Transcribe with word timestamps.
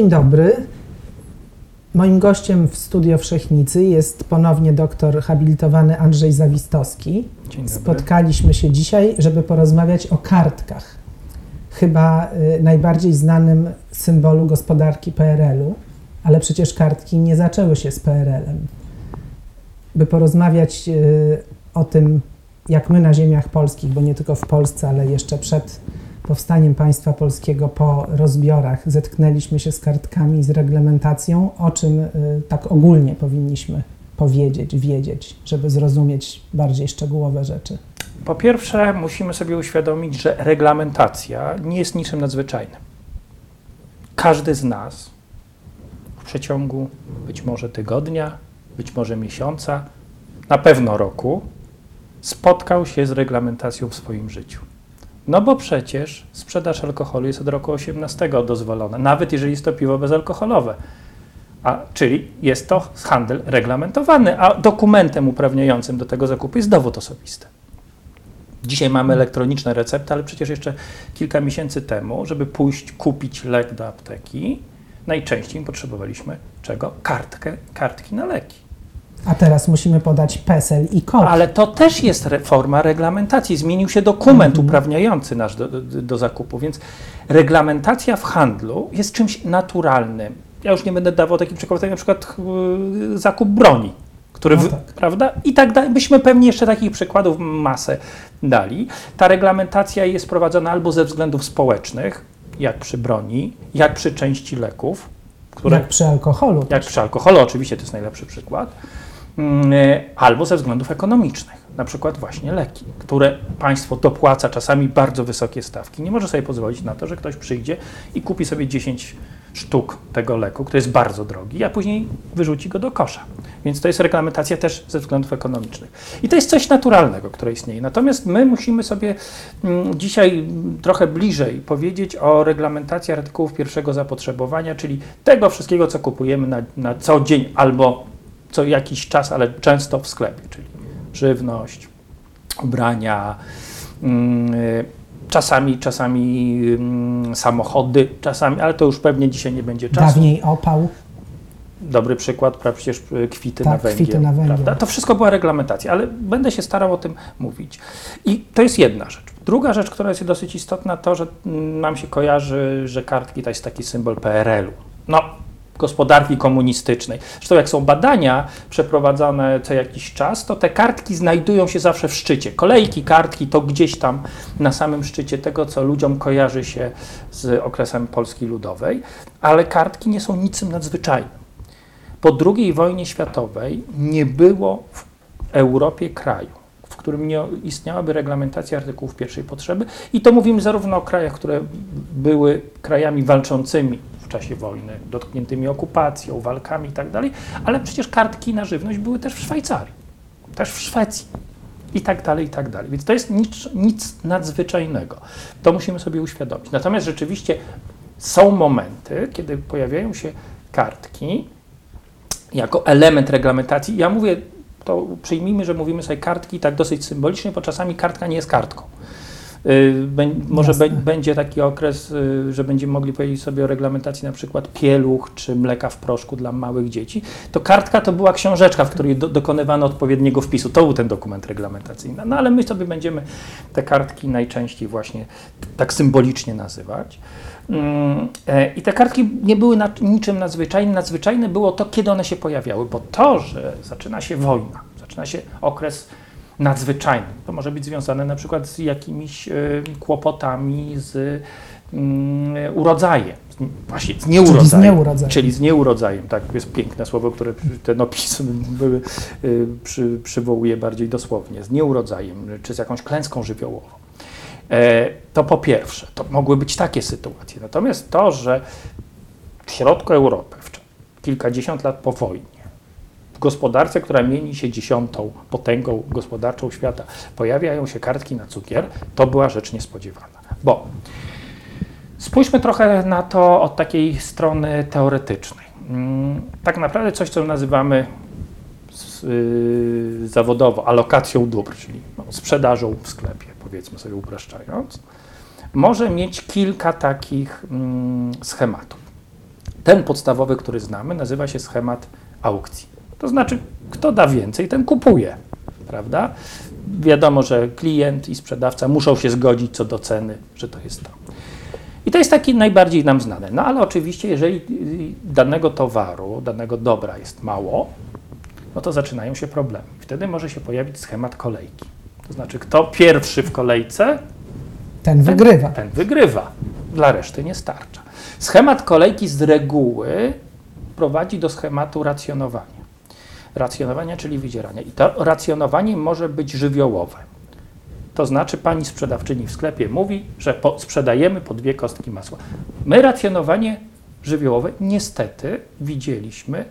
Dzień 0.00 0.08
dobry. 0.08 0.56
Moim 1.94 2.18
gościem 2.18 2.68
w 2.68 2.76
studio 2.76 3.18
Wszechnicy 3.18 3.84
jest 3.84 4.24
ponownie 4.24 4.72
doktor 4.72 5.22
habilitowany 5.22 5.98
Andrzej 5.98 6.32
Zawistowski. 6.32 7.28
Dzień 7.48 7.64
dobry. 7.64 7.68
Spotkaliśmy 7.68 8.54
się 8.54 8.70
dzisiaj, 8.70 9.14
żeby 9.18 9.42
porozmawiać 9.42 10.06
o 10.06 10.18
kartkach. 10.18 10.84
Chyba 11.70 12.30
y, 12.58 12.62
najbardziej 12.62 13.12
znanym 13.12 13.70
symbolu 13.90 14.46
gospodarki 14.46 15.12
PRL-u, 15.12 15.74
ale 16.24 16.40
przecież 16.40 16.74
kartki 16.74 17.18
nie 17.18 17.36
zaczęły 17.36 17.76
się 17.76 17.90
z 17.90 18.00
PRL-em. 18.00 18.66
By 19.94 20.06
porozmawiać 20.06 20.88
y, 20.88 21.42
o 21.74 21.84
tym, 21.84 22.20
jak 22.68 22.90
my 22.90 23.00
na 23.00 23.14
ziemiach 23.14 23.48
polskich, 23.48 23.90
bo 23.90 24.00
nie 24.00 24.14
tylko 24.14 24.34
w 24.34 24.46
Polsce, 24.46 24.88
ale 24.88 25.06
jeszcze 25.06 25.38
przed 25.38 25.80
powstaniem 26.22 26.74
państwa 26.74 27.12
polskiego 27.12 27.68
po 27.68 28.06
rozbiorach 28.08 28.90
zetknęliśmy 28.90 29.58
się 29.58 29.72
z 29.72 29.80
kartkami 29.80 30.42
z 30.42 30.50
reglementacją, 30.50 31.50
o 31.58 31.70
czym 31.70 32.00
y, 32.00 32.08
tak 32.48 32.72
ogólnie 32.72 33.14
powinniśmy 33.14 33.82
powiedzieć, 34.16 34.76
wiedzieć, 34.76 35.36
żeby 35.44 35.70
zrozumieć 35.70 36.42
bardziej 36.54 36.88
szczegółowe 36.88 37.44
rzeczy. 37.44 37.78
Po 38.24 38.34
pierwsze, 38.34 38.92
musimy 38.92 39.34
sobie 39.34 39.56
uświadomić, 39.56 40.22
że 40.22 40.36
reglamentacja 40.38 41.56
nie 41.64 41.78
jest 41.78 41.94
niczym 41.94 42.20
nadzwyczajnym. 42.20 42.76
Każdy 44.16 44.54
z 44.54 44.64
nas 44.64 45.10
w 46.16 46.24
przeciągu 46.24 46.88
być 47.26 47.44
może 47.44 47.68
tygodnia, 47.68 48.38
być 48.76 48.96
może 48.96 49.16
miesiąca, 49.16 49.84
na 50.48 50.58
pewno 50.58 50.96
roku 50.96 51.42
spotkał 52.20 52.86
się 52.86 53.06
z 53.06 53.10
reglamentacją 53.10 53.88
w 53.88 53.94
swoim 53.94 54.30
życiu. 54.30 54.60
No 55.30 55.40
bo 55.40 55.56
przecież 55.56 56.26
sprzedaż 56.32 56.84
alkoholu 56.84 57.26
jest 57.26 57.40
od 57.40 57.48
roku 57.48 57.72
18 57.72 58.28
dozwolona, 58.46 58.98
nawet 58.98 59.32
jeżeli 59.32 59.50
jest 59.50 59.64
to 59.64 59.72
piwo 59.72 59.98
bezalkoholowe. 59.98 60.74
A, 61.62 61.78
czyli 61.94 62.28
jest 62.42 62.68
to 62.68 62.88
handel 62.94 63.42
reglamentowany, 63.46 64.40
a 64.40 64.54
dokumentem 64.54 65.28
uprawniającym 65.28 65.98
do 65.98 66.04
tego 66.04 66.26
zakupu 66.26 66.58
jest 66.58 66.68
dowód 66.68 66.98
osobisty. 66.98 67.46
Dzisiaj 68.64 68.90
mamy 68.90 69.14
elektroniczne 69.14 69.74
recepty, 69.74 70.14
ale 70.14 70.24
przecież 70.24 70.48
jeszcze 70.48 70.74
kilka 71.14 71.40
miesięcy 71.40 71.82
temu, 71.82 72.26
żeby 72.26 72.46
pójść 72.46 72.92
kupić 72.92 73.44
lek 73.44 73.74
do 73.74 73.88
apteki, 73.88 74.62
najczęściej 75.06 75.64
potrzebowaliśmy 75.64 76.36
czego? 76.62 76.92
Kartkę, 77.02 77.56
kartki 77.74 78.14
na 78.14 78.26
leki. 78.26 78.69
A 79.26 79.34
teraz 79.34 79.68
musimy 79.68 80.00
podać 80.00 80.38
PESEL 80.38 80.86
i 80.92 81.02
kod. 81.02 81.24
Ale 81.28 81.48
to 81.48 81.66
też 81.66 82.02
jest 82.02 82.26
re- 82.26 82.40
forma 82.40 82.82
reglamentacji. 82.82 83.56
Zmienił 83.56 83.88
się 83.88 84.02
dokument 84.02 84.50
Mhm. 84.54 84.66
uprawniający 84.66 85.36
nas 85.36 85.56
do, 85.56 85.68
do, 85.68 86.02
do 86.02 86.18
zakupu, 86.18 86.58
więc 86.58 86.80
reglamentacja 87.28 88.16
w 88.16 88.22
handlu 88.22 88.88
jest 88.92 89.14
czymś 89.14 89.44
naturalnym. 89.44 90.34
Ja 90.64 90.72
już 90.72 90.84
nie 90.84 90.92
będę 90.92 91.12
dawał 91.12 91.38
takich 91.38 91.58
przykładów, 91.58 91.82
jak 91.82 91.90
na 91.90 91.96
przykład 91.96 92.36
yy, 93.10 93.18
zakup 93.18 93.48
broni, 93.48 93.92
który, 94.32 94.56
No 94.56 94.62
tak. 94.62 94.80
prawda? 94.80 95.32
I 95.44 95.54
tak 95.54 95.72
dalej. 95.72 95.90
Byśmy 95.90 96.20
pewnie 96.20 96.46
jeszcze 96.46 96.66
takich 96.66 96.90
przykładów 96.92 97.36
masę 97.38 97.96
dali. 98.42 98.88
Ta 99.16 99.28
reglamentacja 99.28 100.04
jest 100.04 100.28
prowadzona 100.28 100.70
albo 100.70 100.92
ze 100.92 101.04
względów 101.04 101.44
społecznych, 101.44 102.24
jak 102.58 102.78
przy 102.78 102.98
broni, 102.98 103.52
jak 103.74 103.94
przy 103.94 104.12
części 104.14 104.56
leków, 104.56 105.08
które 105.50 105.76
Jak 105.76 105.88
przy 105.88 106.04
alkoholu. 106.06 106.66
jak 106.70 106.82
przy 106.82 107.00
alkoholu, 107.00 107.38
oczywiście 107.40 107.76
to 107.76 107.82
jest 107.82 107.92
najlepszy 107.92 108.26
przykład, 108.26 108.70
e, 108.70 109.00
albo 110.16 110.46
ze 110.46 110.56
względów 110.56 110.90
ekonomicznych, 110.90 111.56
na 111.76 111.84
przykład 111.84 112.18
właśnie 112.18 112.52
leki, 112.52 112.84
które 112.98 113.38
państwo 113.58 113.96
dopłaca 113.96 114.48
czasami 114.48 114.88
bardzo 114.88 115.24
wysokie 115.24 115.62
stawki. 115.62 116.02
Nie 116.02 116.10
może 116.10 116.28
sobie 116.28 116.42
pozwolić 116.42 116.82
na 116.82 116.94
to, 116.94 117.06
że 117.06 117.16
ktoś 117.16 117.36
przyjdzie 117.36 117.76
i 118.14 118.22
kupi 118.22 118.44
sobie 118.44 118.66
10 118.66 119.16
sztuk 119.52 119.98
tego 120.12 120.36
leku, 120.36 120.64
który 120.64 120.78
jest 120.78 120.90
bardzo 120.90 121.24
drogi, 121.24 121.64
a 121.64 121.70
później 121.70 122.08
wyrzuci 122.34 122.68
go 122.68 122.78
do 122.78 122.90
kosza. 122.90 123.20
Więc 123.64 123.80
to 123.80 123.88
jest 123.88 124.00
reglamentacja 124.00 124.56
też 124.56 124.84
ze 124.88 124.98
względów 125.00 125.32
ekonomicznych. 125.32 126.18
I 126.22 126.28
to 126.28 126.36
jest 126.36 126.50
coś 126.50 126.68
naturalnego, 126.68 127.30
które 127.30 127.52
istnieje. 127.52 127.80
Natomiast 127.80 128.26
my 128.26 128.46
musimy 128.46 128.82
sobie 128.82 129.14
mm, 129.64 129.98
dzisiaj 129.98 130.38
mm, 130.38 130.78
trochę 130.82 131.06
bliżej 131.06 131.60
powiedzieć 131.60 132.16
o 132.16 132.44
reglamentacji 132.44 133.14
artykułów 133.14 133.52
pierwszego 133.52 133.92
zapotrzebowania, 133.92 134.74
czyli 134.74 135.00
tego 135.24 135.50
wszystkiego, 135.50 135.86
co 135.86 135.98
kupujemy 135.98 136.46
na, 136.46 136.62
na 136.76 136.94
co 136.94 137.20
dzień 137.20 137.52
albo 137.54 138.04
co 138.50 138.64
jakiś 138.64 139.08
czas, 139.08 139.32
ale 139.32 139.52
często 139.52 139.98
w 139.98 140.08
sklepie, 140.08 140.42
czyli 140.50 140.66
żywność, 141.12 141.88
ubrania, 142.62 143.34
mm, 144.02 144.54
y, 144.54 144.84
czasami, 145.28 145.78
czasami 145.78 146.60
mm, 146.78 147.36
samochody, 147.36 148.08
czasami, 148.20 148.60
ale 148.60 148.74
to 148.74 148.84
już 148.84 148.98
pewnie 148.98 149.30
dzisiaj 149.30 149.52
nie 149.52 149.62
będzie 149.62 149.88
czasu. 149.88 150.06
Dawniej 150.06 150.42
opał. 150.42 150.88
Dobry 151.80 152.16
przykład, 152.16 152.56
przecież 152.74 153.02
y, 153.12 153.28
kwity 153.28 153.64
Tak, 153.64 153.72
na 153.72 153.78
węgiel. 153.78 154.06
kwity 154.06 154.20
na 154.20 154.32
węgiel. 154.32 154.46
Prawda? 154.46 154.74
To 154.74 154.86
wszystko 154.86 155.14
była 155.14 155.30
reglamentacja, 155.30 155.92
ale 155.92 156.06
będę 156.06 156.50
się 156.50 156.62
starał 156.62 156.92
o 156.92 156.96
tym 156.96 157.14
mówić. 157.38 157.78
I 158.24 158.44
to 158.54 158.62
jest 158.62 158.78
jedna 158.78 159.10
rzecz. 159.10 159.24
Druga 159.46 159.72
rzecz, 159.72 159.90
która 159.90 160.08
jest 160.08 160.24
dosyć 160.24 160.54
istotna, 160.54 160.96
to, 160.96 161.14
że 161.14 161.26
mm, 161.46 161.80
nam 161.80 161.96
się 161.96 162.06
kojarzy, 162.06 162.82
że 162.84 163.02
kartki 163.02 163.42
to 163.42 163.50
jest 163.50 163.64
taki 163.64 163.82
symbol 163.82 164.16
PRL-u. 164.16 164.72
No, 165.08 165.20
gospodarki 165.80 166.36
komunistycznej. 166.36 167.18
Zresztą 167.38 167.54
jak 167.54 167.68
są 167.68 167.80
badania 167.80 168.46
przeprowadzane 168.70 169.60
co 169.62 169.74
jakiś 169.74 170.14
czas, 170.14 170.46
to 170.46 170.56
te 170.56 170.70
kartki 170.70 171.14
znajdują 171.14 171.66
się 171.66 171.80
zawsze 171.80 172.08
w 172.08 172.14
szczycie. 172.14 172.52
Kolejki, 172.52 173.04
kartki 173.04 173.46
to 173.46 173.60
gdzieś 173.60 173.98
tam 173.98 174.22
na 174.60 174.72
samym 174.72 175.04
szczycie 175.04 175.38
tego, 175.38 175.66
co 175.66 175.82
ludziom 175.82 176.18
kojarzy 176.18 176.64
się 176.64 176.90
z 177.30 177.62
okresem 177.62 178.06
Polski 178.06 178.46
Ludowej, 178.46 179.02
ale 179.40 179.64
kartki 179.64 180.10
nie 180.10 180.20
są 180.20 180.36
niczym 180.36 180.72
nadzwyczajnym. 180.72 181.40
Po 182.20 182.38
II 182.46 182.72
wojnie 182.72 183.06
światowej 183.06 183.84
nie 183.98 184.26
było 184.26 184.82
w 184.92 185.04
Europie 185.52 186.10
kraju, 186.10 186.48
w 186.88 186.96
którym 186.96 187.28
nie 187.28 187.42
istniałaby 187.64 188.12
reglamentacja 188.12 188.78
artykułów 188.78 189.14
pierwszej 189.14 189.44
potrzeby. 189.44 189.86
I 190.12 190.20
to 190.20 190.32
mówimy 190.32 190.60
zarówno 190.60 190.96
o 190.96 191.00
krajach, 191.00 191.32
które 191.32 191.60
były 192.12 192.60
krajami 192.82 193.22
walczącymi 193.22 193.98
czasie 194.30 194.56
wojny, 194.56 194.92
dotkniętymi 195.10 195.68
okupacją, 195.68 196.40
walkami 196.40 196.88
itd., 196.88 197.20
ale 197.64 197.80
przecież 197.80 198.08
kartki 198.08 198.54
na 198.54 198.64
żywność 198.64 198.98
były 198.98 199.18
też 199.18 199.34
w 199.34 199.38
Szwajcarii, 199.38 199.94
też 200.54 200.70
w 200.70 200.80
Szwecji 200.80 201.26
i 201.94 202.00
tak 202.00 202.22
dalej, 202.22 202.46
i 202.46 202.48
tak 202.48 202.68
dalej. 202.68 202.90
Więc 202.90 203.04
to 203.04 203.12
jest 203.12 203.30
nic, 203.30 203.68
nic 203.74 204.24
nadzwyczajnego. 204.24 205.16
To 205.62 205.72
musimy 205.72 205.98
sobie 205.98 206.22
uświadomić. 206.22 206.70
Natomiast 206.70 207.06
rzeczywiście 207.06 207.58
są 208.18 208.50
momenty, 208.50 209.28
kiedy 209.32 209.58
pojawiają 209.58 210.14
się 210.14 210.32
kartki 210.72 211.48
jako 212.54 212.86
element 212.86 213.30
reglamentacji. 213.30 213.96
Ja 213.96 214.10
mówię, 214.10 214.36
to 214.84 215.06
przyjmijmy, 215.22 215.64
że 215.64 215.74
mówimy 215.74 216.02
sobie 216.02 216.16
kartki 216.16 216.60
tak 216.60 216.74
dosyć 216.74 217.04
symbolicznie, 217.04 217.52
bo 217.52 217.60
czasami 217.60 217.94
kartka 217.94 218.26
nie 218.26 218.36
jest 218.36 218.48
kartką. 218.48 218.82
Y, 219.66 220.08
Może 220.48 220.88
będzie 220.90 221.34
taki 221.34 221.60
okres, 221.60 222.10
y, 222.10 222.52
że 222.52 222.64
będziemy 222.64 222.92
mogli 222.92 223.12
powiedzieć 223.12 223.42
sobie 223.42 223.64
o 223.64 223.66
reglamentacji 223.66 224.26
na 224.26 224.32
przykład 224.32 224.72
pieluch 224.72 225.30
czy 225.34 225.56
mleka 225.56 225.88
w 225.88 225.96
proszku 225.96 226.36
dla 226.36 226.52
małych 226.52 226.88
dzieci. 226.88 227.22
To 227.52 227.60
kartka 227.60 228.00
to 228.00 228.12
była 228.12 228.32
książeczka, 228.32 228.84
w 228.84 228.90
której 228.90 229.16
do, 229.16 229.28
dokonywano 229.28 229.86
odpowiedniego 229.86 230.40
wpisu. 230.40 230.70
To 230.70 230.82
był 230.82 230.92
ten 230.92 231.08
dokument 231.08 231.46
reglamentacyjny. 231.46 232.22
No 232.26 232.36
ale 232.36 232.50
my 232.50 232.62
sobie 232.62 232.86
będziemy 232.86 233.22
te 233.72 233.82
kartki 233.82 234.28
najczęściej 234.28 234.88
właśnie 234.88 235.24
tak 235.76 235.92
symbolicznie 235.92 236.54
nazywać. 236.54 237.18
Mm, 237.68 238.28
e, 238.46 238.74
I 238.74 238.82
te 238.82 238.92
kartki 238.92 239.30
nie 239.42 239.56
były 239.56 239.76
na, 239.76 239.90
niczym 240.00 240.38
nadzwyczajnym. 240.38 240.94
Nadzwyczajne 240.94 241.48
było 241.48 241.72
to, 241.72 241.84
kiedy 241.84 242.10
one 242.10 242.24
się 242.24 242.36
pojawiały, 242.36 242.86
bo 242.86 243.00
to, 243.10 243.38
że 243.38 243.72
zaczyna 243.82 244.20
się 244.20 244.36
wojna, 244.36 244.80
zaczyna 245.00 245.26
się 245.26 245.42
okres 245.60 246.08
nadzwyczajny, 246.60 247.26
to 247.46 247.52
może 247.52 247.70
być 247.70 247.84
związane 247.84 248.24
na 248.24 248.36
przykład 248.36 248.68
z 248.68 248.78
jakimiś 248.78 249.48
e, 249.48 249.52
kłopotami 250.00 250.94
z 250.96 251.42
mm, 251.92 252.76
urodzajem, 252.78 253.36
właśnie 253.88 254.14
z 254.18 254.26
nieurodzajem. 254.26 254.82
z 254.82 254.84
nieurodzajem. 254.84 255.30
Czyli 255.30 255.52
z 255.52 255.60
nieurodzajem, 255.60 256.28
tak, 256.28 256.42
jest 256.54 256.72
piękne 256.72 257.06
słowo, 257.06 257.30
które 257.30 257.54
ten 257.82 258.00
opis 258.00 258.40
y, 258.40 259.66
przy, 259.84 260.18
przywołuje 260.24 260.76
bardziej 260.76 261.08
dosłownie, 261.08 261.64
z 261.64 261.70
nieurodzajem, 261.70 262.36
czy 262.62 262.74
z 262.74 262.78
jakąś 262.78 263.02
klęską 263.02 263.42
żywiołową. 263.42 263.88
E, 264.70 265.08
To 265.32 265.44
po 265.44 265.58
pierwsze, 265.58 266.06
to 266.14 266.24
mogły 266.30 266.56
być 266.56 266.76
takie 266.76 267.02
sytuacje. 267.02 267.60
Natomiast 267.62 268.10
to, 268.10 268.32
że 268.32 268.60
w 269.66 269.70
środku 269.70 270.12
Europy, 270.12 270.56
w 270.60 270.70
kilkadziesiąt 271.22 271.84
lat 271.84 271.96
po 271.98 272.12
wojnie, 272.12 272.59
gospodarce, 273.40 274.00
która 274.00 274.22
mieni 274.22 274.54
się 274.54 274.70
dziesiątą 274.70 275.32
potęgą 275.50 276.02
gospodarczą 276.08 276.70
świata, 276.70 277.04
pojawiają 277.36 277.86
się 277.86 278.00
kartki 278.00 278.36
na 278.36 278.46
cukier, 278.46 278.86
to 279.14 279.26
była 279.26 279.48
rzecz 279.48 279.72
niespodziewana. 279.72 280.26
Bo 280.64 280.86
spójrzmy 282.18 282.60
trochę 282.60 283.02
na 283.06 283.22
to 283.22 283.62
od 283.62 283.76
takiej 283.76 284.20
strony 284.20 284.84
teoretycznej. 284.90 285.66
Mm, 285.88 286.42
Tak 286.64 286.78
naprawdę 286.78 287.12
coś, 287.12 287.28
co 287.28 287.44
nazywamy 287.44 288.06
y, 289.24 290.28
zawodowo 290.28 290.88
alokacją 290.88 291.48
dóbr, 291.48 291.76
czyli 291.76 292.00
no, 292.18 292.24
sprzedażą 292.30 292.96
w 293.02 293.08
sklepie, 293.08 293.46
powiedzmy 293.64 293.98
sobie 293.98 294.14
upraszczając, 294.14 295.00
może 295.74 296.10
mieć 296.10 296.42
kilka 296.46 296.92
takich 296.92 297.64
mm, 297.70 298.32
schematów. 298.42 299.00
Ten 299.84 300.04
podstawowy, 300.04 300.56
który 300.56 300.80
znamy, 300.80 301.14
nazywa 301.14 301.46
się 301.46 301.58
schemat 301.58 302.06
aukcji. 302.42 302.99
To 303.20 303.28
znaczy, 303.28 303.58
kto 303.90 304.12
da 304.12 304.26
więcej, 304.26 304.68
ten 304.68 304.84
kupuje, 304.84 305.36
prawda? 305.88 306.30
Wiadomo, 307.00 307.42
że 307.42 307.68
klient 307.68 308.28
i 308.28 308.34
sprzedawca 308.34 308.88
muszą 308.88 309.16
się 309.16 309.30
zgodzić 309.30 309.76
co 309.76 309.84
do 309.84 309.98
ceny, 309.98 310.38
że 310.56 310.68
to 310.68 310.78
jest 310.84 311.02
to. 311.02 311.10
I 312.06 312.10
to 312.10 312.18
jest 312.18 312.30
taki 312.30 312.54
najbardziej 312.54 313.04
nam 313.04 313.20
znane. 313.20 313.48
No 313.52 313.64
ale 313.64 313.80
oczywiście, 313.80 314.28
jeżeli 314.28 314.56
y, 314.56 315.32
danego 315.34 315.70
towaru, 315.70 316.40
danego 316.44 316.76
dobra 316.76 317.18
jest 317.18 317.42
mało, 317.42 317.88
no 318.74 318.80
to 318.80 318.92
zaczynają 318.92 319.34
się 319.34 319.46
problemy. 319.46 319.84
Wtedy 319.98 320.26
może 320.28 320.50
się 320.50 320.60
pojawić 320.60 320.98
schemat 320.98 321.36
kolejki. 321.36 321.86
To 322.28 322.32
znaczy, 322.32 322.58
kto 322.58 322.84
pierwszy 322.84 323.42
w 323.42 323.52
kolejce, 323.52 324.18
Ten 325.02 325.22
wygrywa. 325.22 325.68
ten 325.68 325.88
wygrywa. 325.90 326.50
Dla 326.94 327.12
reszty 327.12 327.44
nie 327.44 327.54
starcza. 327.54 328.02
Schemat 328.38 328.82
kolejki 328.82 329.28
z 329.28 329.42
reguły 329.42 330.32
prowadzi 330.96 331.38
do 331.38 331.48
schematu 331.48 332.02
racjonowania. 332.02 332.79
Racjonowania, 333.54 334.16
czyli 334.16 334.38
wydzierania. 334.38 334.82
I 334.82 334.90
to 334.90 335.24
racjonowanie 335.24 335.96
może 335.96 336.28
być 336.28 336.52
żywiołowe. 336.52 337.16
To 338.14 338.26
znaczy 338.26 338.58
pani 338.58 338.84
sprzedawczyni 338.84 339.46
w 339.46 339.52
sklepie 339.52 339.88
mówi, 339.88 340.24
że 340.38 340.54
po, 340.54 340.78
sprzedajemy 340.78 341.40
po 341.40 341.54
dwie 341.54 341.74
kostki 341.74 342.10
masła. 342.10 342.38
My 342.84 343.02
racjonowanie 343.02 343.80
żywiołowe 344.22 344.72
niestety 344.80 345.60
widzieliśmy, 345.80 346.64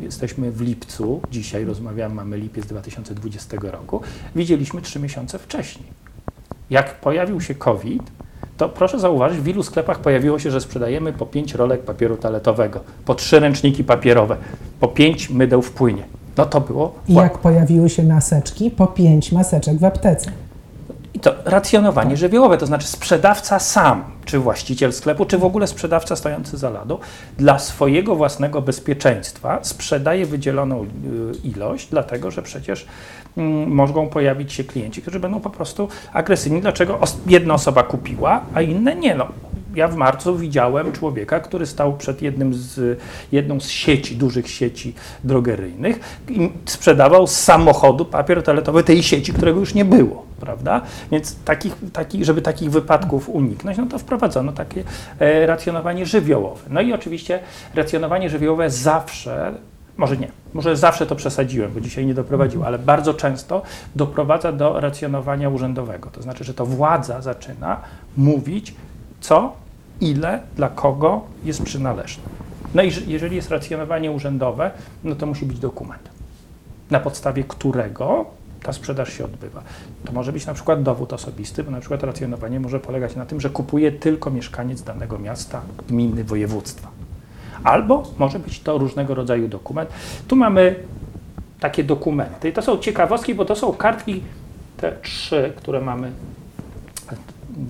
jesteśmy 0.00 0.52
w 0.52 0.60
lipcu, 0.60 1.20
dzisiaj 1.30 1.64
rozmawiamy, 1.64 2.14
mamy 2.14 2.38
lipiec 2.38 2.66
2020 2.66 3.56
roku, 3.62 4.00
widzieliśmy 4.36 4.82
trzy 4.82 5.00
miesiące 5.00 5.38
wcześniej. 5.38 5.86
Jak 6.70 7.00
pojawił 7.00 7.40
się 7.40 7.54
COVID, 7.54 8.02
to 8.56 8.68
proszę 8.68 9.00
zauważyć, 9.00 9.40
w 9.40 9.48
ilu 9.48 9.62
sklepach 9.62 9.98
pojawiło 9.98 10.38
się, 10.38 10.50
że 10.50 10.60
sprzedajemy 10.60 11.12
po 11.12 11.26
pięć 11.26 11.54
rolek 11.54 11.82
papieru 11.82 12.16
toaletowego, 12.16 12.80
po 13.04 13.14
trzy 13.14 13.40
ręczniki 13.40 13.84
papierowe, 13.84 14.36
po 14.80 14.88
pięć 14.88 15.30
mydeł 15.30 15.62
w 15.62 15.70
płynie. 15.70 16.02
No 16.36 16.46
to 16.46 16.60
było 16.60 16.94
I 17.08 17.14
jak 17.14 17.38
pojawiły 17.38 17.90
się 17.90 18.04
maseczki, 18.04 18.70
po 18.70 18.86
pięć 18.86 19.32
maseczek 19.32 19.78
w 19.78 19.84
aptece. 19.84 20.30
To 21.24 21.34
racjonowanie 21.44 22.16
żywiołowe, 22.16 22.58
to 22.58 22.66
znaczy 22.66 22.86
sprzedawca 22.86 23.58
sam, 23.58 24.04
czy 24.24 24.38
właściciel 24.38 24.92
sklepu, 24.92 25.24
czy 25.24 25.38
w 25.38 25.44
ogóle 25.44 25.66
sprzedawca 25.66 26.16
stojący 26.16 26.56
za 26.56 26.70
ladą, 26.70 26.98
dla 27.38 27.58
swojego 27.58 28.16
własnego 28.16 28.62
bezpieczeństwa 28.62 29.58
sprzedaje 29.62 30.26
wydzieloną 30.26 30.82
y, 30.82 30.86
ilość, 31.48 31.88
dlatego 31.90 32.30
że 32.30 32.42
przecież 32.42 32.86
mm, 33.36 33.70
mogą 33.70 34.08
pojawić 34.08 34.52
się 34.52 34.64
klienci, 34.64 35.02
którzy 35.02 35.20
będą 35.20 35.40
po 35.40 35.50
prostu 35.50 35.88
agresywni. 36.12 36.60
Dlaczego 36.60 36.98
jedna 37.26 37.54
osoba 37.54 37.82
kupiła, 37.82 38.40
a 38.54 38.60
inne 38.60 38.94
nie? 38.94 39.14
No, 39.14 39.28
ja 39.74 39.88
w 39.88 39.96
marcu 39.96 40.36
widziałem 40.36 40.92
człowieka, 40.92 41.40
który 41.40 41.66
stał 41.66 41.96
przed 41.96 42.22
jednym 42.22 42.54
z, 42.54 43.00
jedną 43.32 43.60
z 43.60 43.68
sieci, 43.68 44.16
dużych 44.16 44.50
sieci 44.50 44.94
drogeryjnych 45.24 46.20
i 46.28 46.50
sprzedawał 46.64 47.26
z 47.26 47.36
samochodu 47.36 48.04
papier 48.04 48.42
toaletowy 48.42 48.82
tej 48.82 49.02
sieci, 49.02 49.32
którego 49.32 49.60
już 49.60 49.74
nie 49.74 49.84
było, 49.84 50.24
prawda? 50.40 50.80
Więc 51.10 51.36
takich, 51.44 51.76
taki, 51.92 52.24
żeby 52.24 52.42
takich 52.42 52.70
wypadków 52.70 53.28
uniknąć, 53.28 53.78
no 53.78 53.86
to 53.86 53.98
wprowadzono 53.98 54.52
takie 54.52 54.84
e, 55.18 55.46
racjonowanie 55.46 56.06
żywiołowe. 56.06 56.60
No 56.70 56.80
i 56.80 56.92
oczywiście 56.92 57.40
racjonowanie 57.74 58.30
żywiołowe 58.30 58.70
zawsze, 58.70 59.52
może 59.96 60.16
nie, 60.16 60.28
może 60.54 60.76
zawsze 60.76 61.06
to 61.06 61.16
przesadziłem, 61.16 61.72
bo 61.72 61.80
dzisiaj 61.80 62.06
nie 62.06 62.14
doprowadził, 62.14 62.64
ale 62.64 62.78
bardzo 62.78 63.14
często 63.14 63.62
doprowadza 63.96 64.52
do 64.52 64.80
racjonowania 64.80 65.48
urzędowego. 65.48 66.10
To 66.10 66.22
znaczy, 66.22 66.44
że 66.44 66.54
to 66.54 66.66
władza 66.66 67.22
zaczyna 67.22 67.80
mówić, 68.16 68.74
co, 69.20 69.52
ile, 70.04 70.40
dla 70.56 70.68
kogo 70.68 71.20
jest 71.44 71.62
przynależne. 71.62 72.22
No 72.74 72.82
i 72.82 72.90
że- 72.90 73.00
jeżeli 73.06 73.36
jest 73.36 73.50
racjonowanie 73.50 74.10
urzędowe, 74.10 74.70
no 75.04 75.14
to 75.14 75.26
musi 75.26 75.46
być 75.46 75.58
dokument, 75.58 76.08
na 76.90 77.00
podstawie 77.00 77.44
którego 77.44 78.24
ta 78.62 78.72
sprzedaż 78.72 79.12
się 79.12 79.24
odbywa. 79.24 79.62
To 80.04 80.12
może 80.12 80.32
być 80.32 80.46
na 80.46 80.54
przykład 80.54 80.82
dowód 80.82 81.12
osobisty, 81.12 81.64
bo 81.64 81.70
na 81.70 81.80
przykład 81.80 82.02
racjonowanie 82.02 82.60
może 82.60 82.80
polegać 82.80 83.16
na 83.16 83.26
tym, 83.26 83.40
że 83.40 83.50
kupuje 83.50 83.92
tylko 83.92 84.30
mieszkaniec 84.30 84.82
danego 84.82 85.18
miasta, 85.18 85.60
gminy, 85.88 86.24
województwa. 86.24 86.88
Albo 87.64 88.02
może 88.18 88.38
być 88.38 88.60
to 88.60 88.78
różnego 88.78 89.14
rodzaju 89.14 89.48
dokument. 89.48 89.90
Tu 90.28 90.36
mamy 90.36 90.76
takie 91.60 91.84
dokumenty. 91.84 92.48
I 92.48 92.52
to 92.52 92.62
są 92.62 92.78
ciekawostki, 92.78 93.34
bo 93.34 93.44
to 93.44 93.56
są 93.56 93.72
kartki, 93.72 94.22
te 94.76 94.92
trzy, 95.02 95.52
które 95.56 95.80
mamy 95.80 96.12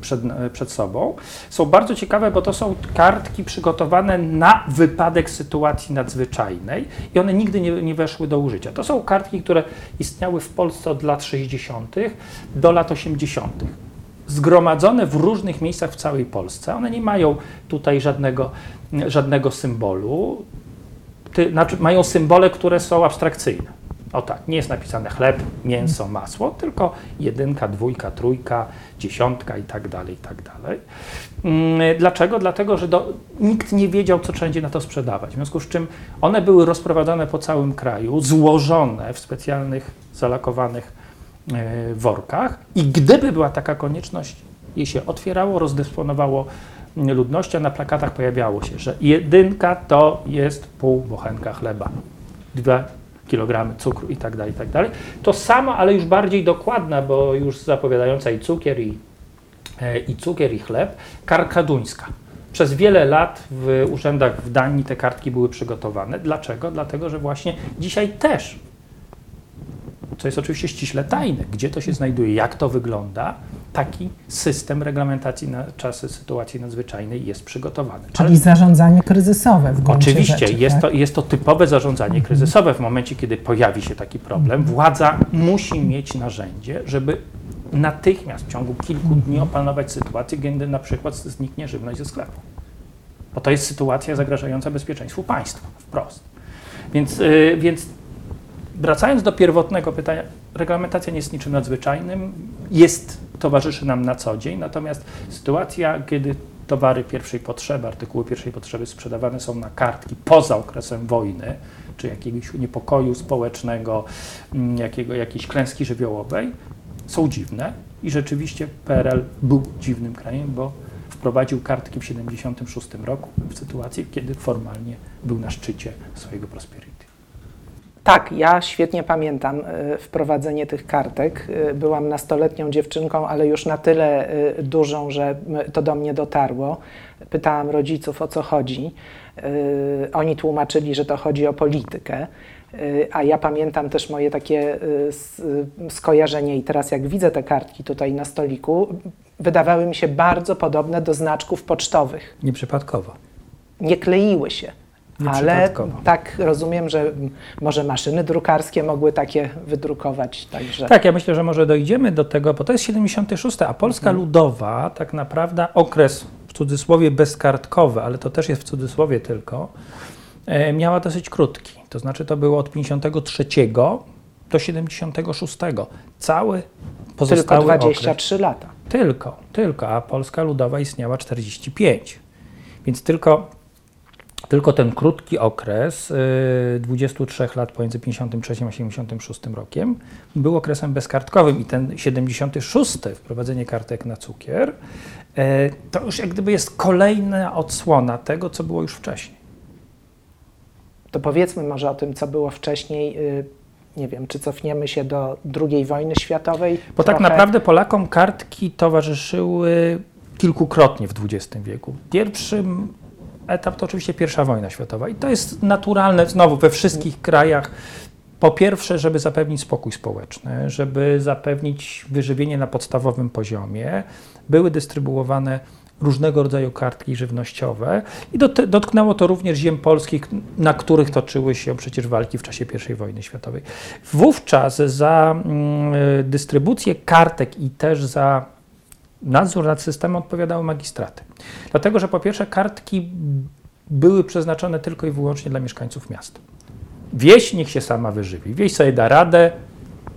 przed, 0.00 0.20
przed 0.52 0.70
sobą, 0.70 1.14
są 1.50 1.64
bardzo 1.64 1.94
ciekawe, 1.94 2.30
bo 2.30 2.42
to 2.42 2.52
są 2.52 2.74
kartki 2.94 3.44
przygotowane 3.44 4.18
na 4.18 4.64
wypadek 4.68 5.30
sytuacji 5.30 5.94
nadzwyczajnej 5.94 6.88
i 7.14 7.18
one 7.18 7.34
nigdy 7.34 7.60
nie, 7.60 7.82
nie 7.82 7.94
weszły 7.94 8.28
do 8.28 8.38
użycia. 8.38 8.72
To 8.72 8.84
są 8.84 9.02
kartki, 9.02 9.42
które 9.42 9.62
istniały 9.98 10.40
w 10.40 10.48
Polsce 10.48 10.90
od 10.90 11.02
lat 11.02 11.24
60. 11.24 11.96
do 12.54 12.72
lat 12.72 12.92
80. 12.92 13.64
Zgromadzone 14.26 15.06
w 15.06 15.14
różnych 15.14 15.60
miejscach 15.60 15.92
w 15.92 15.96
całej 15.96 16.24
Polsce. 16.24 16.74
One 16.74 16.90
nie 16.90 17.00
mają 17.00 17.36
tutaj 17.68 18.00
żadnego, 18.00 18.50
żadnego 19.06 19.50
symbolu. 19.50 20.44
Ty, 21.32 21.50
znaczy 21.50 21.76
mają 21.80 22.02
symbole, 22.02 22.50
które 22.50 22.80
są 22.80 23.04
abstrakcyjne. 23.04 23.83
O 24.14 24.22
tak, 24.22 24.48
nie 24.48 24.56
jest 24.56 24.68
napisane 24.68 25.10
chleb, 25.10 25.42
mięso, 25.64 26.08
masło, 26.08 26.50
tylko 26.50 26.92
jedynka, 27.20 27.68
dwójka, 27.68 28.10
trójka, 28.10 28.66
dziesiątka 28.98 29.56
i 29.56 29.62
tak 29.62 29.88
dalej, 29.88 30.14
i 30.14 30.16
tak 30.16 30.42
dalej. 30.42 30.80
Mm, 31.44 31.98
Dlaczego? 31.98 32.38
Dlatego, 32.38 32.76
że 32.76 32.88
do, 32.88 33.12
nikt 33.40 33.72
nie 33.72 33.88
wiedział, 33.88 34.20
co 34.20 34.32
wszędzie 34.32 34.62
na 34.62 34.70
to 34.70 34.80
sprzedawać. 34.80 35.30
W 35.30 35.34
związku 35.34 35.60
z 35.60 35.68
czym 35.68 35.86
one 36.20 36.42
były 36.42 36.64
rozprowadzane 36.64 37.26
po 37.26 37.38
całym 37.38 37.74
kraju, 37.74 38.20
złożone 38.20 39.12
w 39.12 39.18
specjalnych, 39.18 39.90
zalakowanych 40.12 40.92
e, 41.52 41.94
workach 41.94 42.58
i 42.74 42.82
gdyby 42.84 43.32
była 43.32 43.50
taka 43.50 43.74
konieczność, 43.74 44.36
je 44.76 44.86
się 44.86 45.06
otwierało, 45.06 45.58
rozdysponowało 45.58 46.46
mm, 46.96 47.16
ludności, 47.16 47.56
a 47.56 47.60
na 47.60 47.70
plakatach 47.70 48.14
pojawiało 48.14 48.62
się, 48.62 48.78
że 48.78 48.96
jedynka 49.00 49.76
to 49.76 50.22
jest 50.26 50.66
pół 50.66 51.00
bochenka 51.00 51.52
chleba, 51.52 51.88
dwa 52.54 52.84
kilogramy 53.28 53.74
cukru 53.78 54.08
i 54.08 54.16
tak 54.16 54.36
dalej, 54.36 54.52
i 54.52 54.56
tak 54.56 54.68
dalej. 54.68 54.90
To 55.22 55.32
samo, 55.32 55.76
ale 55.76 55.94
już 55.94 56.04
bardziej 56.04 56.44
dokładna, 56.44 57.02
bo 57.02 57.34
już 57.34 57.58
zapowiadająca 57.58 58.30
i 58.30 58.38
cukier, 58.38 58.80
i, 58.80 58.98
e, 59.80 59.98
i 59.98 60.16
cukier, 60.16 60.54
i 60.54 60.58
chleb, 60.58 60.96
kartka 61.24 61.62
duńska. 61.62 62.06
Przez 62.52 62.74
wiele 62.74 63.04
lat 63.04 63.44
w 63.50 63.86
urzędach 63.90 64.42
w 64.42 64.52
Danii 64.52 64.84
te 64.84 64.96
kartki 64.96 65.30
były 65.30 65.48
przygotowane. 65.48 66.18
Dlaczego? 66.18 66.70
Dlatego, 66.70 67.10
że 67.10 67.18
właśnie 67.18 67.54
dzisiaj 67.78 68.08
też, 68.08 68.58
co 70.18 70.28
jest 70.28 70.38
oczywiście 70.38 70.68
ściśle 70.68 71.04
tajne, 71.04 71.44
gdzie 71.52 71.70
to 71.70 71.80
się 71.80 71.92
znajduje, 71.92 72.34
jak 72.34 72.54
to 72.54 72.68
wygląda, 72.68 73.34
taki 73.74 74.10
system 74.28 74.82
reglamentacji 74.82 75.48
na 75.48 75.64
czasy 75.76 76.08
sytuacji 76.08 76.60
nadzwyczajnej 76.60 77.26
jest 77.26 77.44
przygotowany. 77.44 78.04
Czyli 78.12 78.36
zarządzanie 78.36 79.02
kryzysowe 79.02 79.72
w 79.72 79.80
gruncie 79.80 80.10
Oczywiście, 80.10 80.38
rzeczy, 80.38 80.52
jest, 80.52 80.74
tak? 80.74 80.82
to, 80.82 80.90
jest 80.90 81.14
to 81.14 81.22
typowe 81.22 81.66
zarządzanie 81.66 82.22
kryzysowe. 82.22 82.74
W 82.74 82.80
momencie, 82.80 83.16
kiedy 83.16 83.36
pojawi 83.36 83.82
się 83.82 83.96
taki 83.96 84.18
problem, 84.18 84.64
władza 84.64 85.18
musi 85.32 85.80
mieć 85.80 86.14
narzędzie, 86.14 86.82
żeby 86.86 87.16
natychmiast 87.72 88.46
w 88.46 88.52
ciągu 88.52 88.74
kilku 88.74 89.14
dni 89.14 89.40
opanować 89.40 89.92
sytuację, 89.92 90.38
kiedy 90.38 90.66
na 90.66 90.78
przykład 90.78 91.14
zniknie 91.14 91.68
żywność 91.68 91.98
ze 91.98 92.04
sklepu. 92.04 92.40
Bo 93.34 93.40
to 93.40 93.50
jest 93.50 93.66
sytuacja 93.66 94.16
zagrażająca 94.16 94.70
bezpieczeństwu 94.70 95.22
państwa, 95.22 95.66
wprost. 95.78 96.24
Więc, 96.92 97.18
yy, 97.18 97.56
więc 97.56 97.86
wracając 98.74 99.22
do 99.22 99.32
pierwotnego 99.32 99.92
pytania, 99.92 100.22
reglamentacja 100.54 101.12
nie 101.12 101.16
jest 101.16 101.32
niczym 101.32 101.52
nadzwyczajnym, 101.52 102.32
jest, 102.70 103.20
towarzyszy 103.38 103.86
nam 103.86 104.02
na 104.02 104.14
co 104.14 104.36
dzień, 104.36 104.58
natomiast 104.58 105.04
sytuacja, 105.28 106.02
kiedy 106.02 106.34
towary 106.66 107.04
pierwszej 107.04 107.40
potrzeby, 107.40 107.86
artykuły 107.86 108.24
pierwszej 108.24 108.52
potrzeby 108.52 108.86
sprzedawane 108.86 109.40
są 109.40 109.54
na 109.54 109.70
kartki 109.70 110.16
poza 110.24 110.56
okresem 110.56 111.06
wojny, 111.06 111.54
czy 111.96 112.08
jakiegoś 112.08 112.54
niepokoju 112.54 113.14
społecznego, 113.14 114.04
mm, 114.54 114.78
jakiego, 114.78 115.14
jakiejś 115.14 115.46
klęski 115.46 115.84
żywiołowej, 115.84 116.52
są 117.06 117.28
dziwne 117.28 117.72
i 118.02 118.10
rzeczywiście 118.10 118.68
PRL 118.84 119.24
był 119.42 119.62
dziwnym 119.80 120.14
krajem, 120.14 120.52
bo 120.54 120.72
wprowadził 121.08 121.60
kartki 121.60 122.00
w 122.00 122.02
1976 122.02 123.04
roku 123.04 123.28
w 123.50 123.58
sytuacji, 123.58 124.06
kiedy 124.10 124.34
formalnie 124.34 124.96
był 125.24 125.38
na 125.38 125.50
szczycie 125.50 125.92
swojego 126.14 126.46
prosperity. 126.46 126.93
Tak, 128.04 128.32
ja 128.32 128.60
świetnie 128.60 129.02
pamiętam 129.02 129.60
y, 129.94 129.98
wprowadzenie 129.98 130.66
tych 130.66 130.86
kartek. 130.86 131.46
Y, 131.70 131.74
Byłam 131.74 132.08
nastoletnią 132.08 132.70
dziewczynką, 132.70 133.28
ale 133.28 133.46
już 133.46 133.66
na 133.66 133.78
tyle 133.78 134.30
y, 134.58 134.62
dużą, 134.62 135.10
że 135.10 135.36
to 135.72 135.82
do 135.82 135.94
mnie 135.94 136.14
dotarło. 136.14 136.76
Pytałam 137.30 137.70
rodziców 137.70 138.22
o 138.22 138.28
co 138.28 138.42
chodzi. 138.42 138.94
Oni 140.12 140.36
tłumaczyli, 140.36 140.94
że 140.94 141.04
to 141.04 141.16
chodzi 141.16 141.46
o 141.46 141.52
politykę. 141.52 142.26
A 143.12 143.22
ja 143.22 143.38
pamiętam 143.38 143.90
też 143.90 144.10
moje 144.10 144.30
takie 144.30 144.78
skojarzenie 145.90 146.56
i 146.56 146.62
teraz 146.62 146.90
jak 146.90 147.08
widzę 147.08 147.30
te 147.30 147.42
kartki 147.42 147.84
tutaj 147.84 148.12
na 148.12 148.24
stoliku, 148.24 148.88
wydawały 149.40 149.86
mi 149.86 149.94
się 149.94 150.08
bardzo 150.08 150.56
podobne 150.56 151.00
do 151.00 151.14
znaczków 151.14 151.62
pocztowych. 151.62 152.36
Nieprzypadkowo. 152.42 153.14
nie 153.80 153.96
kleiły 153.96 154.50
się. 154.50 154.72
Ale 155.26 155.70
tak 156.04 156.36
rozumiem, 156.38 156.88
że 156.88 157.12
może 157.60 157.84
maszyny 157.84 158.24
drukarskie 158.24 158.82
mogły 158.82 159.12
takie 159.12 159.50
wydrukować. 159.66 160.46
Także. 160.46 160.86
Tak, 160.86 161.04
ja 161.04 161.12
myślę, 161.12 161.34
że 161.34 161.42
może 161.42 161.66
dojdziemy 161.66 162.12
do 162.12 162.24
tego, 162.24 162.54
bo 162.54 162.64
to 162.64 162.72
jest 162.72 162.84
76, 162.84 163.62
a 163.62 163.74
Polska 163.74 164.10
mhm. 164.10 164.16
Ludowa 164.16 164.90
tak 164.90 165.12
naprawdę 165.12 165.66
okres 165.74 166.26
w 166.48 166.52
cudzysłowie 166.52 167.10
bezkartkowy, 167.10 168.02
ale 168.02 168.18
to 168.18 168.30
też 168.30 168.48
jest 168.48 168.62
w 168.62 168.64
cudzysłowie 168.64 169.20
tylko, 169.20 169.72
e, 170.46 170.72
miała 170.72 171.00
dosyć 171.00 171.30
krótki. 171.30 171.80
To 171.88 171.98
znaczy 171.98 172.24
to 172.24 172.36
było 172.36 172.58
od 172.58 172.70
53 172.70 173.44
do 174.50 174.58
76. 174.58 175.58
Cały 176.18 176.62
pozostały 177.16 177.60
Tylko 177.60 177.78
23 177.78 178.34
okres. 178.34 178.40
lata. 178.40 178.68
Tylko, 178.88 179.36
tylko, 179.52 179.88
a 179.88 180.00
Polska 180.00 180.42
Ludowa 180.42 180.80
istniała 180.80 181.18
45. 181.18 182.18
Więc 182.86 183.02
tylko 183.02 183.50
tylko 184.48 184.72
ten 184.72 184.92
krótki 184.92 185.38
okres 185.38 186.12
23 186.80 187.44
y, 187.44 187.48
lat 187.56 187.72
pomiędzy 187.72 188.00
53 188.00 188.54
a 188.68 188.70
76 188.70 189.40
rokiem 189.54 189.96
był 190.36 190.56
okresem 190.56 190.92
bezkartkowym 190.92 191.60
i 191.60 191.64
ten 191.64 191.98
76 191.98 192.98
wprowadzenie 193.14 193.66
kartek 193.66 194.06
na 194.06 194.16
cukier 194.16 194.68
y, 194.68 194.72
to 195.90 196.04
już 196.04 196.18
jak 196.18 196.28
gdyby 196.28 196.52
jest 196.52 196.76
kolejna 196.76 197.54
odsłona 197.54 198.18
tego, 198.18 198.50
co 198.50 198.64
było 198.64 198.82
już 198.82 198.94
wcześniej. 198.94 199.44
To 201.10 201.20
powiedzmy 201.20 201.62
może 201.62 201.90
o 201.90 201.94
tym, 201.94 202.14
co 202.14 202.26
było 202.26 202.50
wcześniej. 202.50 203.18
Y, 203.18 203.44
nie 203.96 204.08
wiem, 204.08 204.26
czy 204.26 204.38
cofniemy 204.38 204.88
się 204.88 205.04
do 205.04 205.36
II 205.60 205.84
wojny 205.84 206.14
światowej? 206.20 206.78
Bo 206.96 207.02
tak 207.02 207.16
Trochę... 207.16 207.22
tak 207.22 207.30
naprawdę 207.30 207.60
Polakom 207.60 208.08
kartki 208.08 208.70
towarzyszyły 208.70 210.00
kilkukrotnie 210.38 211.08
w 211.08 211.12
XX 211.24 211.64
wieku. 211.64 211.94
Pierwszym 212.10 212.92
etap 213.46 213.76
to 213.76 213.86
oczywiście 213.86 214.14
pierwsza 214.14 214.44
wojna 214.44 214.70
światowa 214.70 215.08
i 215.08 215.14
to 215.14 215.28
jest 215.28 215.62
naturalne 215.62 216.26
znowu 216.26 216.56
we 216.56 216.70
wszystkich 216.70 217.20
krajach. 217.22 217.70
Po 218.40 218.50
pierwsze, 218.50 218.98
żeby 218.98 219.18
zapewnić 219.18 219.60
spokój 219.60 219.92
społeczny, 219.92 220.70
żeby 220.70 221.20
zapewnić 221.20 222.06
wyżywienie 222.10 222.58
na 222.58 222.66
podstawowym 222.66 223.30
poziomie, 223.30 224.02
były 224.48 224.70
dystrybuowane 224.70 225.60
różnego 226.00 226.42
rodzaju 226.42 226.70
kartki 226.70 227.16
żywnościowe 227.16 228.02
i 228.32 228.38
dotknęło 228.68 229.14
to 229.14 229.26
również 229.26 229.58
ziem 229.58 229.78
polskich, 229.78 230.28
na 230.58 230.74
których 230.74 231.10
toczyły 231.10 231.54
się 231.54 231.76
przecież 231.76 232.06
walki 232.06 232.38
w 232.38 232.42
czasie 232.42 232.66
I 232.90 232.94
wojny 232.94 233.22
światowej. 233.22 233.62
Wówczas 234.12 234.76
za 234.76 235.42
mm, 235.44 236.30
dystrybucję 236.30 236.94
kartek 236.94 237.60
i 237.60 237.70
też 237.70 238.04
za 238.04 238.53
nadzór 239.24 239.64
nad 239.64 239.82
systemem 239.82 240.16
odpowiadały 240.16 240.64
magistraty. 240.64 241.22
Dlatego, 241.70 241.98
że 241.98 242.08
po 242.08 242.20
pierwsze 242.20 242.46
kartki 242.46 243.10
były 243.90 244.24
przeznaczone 244.24 244.78
tylko 244.78 245.06
i 245.06 245.10
wyłącznie 245.10 245.50
dla 245.50 245.60
mieszkańców 245.60 246.10
miast. 246.10 246.38
Wieś 247.12 247.54
niech 247.54 247.70
się 247.70 247.80
sama 247.80 248.12
wyżywi. 248.12 248.54
Wieś 248.54 248.74
sobie 248.74 248.92
da 248.92 249.08
radę, 249.08 249.52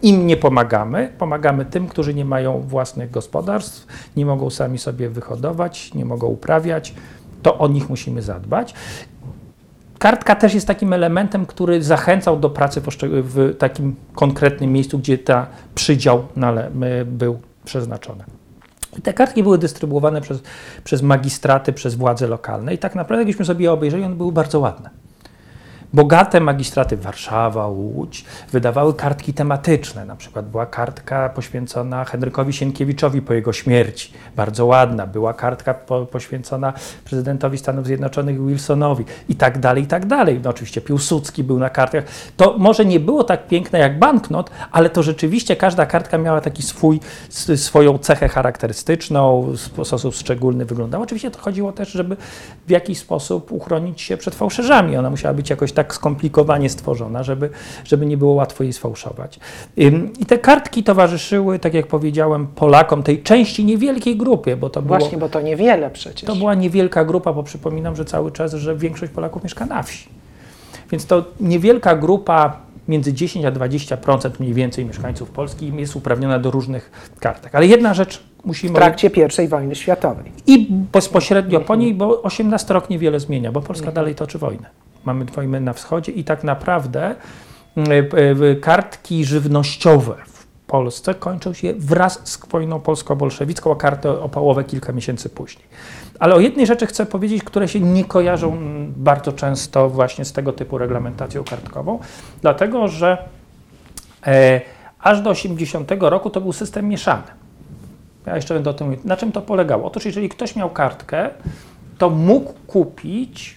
im 0.02 0.28
nie 0.28 0.38
pomagamy. 0.38 1.14
Pomagamy 1.18 1.66
tym, 1.66 1.88
którzy 1.88 2.14
nie 2.14 2.26
mają 2.26 2.62
własnych 2.62 3.12
gospodarstw, 3.12 3.88
nie 4.16 4.26
mogą 4.26 4.50
sami 4.50 4.78
sobie 4.78 5.10
wyhodować, 5.10 5.94
nie 5.94 6.06
mogą 6.06 6.28
uprawiać. 6.28 6.94
To 7.42 7.58
o 7.58 7.68
nich 7.68 7.90
musimy 7.90 8.22
zadbać. 8.22 8.74
Kartka 10.00 10.36
też 10.36 10.54
jest 10.54 10.68
takim 10.68 10.94
elementem, 10.94 11.46
który 11.46 11.84
zachęcał 11.84 12.40
do 12.40 12.50
pracy 12.50 12.82
w 13.04 13.56
takim 13.58 13.96
konkretnym 14.14 14.72
miejscu, 14.72 15.00
gdzie 15.00 15.18
ta 15.18 15.48
przydział 15.76 16.28
był 17.06 17.40
przeznaczony. 17.66 18.24
Te 19.04 19.14
kartki 19.14 19.44
były 19.44 19.58
dystrybuowane 19.58 20.22
przez, 20.22 20.42
przez 20.84 21.02
magistraty, 21.02 21.74
przez 21.74 21.96
władze 21.96 22.28
lokalne. 22.28 22.74
I 22.74 22.78
tak 22.78 22.96
naprawdę, 22.96 23.22
jakbyśmy 23.22 23.46
sobie 23.46 23.64
je 23.64 23.72
obejrzeli, 23.72 24.04
one 24.04 24.16
były 24.16 24.32
bardzo 24.32 24.60
ładne. 24.60 24.90
Bogate 25.94 26.40
magistraty 26.40 26.98
Warszawa, 26.98 27.68
Łódź 27.68 28.26
wydawały 28.52 28.94
kartki 28.94 29.34
tematyczne. 29.34 30.06
Na 30.06 30.16
przykład 30.16 30.50
była 30.50 30.66
kartka 30.66 31.30
poświęcona 31.30 32.06
Henrykowi 32.06 32.54
Sienkiewiczowi 32.54 33.22
po 33.22 33.34
jego 33.34 33.54
śmierci, 33.54 34.14
bardzo 34.36 34.66
ładna. 34.66 35.08
Była 35.08 35.34
kartka 35.34 35.74
po, 35.74 36.06
poświęcona 36.06 36.74
prezydentowi 37.06 37.58
Stanów 37.58 37.86
Zjednoczonych 37.86 38.46
Wilsonowi 38.46 39.06
i 39.30 39.36
tak 39.36 39.60
dalej, 39.60 39.84
i 39.84 39.88
tak 39.88 40.06
dalej. 40.06 40.40
No, 40.44 40.50
oczywiście 40.50 40.82
Piłsudski 40.82 41.44
był 41.44 41.60
na 41.60 41.70
kartkach. 41.70 42.04
To 42.38 42.56
może 42.58 42.86
nie 42.86 43.00
było 43.00 43.24
tak 43.24 43.48
piękne 43.48 43.80
jak 43.80 44.00
banknot, 44.00 44.50
ale 44.72 44.90
to 44.90 45.04
rzeczywiście 45.04 45.56
każda 45.56 45.86
kartka 45.86 46.18
miała 46.18 46.42
taki 46.42 46.64
swój, 46.64 47.00
swoją 47.56 47.98
cechę 47.98 48.28
charakterystyczną, 48.28 49.42
w 49.52 49.88
sposób 49.88 50.16
szczególny 50.16 50.66
wyglądała. 50.66 51.04
Oczywiście 51.04 51.32
to 51.32 51.40
chodziło 51.40 51.72
też, 51.72 51.92
żeby 51.92 52.18
w 52.68 52.70
jakiś 52.70 53.00
sposób 53.00 53.52
uchronić 53.52 54.02
się 54.02 54.18
przed 54.18 54.36
fałszerzami. 54.36 54.98
Ona 54.98 55.10
musiała 55.10 55.34
być 55.34 55.50
jakoś 55.50 55.77
tak 55.78 55.96
skomplikowanie 55.96 56.70
stworzona, 56.70 57.24
żeby, 57.24 57.50
żeby 57.84 58.06
nie 58.06 58.18
było 58.18 58.34
łatwo 58.34 58.64
jej 58.64 58.74
sfałszować. 58.74 59.40
I 60.20 60.26
te 60.26 60.38
kartki 60.38 60.84
towarzyszyły, 60.84 61.60
tak 61.60 61.74
jak 61.74 61.88
powiedziałem, 61.88 62.48
Polakom, 62.48 63.04
tej 63.04 63.24
części 63.24 63.66
niewielkiej 63.66 64.18
grupie, 64.18 64.56
bo 64.58 64.70
to 64.70 64.82
było... 64.82 65.00
Właśnie, 65.00 65.18
bo 65.18 65.30
to 65.30 65.42
niewiele 65.42 65.90
przecież. 65.90 66.28
To 66.28 66.36
była 66.36 66.56
niewielka 66.56 67.06
grupa, 67.06 67.34
bo 67.34 67.44
przypominam, 67.44 67.96
że 67.96 68.06
cały 68.06 68.32
czas, 68.32 68.54
że 68.54 68.76
większość 68.76 69.12
Polaków 69.12 69.44
mieszka 69.44 69.66
na 69.66 69.84
wsi. 69.84 70.10
Więc 70.92 71.06
to 71.06 71.26
niewielka 71.40 71.96
grupa, 71.96 72.58
między 72.88 73.14
10 73.14 73.46
a 73.46 73.52
20% 73.52 74.30
mniej 74.40 74.54
więcej 74.54 74.86
mieszkańców 74.86 75.30
Polski 75.30 75.74
jest 75.76 75.96
uprawniona 75.96 76.40
do 76.40 76.52
różnych 76.52 77.12
kartek. 77.20 77.56
Ale 77.56 77.68
jedna 77.68 77.94
rzecz 77.94 78.24
musimy... 78.46 78.74
W 78.74 78.76
trakcie 78.76 79.12
I 79.44 79.48
wojny 79.48 79.76
światowej. 79.76 80.32
I 80.48 80.68
bezpośrednio 80.70 81.60
po 81.60 81.76
niej, 81.76 81.94
bo 81.94 82.22
18 82.22 82.74
rok 82.74 82.90
niewiele 82.90 83.20
zmienia, 83.20 83.52
bo 83.52 83.62
Polska 83.62 83.88
mhm. 83.88 83.96
dalej 83.96 84.16
toczy 84.16 84.38
wojnę 84.38 84.70
mamy 85.08 85.26
wojnę 85.26 85.60
na 85.60 85.74
wschodzie 85.74 86.12
i 86.12 86.24
tak 86.24 86.44
naprawdę 86.44 87.16
mm, 87.78 87.92
e, 88.52 88.56
kartki 88.56 89.26
żywnościowe 89.26 90.16
w 90.28 90.46
Polsce 90.68 91.14
kończą 91.14 91.54
się 91.54 91.74
wraz 91.74 92.22
z 92.24 92.40
wojną 92.50 92.80
polsko-bolszewicką, 92.80 93.72
a 93.72 93.76
karty 93.76 94.10
opałowe 94.10 94.64
kilka 94.64 94.94
miesięcy 94.94 95.30
później. 95.30 95.66
Ale 96.20 96.36
o 96.36 96.40
jednej 96.40 96.68
rzeczy 96.68 96.86
chcę 96.88 97.06
powiedzieć, 97.06 97.44
które 97.44 97.68
się 97.68 97.80
nie 97.80 98.06
kojarzą 98.06 98.54
mm, 98.54 98.94
bardzo 98.98 99.34
często 99.34 99.90
właśnie 99.90 100.26
z 100.26 100.34
tego 100.34 100.54
typu 100.54 100.78
reglamentacją 100.78 101.44
kartkową, 101.44 102.00
dlatego 102.42 102.88
że 102.88 103.18
e, 104.28 104.62
aż 105.00 105.22
do 105.22 105.30
80 105.30 105.92
roku 106.00 106.30
to 106.30 106.42
był 106.42 106.54
system 106.54 106.88
mieszany. 106.88 107.24
Ja 108.26 108.36
jeszcze 108.36 108.54
będę 108.54 108.70
o 108.70 108.74
tym 108.74 108.88
mówił. 108.88 109.02
Na 109.06 109.18
czym 109.18 109.32
to 109.32 109.42
polegało? 109.42 109.86
Otóż 109.86 110.06
jeżeli 110.06 110.30
ktoś 110.30 110.56
miał 110.56 110.70
kartkę, 110.70 111.30
to 111.98 112.10
mógł 112.10 112.54
kupić 112.68 113.57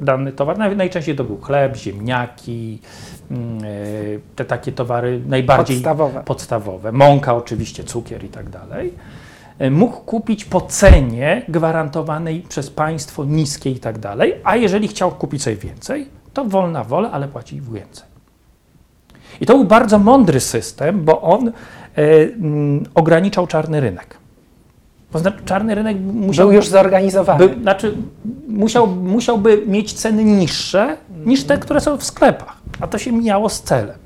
dany 0.00 0.32
towar. 0.32 0.58
Najczęściej 0.76 1.16
to 1.16 1.24
był 1.24 1.40
chleb, 1.40 1.76
ziemniaki, 1.76 2.80
mm, 3.30 3.58
e, 3.58 3.66
te 4.36 4.44
takie 4.44 4.72
towary 4.72 5.20
najbardziej 5.26 5.76
podstawowe. 5.76 6.22
podstawowe. 6.24 6.92
Mąka 6.92 7.34
oczywiście, 7.34 7.84
cukier 7.84 8.24
i 8.24 8.28
tak 8.28 8.50
dalej. 8.50 8.94
E, 9.58 9.70
mógł 9.70 9.96
kupić 9.96 10.44
po 10.44 10.60
cenie 10.60 11.42
gwarantowanej 11.48 12.40
przez 12.40 12.70
państwo 12.70 13.24
niskiej 13.24 13.76
i 13.76 13.80
tak 13.80 13.98
dalej, 13.98 14.34
a 14.44 14.56
jeżeli 14.56 14.88
chciał 14.88 15.10
kupić 15.10 15.42
sobie 15.42 15.56
więcej, 15.56 16.08
to 16.32 16.44
wolna 16.44 16.84
wola, 16.84 17.10
ale 17.10 17.28
płaci 17.28 17.60
więcej. 17.60 18.08
I 19.40 19.46
to 19.46 19.54
był 19.54 19.64
bardzo 19.64 19.98
mądry 19.98 20.40
system, 20.40 21.04
bo 21.04 21.20
on 21.20 21.48
e, 21.48 21.52
mm, 21.96 22.84
ograniczał 22.94 23.46
czarny 23.46 23.80
rynek. 23.80 24.17
Bo 25.12 25.18
znaczy, 25.18 25.38
czarny 25.44 25.74
rynek 25.74 25.96
musiał. 26.00 26.46
Był 26.46 26.56
już 26.56 26.68
zorganizowany. 26.68 27.48
By, 27.48 27.62
znaczy, 27.62 27.94
musiał, 28.48 28.86
musiałby 28.86 29.62
mieć 29.66 29.92
ceny 29.92 30.24
niższe 30.24 30.96
niż 31.26 31.44
te, 31.44 31.58
które 31.58 31.80
są 31.80 31.96
w 31.96 32.04
sklepach, 32.04 32.56
a 32.80 32.86
to 32.86 32.98
się 32.98 33.12
mijało 33.12 33.48
z 33.48 33.62
celem. 33.62 33.96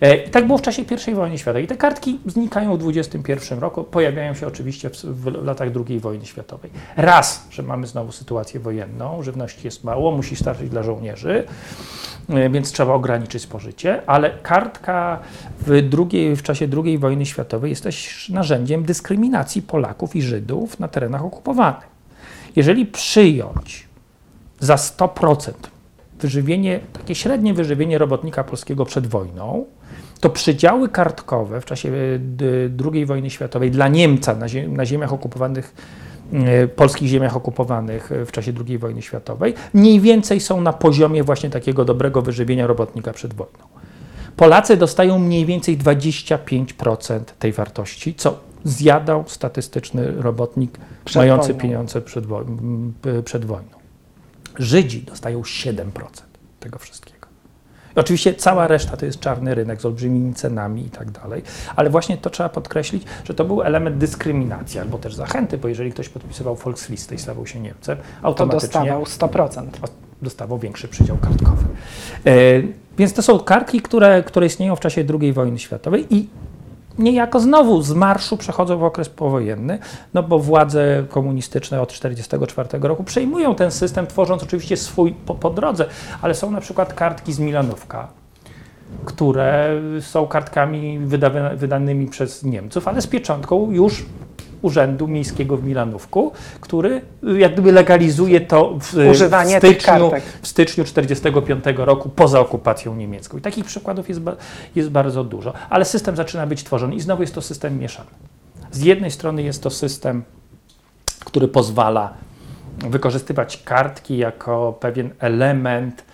E, 0.00 0.16
I 0.16 0.30
tak 0.30 0.46
było 0.46 0.58
w 0.58 0.62
czasie 0.62 0.82
I 1.08 1.14
wojny 1.14 1.38
światowej. 1.38 1.64
I 1.64 1.66
te 1.66 1.76
kartki 1.76 2.18
znikają 2.26 2.74
w 2.74 2.78
21 2.78 3.58
roku, 3.58 3.84
pojawiają 3.84 4.34
się 4.34 4.46
oczywiście 4.46 4.90
w, 4.90 4.94
w, 4.94 5.44
latach 5.44 5.68
II 5.88 6.00
wojny 6.00 6.26
światowej. 6.26 6.70
Raz, 6.96 7.46
że 7.50 7.62
mamy 7.62 7.86
znowu 7.86 8.12
sytuację 8.12 8.60
wojenną, 8.60 9.22
żywności 9.22 9.60
jest 9.64 9.84
mało, 9.84 10.12
musi 10.12 10.36
starczyć 10.36 10.70
dla 10.70 10.82
żołnierzy. 10.82 11.44
E, 12.28 12.50
więc 12.50 12.72
trzeba 12.72 12.92
ograniczyć 12.92 13.42
spożycie, 13.42 14.02
ale 14.06 14.30
kartka 14.30 15.20
w, 15.58 15.88
drugiej, 15.88 16.36
w 16.36 16.42
czasie 16.42 16.68
II 16.84 16.98
wojny 16.98 17.26
światowej 17.26 17.70
jest 17.70 17.82
też 17.82 18.28
narzędziem 18.28 18.84
dyskryminacji 18.84 19.62
Polaków 19.62 20.16
i 20.16 20.22
Żydów 20.22 20.80
na 20.80 20.88
terenach 20.88 21.24
okupowanych. 21.24 21.98
Jeżeli 22.56 22.86
przyjąć 22.86 23.88
za 24.60 24.74
100% 24.74 25.52
wyżywienie, 26.20 26.80
takie 26.92 27.14
średnie 27.14 27.54
wyżywienie 27.54 27.98
robotnika 27.98 28.44
polskiego 28.44 28.84
przed 28.84 29.06
wojną, 29.06 29.66
to 30.20 30.30
przydziały 30.30 30.88
kartkowe 30.88 31.60
w 31.60 31.64
czasie 31.64 31.88
e, 31.88 32.92
II 32.92 33.06
wojny 33.06 33.30
światowej 33.30 33.70
dla 33.70 33.88
Niemca 33.88 34.34
na, 34.34 34.48
ziem, 34.48 34.76
na 34.76 34.86
ziemiach 34.86 35.12
okupowanych 35.12 35.74
E, 36.32 36.68
polskich 36.68 37.08
ziemiach 37.08 37.36
okupowanych 37.36 38.12
e, 38.12 38.26
w 38.26 38.32
czasie 38.32 38.52
II 38.66 38.78
wojny 38.78 39.02
światowej, 39.02 39.54
mniej 39.74 40.00
więcej 40.00 40.40
są 40.40 40.60
na 40.60 40.72
poziomie 40.72 41.24
właśnie 41.24 41.50
takiego 41.50 41.84
dobrego 41.84 42.22
wyżywienia 42.22 42.66
robotnika 42.66 43.12
przed 43.12 43.34
wojną. 43.34 43.64
Polacy 44.36 44.76
dostają 44.76 45.18
mniej 45.18 45.46
więcej 45.46 45.78
25% 45.78 47.20
tej 47.38 47.52
wartości, 47.52 48.14
co 48.14 48.38
zjadał 48.64 49.24
statystyczny 49.26 50.12
robotnik 50.12 50.78
przed 51.04 51.16
mający 51.16 51.48
wojną. 51.48 51.60
pieniądze 51.60 52.00
przed, 52.00 52.24
przed 53.24 53.44
wojną. 53.44 53.78
Żydzi 54.58 55.02
dostają 55.02 55.40
7% 55.40 55.84
tego 56.60 56.78
wszystkiego. 56.78 57.17
Oczywiście 57.98 58.34
cała 58.34 58.66
reszta 58.66 58.96
to 58.96 59.06
jest 59.06 59.20
czarny 59.20 59.54
rynek 59.54 59.80
z 59.80 59.86
olbrzymimi 59.86 60.34
cenami 60.34 60.86
i 60.86 60.90
tak 60.90 61.10
dalej, 61.10 61.42
ale 61.76 61.90
właśnie 61.90 62.18
to 62.18 62.30
trzeba 62.30 62.48
podkreślić, 62.48 63.02
że 63.24 63.34
to 63.34 63.44
był 63.44 63.62
element 63.62 63.98
dyskryminacji 63.98 64.80
albo 64.80 64.98
też 64.98 65.14
zachęty, 65.14 65.58
bo 65.58 65.68
jeżeli 65.68 65.92
ktoś 65.92 66.08
podpisywał 66.08 66.56
Volkslistę 66.56 67.14
i 67.14 67.18
stawał 67.18 67.46
się 67.46 67.60
Niemcem, 67.60 67.96
To 67.98 68.26
automatycznie 68.26 68.68
dostawał 68.68 69.02
100%. 69.02 69.66
dostawał 70.22 70.58
większy 70.58 70.88
przydział 70.88 71.16
kartkowy. 71.16 71.64
E, 72.26 72.32
więc 72.98 73.12
to 73.12 73.22
są 73.22 73.38
kartki, 73.38 73.80
które, 73.80 74.22
które 74.22 74.46
istnieją 74.46 74.76
w 74.76 74.80
czasie 74.80 75.04
II 75.20 75.32
wojny 75.32 75.58
światowej 75.58 76.06
i 76.10 76.28
niejako 76.98 77.40
znowu 77.40 77.82
z 77.82 77.92
marszu 77.92 78.36
przechodzą 78.36 78.78
w 78.78 78.84
okres 78.84 79.08
powojenny, 79.08 79.78
no 80.14 80.22
bo 80.22 80.38
władze 80.38 81.04
komunistyczne 81.08 81.80
od 81.80 81.88
1944 81.88 82.88
roku 82.88 83.04
przejmują 83.04 83.54
ten 83.54 83.70
system, 83.70 84.06
tworząc 84.06 84.42
oczywiście 84.42 84.76
swój 84.76 85.12
po, 85.12 85.34
po 85.34 85.50
drodze, 85.50 85.86
ale 86.22 86.34
są 86.34 86.50
na 86.50 86.60
przykład 86.60 86.94
kartki 86.94 87.32
z 87.32 87.38
Milanówka, 87.38 88.08
które 89.04 89.68
są 90.00 90.26
kartkami 90.26 90.98
wydawa- 91.00 91.56
wydanymi 91.56 92.06
przez 92.06 92.44
Niemców, 92.44 92.88
ale 92.88 93.02
z 93.02 93.06
pieczątką 93.06 93.70
już 93.70 94.04
Urzędu 94.62 95.08
Miejskiego 95.08 95.56
w 95.56 95.64
Milanówku, 95.64 96.32
który 96.60 97.00
jak 97.38 97.52
gdyby 97.52 97.72
legalizuje 97.72 98.40
to 98.40 98.78
w, 98.80 98.94
Używanie 99.10 99.56
w 99.56 99.58
styczniu, 99.58 100.10
w 100.42 100.48
styczniu 100.48 100.84
1945 100.84 101.64
roku 101.76 102.08
poza 102.08 102.40
okupacją 102.40 102.96
niemiecką. 102.96 103.38
I 103.38 103.40
takich 103.40 103.64
przykładów 103.64 104.08
jest, 104.08 104.20
jest 104.74 104.90
bardzo 104.90 105.24
dużo, 105.24 105.52
ale 105.70 105.84
system 105.84 106.16
zaczyna 106.16 106.46
być 106.46 106.64
tworzony 106.64 106.94
i 106.94 107.00
znowu 107.00 107.22
jest 107.22 107.34
to 107.34 107.42
system 107.42 107.78
mieszany. 107.78 108.10
Z 108.70 108.82
jednej 108.82 109.10
strony 109.10 109.42
jest 109.42 109.62
to 109.62 109.70
system, 109.70 110.22
który 111.24 111.48
pozwala 111.48 112.14
wykorzystywać 112.78 113.62
kartki 113.62 114.18
jako 114.18 114.72
pewien 114.80 115.10
element 115.18 116.04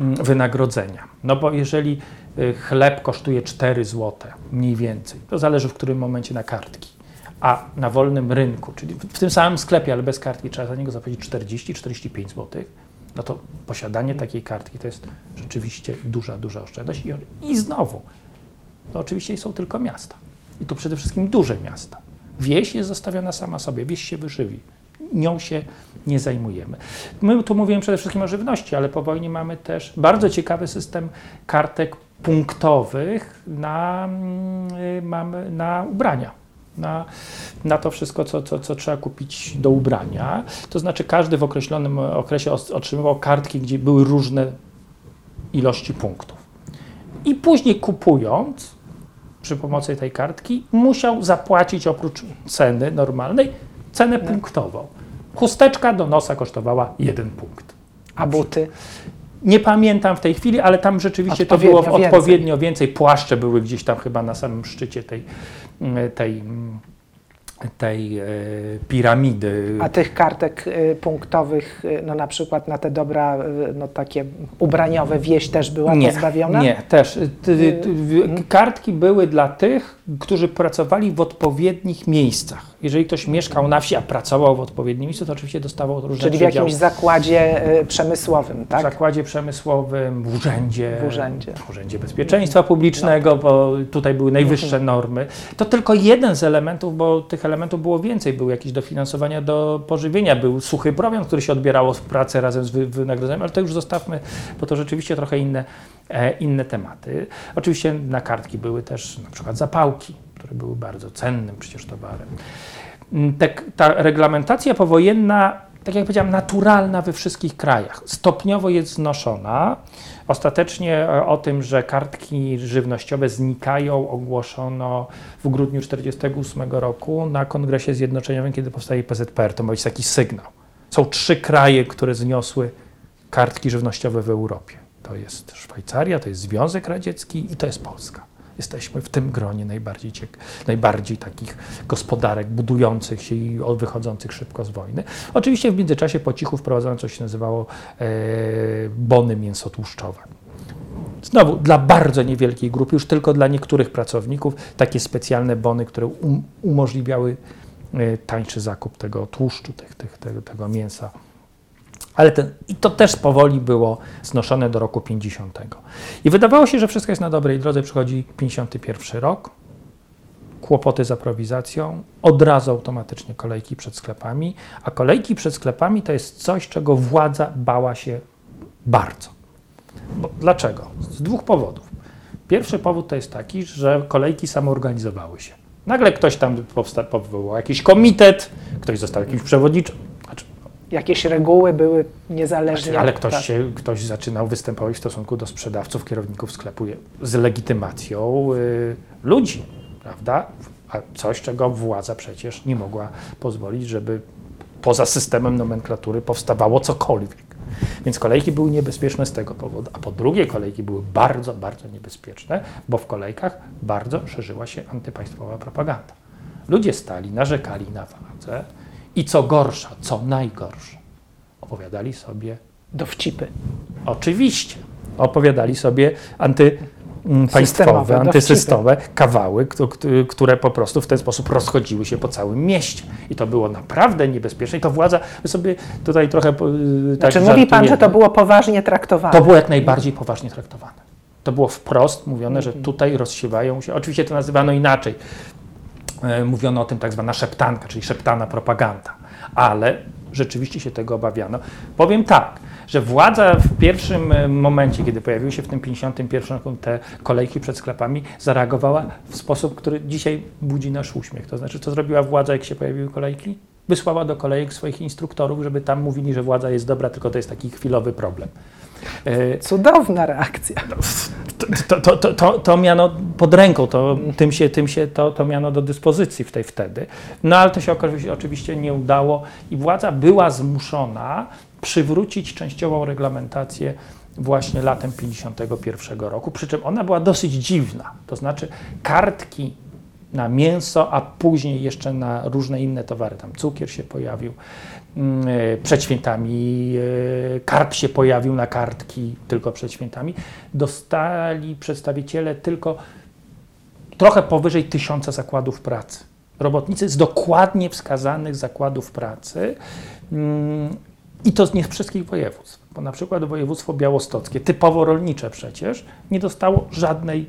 mm, 0.00 0.14
wynagrodzenia. 0.14 1.04
No 1.24 1.36
bo 1.36 1.50
jeżeli 1.50 1.98
y, 2.38 2.54
chleb 2.54 3.02
kosztuje 3.02 3.42
4 3.42 3.84
zł 3.84 4.12
mniej 4.52 4.76
więcej, 4.76 5.20
to 5.30 5.38
zależy 5.38 5.68
w 5.68 5.74
którym 5.74 5.98
momencie 5.98 6.34
na 6.34 6.42
kartki, 6.42 6.88
a 7.42 7.64
na 7.76 7.90
wolnym 7.90 8.32
rynku, 8.32 8.72
czyli 8.72 8.94
w 8.94 9.18
tym 9.18 9.30
samym 9.30 9.58
sklepie, 9.58 9.92
ale 9.92 10.02
bez 10.02 10.18
kartki 10.18 10.50
trzeba 10.50 10.68
za 10.68 10.74
niego 10.74 10.92
zapłacić 10.92 11.20
40-45 11.20 12.28
zł, 12.28 12.64
no 13.16 13.22
to 13.22 13.38
posiadanie 13.66 14.14
takiej 14.14 14.42
kartki 14.42 14.78
to 14.78 14.86
jest 14.86 15.06
rzeczywiście 15.36 15.94
duża, 16.04 16.38
duża 16.38 16.62
oszczędność. 16.62 17.02
I, 17.06 17.50
I 17.50 17.58
znowu, 17.58 18.02
to 18.92 18.98
oczywiście 18.98 19.36
są 19.36 19.52
tylko 19.52 19.78
miasta. 19.78 20.16
I 20.60 20.66
to 20.66 20.74
przede 20.74 20.96
wszystkim 20.96 21.28
duże 21.28 21.56
miasta. 21.64 21.98
Wieś 22.40 22.74
jest 22.74 22.88
zostawiona 22.88 23.32
sama 23.32 23.58
sobie, 23.58 23.86
wieś 23.86 24.04
się 24.04 24.16
wyżywi. 24.16 24.60
Nią 25.12 25.38
się 25.38 25.62
nie 26.06 26.20
zajmujemy. 26.20 26.76
My 27.22 27.42
tu 27.42 27.54
mówimy 27.54 27.80
przede 27.80 27.98
wszystkim 27.98 28.22
o 28.22 28.28
żywności, 28.28 28.76
ale 28.76 28.88
po 28.88 29.02
wojnie 29.02 29.30
mamy 29.30 29.56
też 29.56 29.92
bardzo 29.96 30.30
ciekawy 30.30 30.66
system 30.66 31.08
kartek 31.46 31.96
punktowych 32.22 33.42
na, 33.46 34.04
mm, 34.04 34.74
y, 34.98 35.02
mamy 35.02 35.50
na 35.50 35.86
ubrania. 35.90 36.41
Na, 36.78 37.04
na 37.64 37.78
to 37.78 37.90
wszystko, 37.90 38.24
co, 38.24 38.42
co, 38.42 38.58
co 38.58 38.74
trzeba 38.74 38.96
kupić 38.96 39.56
do 39.56 39.70
ubrania. 39.70 40.44
To 40.70 40.78
znaczy, 40.78 41.04
każdy 41.04 41.36
w 41.36 41.42
określonym 41.42 41.98
okresie 41.98 42.52
otrzymywał 42.52 43.18
kartki, 43.18 43.60
gdzie 43.60 43.78
były 43.78 44.04
różne 44.04 44.52
ilości 45.52 45.94
punktów. 45.94 46.38
I 47.24 47.34
później 47.34 47.80
kupując, 47.80 48.70
przy 49.42 49.56
pomocy 49.56 49.96
tej 49.96 50.10
kartki, 50.10 50.66
musiał 50.72 51.22
zapłacić 51.22 51.86
oprócz 51.86 52.22
ceny 52.46 52.90
normalnej, 52.90 53.52
cenę 53.92 54.18
punktową. 54.18 54.86
Chusteczka 55.34 55.92
do 55.92 56.06
nosa 56.06 56.36
kosztowała 56.36 56.94
jeden 56.98 57.30
punkt. 57.30 57.74
A 58.14 58.26
buty? 58.26 58.68
Nie 59.44 59.60
pamiętam 59.60 60.16
w 60.16 60.20
tej 60.20 60.34
chwili, 60.34 60.60
ale 60.60 60.78
tam 60.78 61.00
rzeczywiście 61.00 61.46
to 61.46 61.58
było 61.58 61.80
Odpowiednio 61.80 62.08
w 62.10 62.14
odpowiednio 62.14 62.58
więcej. 62.58 62.88
Płaszcze 62.88 63.36
były 63.36 63.60
gdzieś 63.60 63.84
tam 63.84 63.96
chyba 63.96 64.22
na 64.22 64.34
samym 64.34 64.64
szczycie 64.64 65.02
tej, 65.02 65.22
mm, 65.80 66.10
tej, 66.10 66.38
mm, 66.38 66.78
tej 67.78 68.18
e, 68.18 68.24
piramidy. 68.88 69.78
A 69.80 69.88
tych 69.88 70.14
kartek 70.14 70.66
y, 70.66 70.96
punktowych, 71.00 71.84
y, 71.84 72.02
no 72.06 72.14
na 72.14 72.26
przykład 72.26 72.68
na 72.68 72.78
te 72.78 72.90
dobra, 72.90 73.38
no 73.74 73.88
takie 73.88 74.24
ubraniowe, 74.58 75.18
wieś 75.18 75.48
też 75.48 75.70
była 75.70 75.92
pozbawiona? 76.06 76.62
Nie, 76.62 76.74
też. 76.88 77.18
Kartki 78.48 78.92
były 78.92 79.26
dla 79.26 79.48
tych, 79.48 80.01
którzy 80.20 80.48
pracowali 80.48 81.12
w 81.12 81.20
odpowiednich 81.20 82.06
miejscach. 82.06 82.66
Jeżeli 82.82 83.04
ktoś 83.04 83.26
mieszkał 83.26 83.68
na 83.68 83.80
wsi, 83.80 83.96
a 83.96 84.02
pracował 84.02 84.56
w 84.56 84.60
odpowiednim 84.60 85.06
miejscu, 85.06 85.26
to 85.26 85.32
oczywiście 85.32 85.60
dostawał 85.60 86.00
różne 86.00 86.24
Czyli 86.24 86.38
w 86.38 86.40
jakimś 86.40 86.74
zakładzie 86.74 87.68
y, 87.80 87.86
przemysłowym, 87.86 88.64
W 88.64 88.68
tak? 88.68 88.82
zakładzie 88.82 89.22
przemysłowym, 89.24 90.22
w 90.22 90.34
urzędzie, 90.34 90.96
W 91.04 91.06
urzędzie. 91.08 91.52
w 91.54 91.70
urzędzie 91.70 91.98
Bezpieczeństwa 91.98 92.62
Publicznego, 92.62 93.36
bo 93.36 93.72
tutaj 93.90 94.14
były 94.14 94.32
najwyższe 94.32 94.80
normy. 94.80 95.26
To 95.56 95.64
tylko 95.64 95.94
jeden 95.94 96.36
z 96.36 96.42
elementów, 96.42 96.96
bo 96.96 97.20
tych 97.20 97.44
elementów 97.44 97.82
było 97.82 97.98
więcej. 97.98 98.32
Były 98.32 98.50
jakieś 98.52 98.72
dofinansowania 98.72 99.42
do 99.42 99.84
pożywienia, 99.86 100.36
był 100.36 100.60
suchy 100.60 100.92
prowiant, 100.92 101.26
który 101.26 101.42
się 101.42 101.52
odbierało 101.52 101.94
z 101.94 102.00
pracy 102.00 102.40
razem 102.40 102.64
z 102.64 102.70
wy- 102.70 102.86
wynagrodzeniem, 102.86 103.42
ale 103.42 103.50
to 103.50 103.60
już 103.60 103.72
zostawmy, 103.72 104.20
bo 104.60 104.66
to 104.66 104.76
rzeczywiście 104.76 105.16
trochę 105.16 105.38
inne, 105.38 105.64
e, 106.10 106.30
inne 106.38 106.64
tematy. 106.64 107.26
Oczywiście 107.56 107.94
na 107.94 108.20
kartki 108.20 108.58
były 108.58 108.82
też 108.82 109.18
na 109.18 109.30
przykład 109.30 109.56
zapałki, 109.56 109.91
które 109.92 110.54
były 110.54 110.76
bardzo 110.76 111.10
cennym 111.10 111.56
przecież 111.58 111.86
towarem. 111.86 112.28
Mm, 113.12 113.36
ta 113.76 113.88
reglamentacja 113.88 114.74
powojenna, 114.74 115.60
tak 115.84 115.94
jak 115.94 116.04
powiedziałem, 116.04 116.30
naturalna 116.30 117.02
we 117.02 117.12
wszystkich 117.12 117.56
krajach. 117.56 118.02
Stopniowo 118.06 118.68
jest 118.68 118.92
znoszona. 118.92 119.76
Ostatecznie 120.28 121.08
e, 121.08 121.26
o 121.26 121.36
tym, 121.36 121.62
że 121.62 121.82
kartki 121.82 122.58
żywnościowe 122.58 123.28
znikają, 123.28 124.10
ogłoszono 124.10 125.06
w 125.44 125.48
grudniu 125.48 125.80
1948 125.80 126.72
roku 126.72 127.26
na 127.26 127.44
Kongresie 127.44 127.94
Zjednoczeniowym, 127.94 128.52
kiedy 128.52 128.70
powstaje 128.70 129.04
PZPR. 129.04 129.54
To 129.54 129.62
ma 129.62 129.70
być 129.70 129.82
taki 129.82 130.02
sygnał. 130.02 130.46
Są 130.90 131.04
trzy 131.04 131.36
kraje, 131.36 131.84
które 131.84 132.14
zniosły 132.14 132.70
kartki 133.30 133.70
żywnościowe 133.70 134.22
w 134.22 134.30
Europie. 134.30 134.74
To 135.02 135.14
jest 135.16 135.52
Szwajcaria, 135.54 136.18
to 136.18 136.28
jest 136.28 136.40
Związek 136.40 136.88
Radziecki 136.88 137.52
i 137.52 137.56
to 137.56 137.66
jest 137.66 137.84
Polska. 137.84 138.31
Jesteśmy 138.58 139.00
w 139.00 139.08
tym 139.08 139.30
gronie 139.30 139.64
najbardziej, 139.64 140.12
najbardziej 140.66 141.16
takich 141.16 141.56
gospodarek 141.88 142.46
budujących 142.46 143.22
się 143.22 143.34
i 143.34 143.58
wychodzących 143.76 144.32
szybko 144.32 144.64
z 144.64 144.70
wojny. 144.70 145.04
Oczywiście 145.34 145.72
w 145.72 145.76
międzyczasie 145.76 146.20
po 146.20 146.32
cichu 146.32 146.56
wprowadzono 146.56 146.96
coś 146.96 147.18
się 147.18 147.24
nazywało 147.24 147.66
e, 148.00 148.06
bony 148.96 149.36
mięsotłuszczowe. 149.36 150.18
Znowu, 151.22 151.56
dla 151.56 151.78
bardzo 151.78 152.22
niewielkiej 152.22 152.70
grupy, 152.70 152.96
już 152.96 153.06
tylko 153.06 153.32
dla 153.32 153.48
niektórych 153.48 153.90
pracowników, 153.90 154.54
takie 154.76 155.00
specjalne 155.00 155.56
bony, 155.56 155.84
które 155.84 156.06
um, 156.06 156.42
umożliwiały 156.62 157.36
e, 157.94 158.18
tańszy 158.18 158.60
zakup 158.60 158.96
tego 158.96 159.26
tłuszczu, 159.26 159.72
tych, 159.72 159.94
tych, 159.94 160.18
tego, 160.18 160.42
tego 160.42 160.68
mięsa. 160.68 161.10
Ale 162.14 162.30
ten, 162.32 162.54
i 162.68 162.74
to 162.74 162.90
też 162.90 163.16
powoli 163.16 163.60
było 163.60 163.98
znoszone 164.22 164.70
do 164.70 164.78
roku 164.78 165.00
50. 165.00 165.58
I 166.24 166.30
wydawało 166.30 166.66
się, 166.66 166.78
że 166.78 166.88
wszystko 166.88 167.12
jest 167.12 167.20
na 167.20 167.30
dobrej 167.30 167.58
drodze. 167.58 167.82
Przychodzi 167.82 168.24
51 168.36 169.20
rok, 169.20 169.50
kłopoty 170.60 171.04
z 171.04 171.10
aprowizacją, 171.10 172.02
od 172.22 172.42
razu 172.42 172.70
automatycznie 172.70 173.34
kolejki 173.34 173.76
przed 173.76 173.96
sklepami, 173.96 174.54
a 174.82 174.90
kolejki 174.90 175.34
przed 175.34 175.54
sklepami 175.54 176.02
to 176.02 176.12
jest 176.12 176.42
coś, 176.42 176.68
czego 176.68 176.96
władza 176.96 177.52
bała 177.56 177.94
się 177.94 178.20
bardzo. 178.86 179.28
Bo, 180.16 180.30
dlaczego? 180.40 180.86
Z 181.00 181.22
dwóch 181.22 181.44
powodów. 181.44 181.88
Pierwszy 182.48 182.78
powód 182.78 183.08
to 183.08 183.16
jest 183.16 183.32
taki, 183.32 183.62
że 183.62 184.02
kolejki 184.08 184.46
samoorganizowały 184.46 185.40
się. 185.40 185.54
Nagle 185.86 186.12
ktoś 186.12 186.36
tam 186.36 186.56
powsta- 186.56 187.04
powołał 187.04 187.56
jakiś 187.56 187.82
komitet, 187.82 188.50
ktoś 188.80 188.98
został 188.98 189.22
jakimś 189.22 189.42
przewodniczącym. 189.42 190.11
Jakieś 190.92 191.24
reguły 191.24 191.72
były 191.72 192.04
niezależnie. 192.30 192.98
ale 192.98 193.12
ktoś, 193.12 193.32
tak. 193.32 193.42
się, 193.42 193.70
ktoś 193.74 194.04
zaczynał 194.04 194.46
występować 194.46 194.94
w 194.94 194.98
stosunku 194.98 195.36
do 195.36 195.46
sprzedawców, 195.46 196.04
kierowników 196.04 196.52
sklepu 196.52 196.86
z 197.22 197.34
legitymacją 197.34 198.48
y, 198.54 198.96
ludzi, 199.22 199.64
prawda? 200.02 200.46
A 200.88 200.98
coś, 201.14 201.40
czego 201.40 201.70
władza 201.70 202.14
przecież 202.14 202.64
nie 202.64 202.76
mogła 202.76 203.08
pozwolić, 203.40 203.88
żeby 203.88 204.20
poza 204.82 205.06
systemem 205.06 205.56
nomenklatury 205.56 206.20
powstawało 206.20 206.80
cokolwiek. 206.80 207.36
Więc 208.04 208.18
kolejki 208.18 208.52
były 208.52 208.70
niebezpieczne 208.70 209.26
z 209.26 209.32
tego 209.32 209.54
powodu. 209.54 209.90
A 209.92 209.98
po 209.98 210.12
drugie, 210.12 210.46
kolejki 210.46 210.82
były 210.82 211.02
bardzo, 211.14 211.54
bardzo 211.54 211.88
niebezpieczne, 211.88 212.64
bo 212.88 212.98
w 212.98 213.06
kolejkach 213.06 213.58
bardzo 213.82 214.26
szerzyła 214.26 214.66
się 214.66 214.82
antypaństwowa 214.92 215.58
propaganda. 215.58 216.12
Ludzie 216.68 216.92
stali, 216.92 217.30
narzekali 217.30 217.86
na 217.90 218.06
władzę 218.06 218.64
i 219.16 219.24
co 219.24 219.42
gorsza, 219.42 219.88
co 220.00 220.20
najgorsze, 220.26 220.96
opowiadali 221.60 222.12
sobie 222.12 222.56
Dowcipy. 222.92 223.46
Oczywiście. 224.06 224.76
Opowiadali 225.18 225.76
sobie 225.76 226.10
anty, 226.38 226.78
mm, 227.26 227.48
państwowe, 227.48 227.66
Systemowe, 227.66 228.20
antysystemowe 228.20 228.96
kawały, 229.14 229.66
któ- 229.66 229.88
któ- 229.88 230.26
które 230.28 230.56
po 230.56 230.70
prostu 230.70 231.00
w 231.00 231.06
ten 231.06 231.18
sposób 231.18 231.48
rozchodziły 231.48 232.04
się 232.04 232.18
po 232.18 232.28
całym 232.28 232.66
mieście. 232.66 233.02
I 233.30 233.34
to 233.34 233.46
było 233.46 233.68
naprawdę 233.68 234.28
niebezpieczne. 234.28 234.78
I 234.78 234.80
to 234.80 234.90
władza, 234.90 235.20
sobie 235.46 235.74
tutaj 236.04 236.28
trochę 236.28 236.52
po- 236.52 236.66
tak 237.20 237.32
Czy 237.32 237.40
mówi 237.40 237.66
pan, 237.66 237.88
że 237.88 237.98
to 237.98 238.08
było 238.08 238.30
poważnie 238.30 238.82
traktowane? 238.82 239.32
To 239.32 239.42
było 239.44 239.56
jak 239.56 239.68
najbardziej 239.68 240.12
poważnie 240.12 240.50
traktowane. 240.50 241.12
To 241.44 241.52
było 241.52 241.68
wprost 241.68 242.26
mówione, 242.26 242.62
że 242.62 242.72
tutaj 242.72 243.16
rozsiewają 243.16 243.80
się. 243.80 243.94
Oczywiście 243.94 244.24
to 244.24 244.34
nazywano 244.34 244.72
inaczej. 244.72 245.14
E, 246.22 246.44
Mówiono 246.44 246.80
o 246.80 246.84
tym 246.84 246.98
tak 246.98 247.12
zwana 247.12 247.32
szeptanka, 247.32 247.88
czyli 247.88 248.02
szeptana 248.02 248.46
propaganda, 248.46 249.14
ale 249.54 249.96
rzeczywiście 250.32 250.80
się 250.80 250.90
tego 250.90 251.14
obawiano. 251.14 251.58
Powiem 251.96 252.24
tak, 252.24 252.60
że 252.86 253.00
władza 253.00 253.54
w 253.54 253.78
pierwszym 253.78 254.32
e, 254.32 254.48
momencie, 254.48 255.04
kiedy 255.04 255.20
pojawiły 255.20 255.52
się 255.52 255.62
w 255.62 255.68
tym 255.68 255.80
51 255.80 256.58
roku 256.58 256.76
te 256.80 256.98
kolejki 257.22 257.60
przed 257.60 257.76
sklepami, 257.76 258.22
zareagowała 258.38 259.06
w 259.28 259.36
sposób, 259.36 259.74
który 259.74 260.00
dzisiaj 260.00 260.42
budzi 260.62 260.90
nasz 260.90 261.16
uśmiech. 261.16 261.46
To 261.46 261.58
znaczy, 261.58 261.80
co 261.80 261.90
zrobiła 261.90 262.22
władza, 262.22 262.52
jak 262.52 262.64
się 262.64 262.74
pojawiły 262.74 263.08
kolejki? 263.08 263.58
Wysłała 263.88 264.24
do 264.24 264.36
kolejek 264.36 264.72
swoich 264.72 265.00
instruktorów, 265.00 265.62
żeby 265.62 265.80
tam 265.80 266.02
mówili, 266.02 266.34
że 266.34 266.42
władza 266.42 266.70
jest 266.70 266.86
dobra, 266.86 267.10
tylko 267.10 267.30
to 267.30 267.38
jest 267.38 267.48
taki 267.48 267.70
chwilowy 267.70 268.12
problem. 268.12 268.48
E, 269.24 269.58
Cudowna 269.58 270.26
reakcja. 270.26 270.76
To, 271.88 272.00
to, 272.00 272.16
to, 272.16 272.34
to, 272.34 272.58
to 272.58 272.76
miano 272.76 273.10
pod 273.36 273.54
ręką, 273.54 273.86
to, 273.86 274.18
tym 274.36 274.52
się, 274.52 274.70
tym 274.70 274.88
się 274.88 275.06
to, 275.06 275.30
to 275.30 275.44
miano 275.44 275.70
do 275.70 275.82
dyspozycji 275.82 276.44
w 276.44 276.52
tej 276.52 276.64
wtedy. 276.64 277.06
No 277.42 277.56
ale 277.56 277.70
to 277.70 277.80
się 277.80 277.96
oczywiście 278.32 278.76
nie 278.76 278.92
udało 278.92 279.42
i 279.70 279.76
władza 279.76 280.12
była 280.12 280.50
zmuszona 280.50 281.46
przywrócić 281.80 282.54
częściową 282.54 283.04
reglamentację 283.04 283.94
właśnie 284.36 284.82
latem 284.82 285.12
51 285.12 286.20
roku, 286.20 286.50
przy 286.50 286.66
czym 286.68 286.80
ona 286.84 287.04
była 287.04 287.20
dosyć 287.20 287.52
dziwna. 287.52 288.12
To 288.26 288.36
znaczy 288.36 288.68
kartki 289.02 289.74
na 290.32 290.48
mięso, 290.48 291.12
a 291.12 291.20
później 291.20 291.82
jeszcze 291.82 292.12
na 292.12 292.48
różne 292.48 292.82
inne 292.82 293.04
towary, 293.04 293.36
tam 293.36 293.52
cukier 293.56 293.90
się 293.90 294.02
pojawił, 294.02 294.52
przed 295.82 296.02
świętami 296.02 296.94
e, 297.56 297.60
karp 297.60 297.94
się 297.94 298.08
pojawił 298.08 298.54
na 298.54 298.66
kartki 298.66 299.34
tylko 299.48 299.72
przed 299.72 299.92
świętami, 299.92 300.34
dostali 300.74 301.76
przedstawiciele 301.76 302.54
tylko 302.54 302.96
trochę 304.18 304.42
powyżej 304.42 304.84
tysiąca 304.84 305.32
zakładów 305.32 305.80
pracy. 305.80 306.24
Robotnicy 306.60 307.08
z 307.08 307.16
dokładnie 307.16 307.90
wskazanych 307.90 308.56
zakładów 308.56 309.10
pracy 309.10 309.74
mm, 310.32 310.96
i 311.44 311.52
to 311.52 311.66
z 311.66 311.74
nie 311.74 311.84
wszystkich 311.84 312.24
województw, 312.26 312.80
bo 312.92 313.00
na 313.00 313.12
przykład 313.12 313.44
województwo 313.44 313.92
białostockie, 313.92 314.60
typowo 314.60 315.04
rolnicze 315.04 315.50
przecież, 315.50 316.04
nie 316.30 316.40
dostało 316.40 316.88
żadnej, 316.90 317.46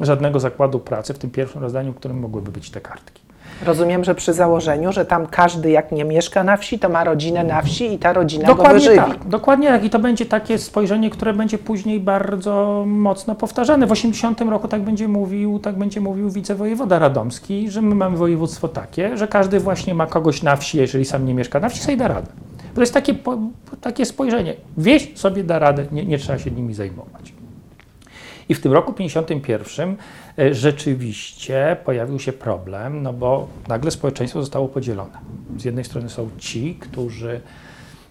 żadnego 0.00 0.40
zakładu 0.40 0.80
pracy 0.80 1.14
w 1.14 1.18
tym 1.18 1.30
pierwszym 1.30 1.62
rozdaniu, 1.62 1.92
w 1.92 1.96
którym 1.96 2.18
mogłyby 2.18 2.50
być 2.50 2.70
te 2.70 2.80
kartki. 2.80 3.23
Rozumiem, 3.62 4.04
że 4.04 4.14
przy 4.14 4.32
założeniu, 4.32 4.92
że 4.92 5.04
tam 5.04 5.26
każdy 5.26 5.70
jak 5.70 5.92
nie 5.92 6.04
mieszka 6.04 6.44
na 6.44 6.56
wsi, 6.56 6.78
to 6.78 6.88
ma 6.88 7.04
rodzinę 7.04 7.44
na 7.44 7.62
wsi 7.62 7.94
i 7.94 7.98
ta 7.98 8.12
rodzina 8.12 8.46
go 8.46 8.54
Dokładnie 8.54 8.78
wyżywi. 8.78 8.96
tak, 8.96 9.28
dokładnie 9.28 9.68
tak. 9.68 9.84
I 9.84 9.90
to 9.90 9.98
będzie 9.98 10.26
takie 10.26 10.58
spojrzenie, 10.58 11.10
które 11.10 11.32
będzie 11.32 11.58
później 11.58 12.00
bardzo 12.00 12.84
mocno 12.86 13.34
powtarzane. 13.34 13.86
W 13.86 13.92
80 13.92 14.40
roku 14.40 14.68
tak 14.68 14.82
będzie 14.82 15.08
mówił, 15.08 15.58
tak 15.58 15.78
będzie 15.78 16.00
mówił 16.00 16.30
wicewojewoda 16.30 16.98
radomski, 16.98 17.70
że 17.70 17.82
my 17.82 17.94
mamy 17.94 18.16
województwo 18.16 18.68
takie, 18.68 19.16
że 19.16 19.28
każdy 19.28 19.60
właśnie 19.60 19.94
ma 19.94 20.06
kogoś 20.06 20.42
na 20.42 20.56
wsi, 20.56 20.78
jeżeli 20.78 21.04
sam 21.04 21.26
nie 21.26 21.34
mieszka 21.34 21.60
na 21.60 21.68
wsi, 21.68 21.80
sobie 21.80 21.96
da 21.96 22.08
radę. 22.08 22.28
To 22.74 22.80
jest 22.80 22.94
takie, 22.94 23.14
takie 23.80 24.06
spojrzenie. 24.06 24.54
Wieś 24.78 25.18
sobie 25.18 25.44
da 25.44 25.58
radę, 25.58 25.86
nie, 25.92 26.04
nie 26.04 26.18
trzeba 26.18 26.38
się 26.38 26.50
nimi 26.50 26.74
zajmować. 26.74 27.34
I 28.48 28.54
w 28.54 28.60
tym 28.60 28.72
roku 28.72 28.92
51 28.92 29.90
e, 29.90 29.94
rzeczywiście 30.52 31.76
pojawił 31.84 32.18
się 32.18 32.32
problem, 32.32 33.02
no 33.02 33.12
bo 33.12 33.48
nagle 33.68 33.90
społeczeństwo 33.90 34.40
zostało 34.40 34.68
podzielone. 34.68 35.18
Z 35.58 35.64
jednej 35.64 35.84
strony 35.84 36.08
są 36.08 36.30
ci, 36.38 36.74
którzy 36.74 37.40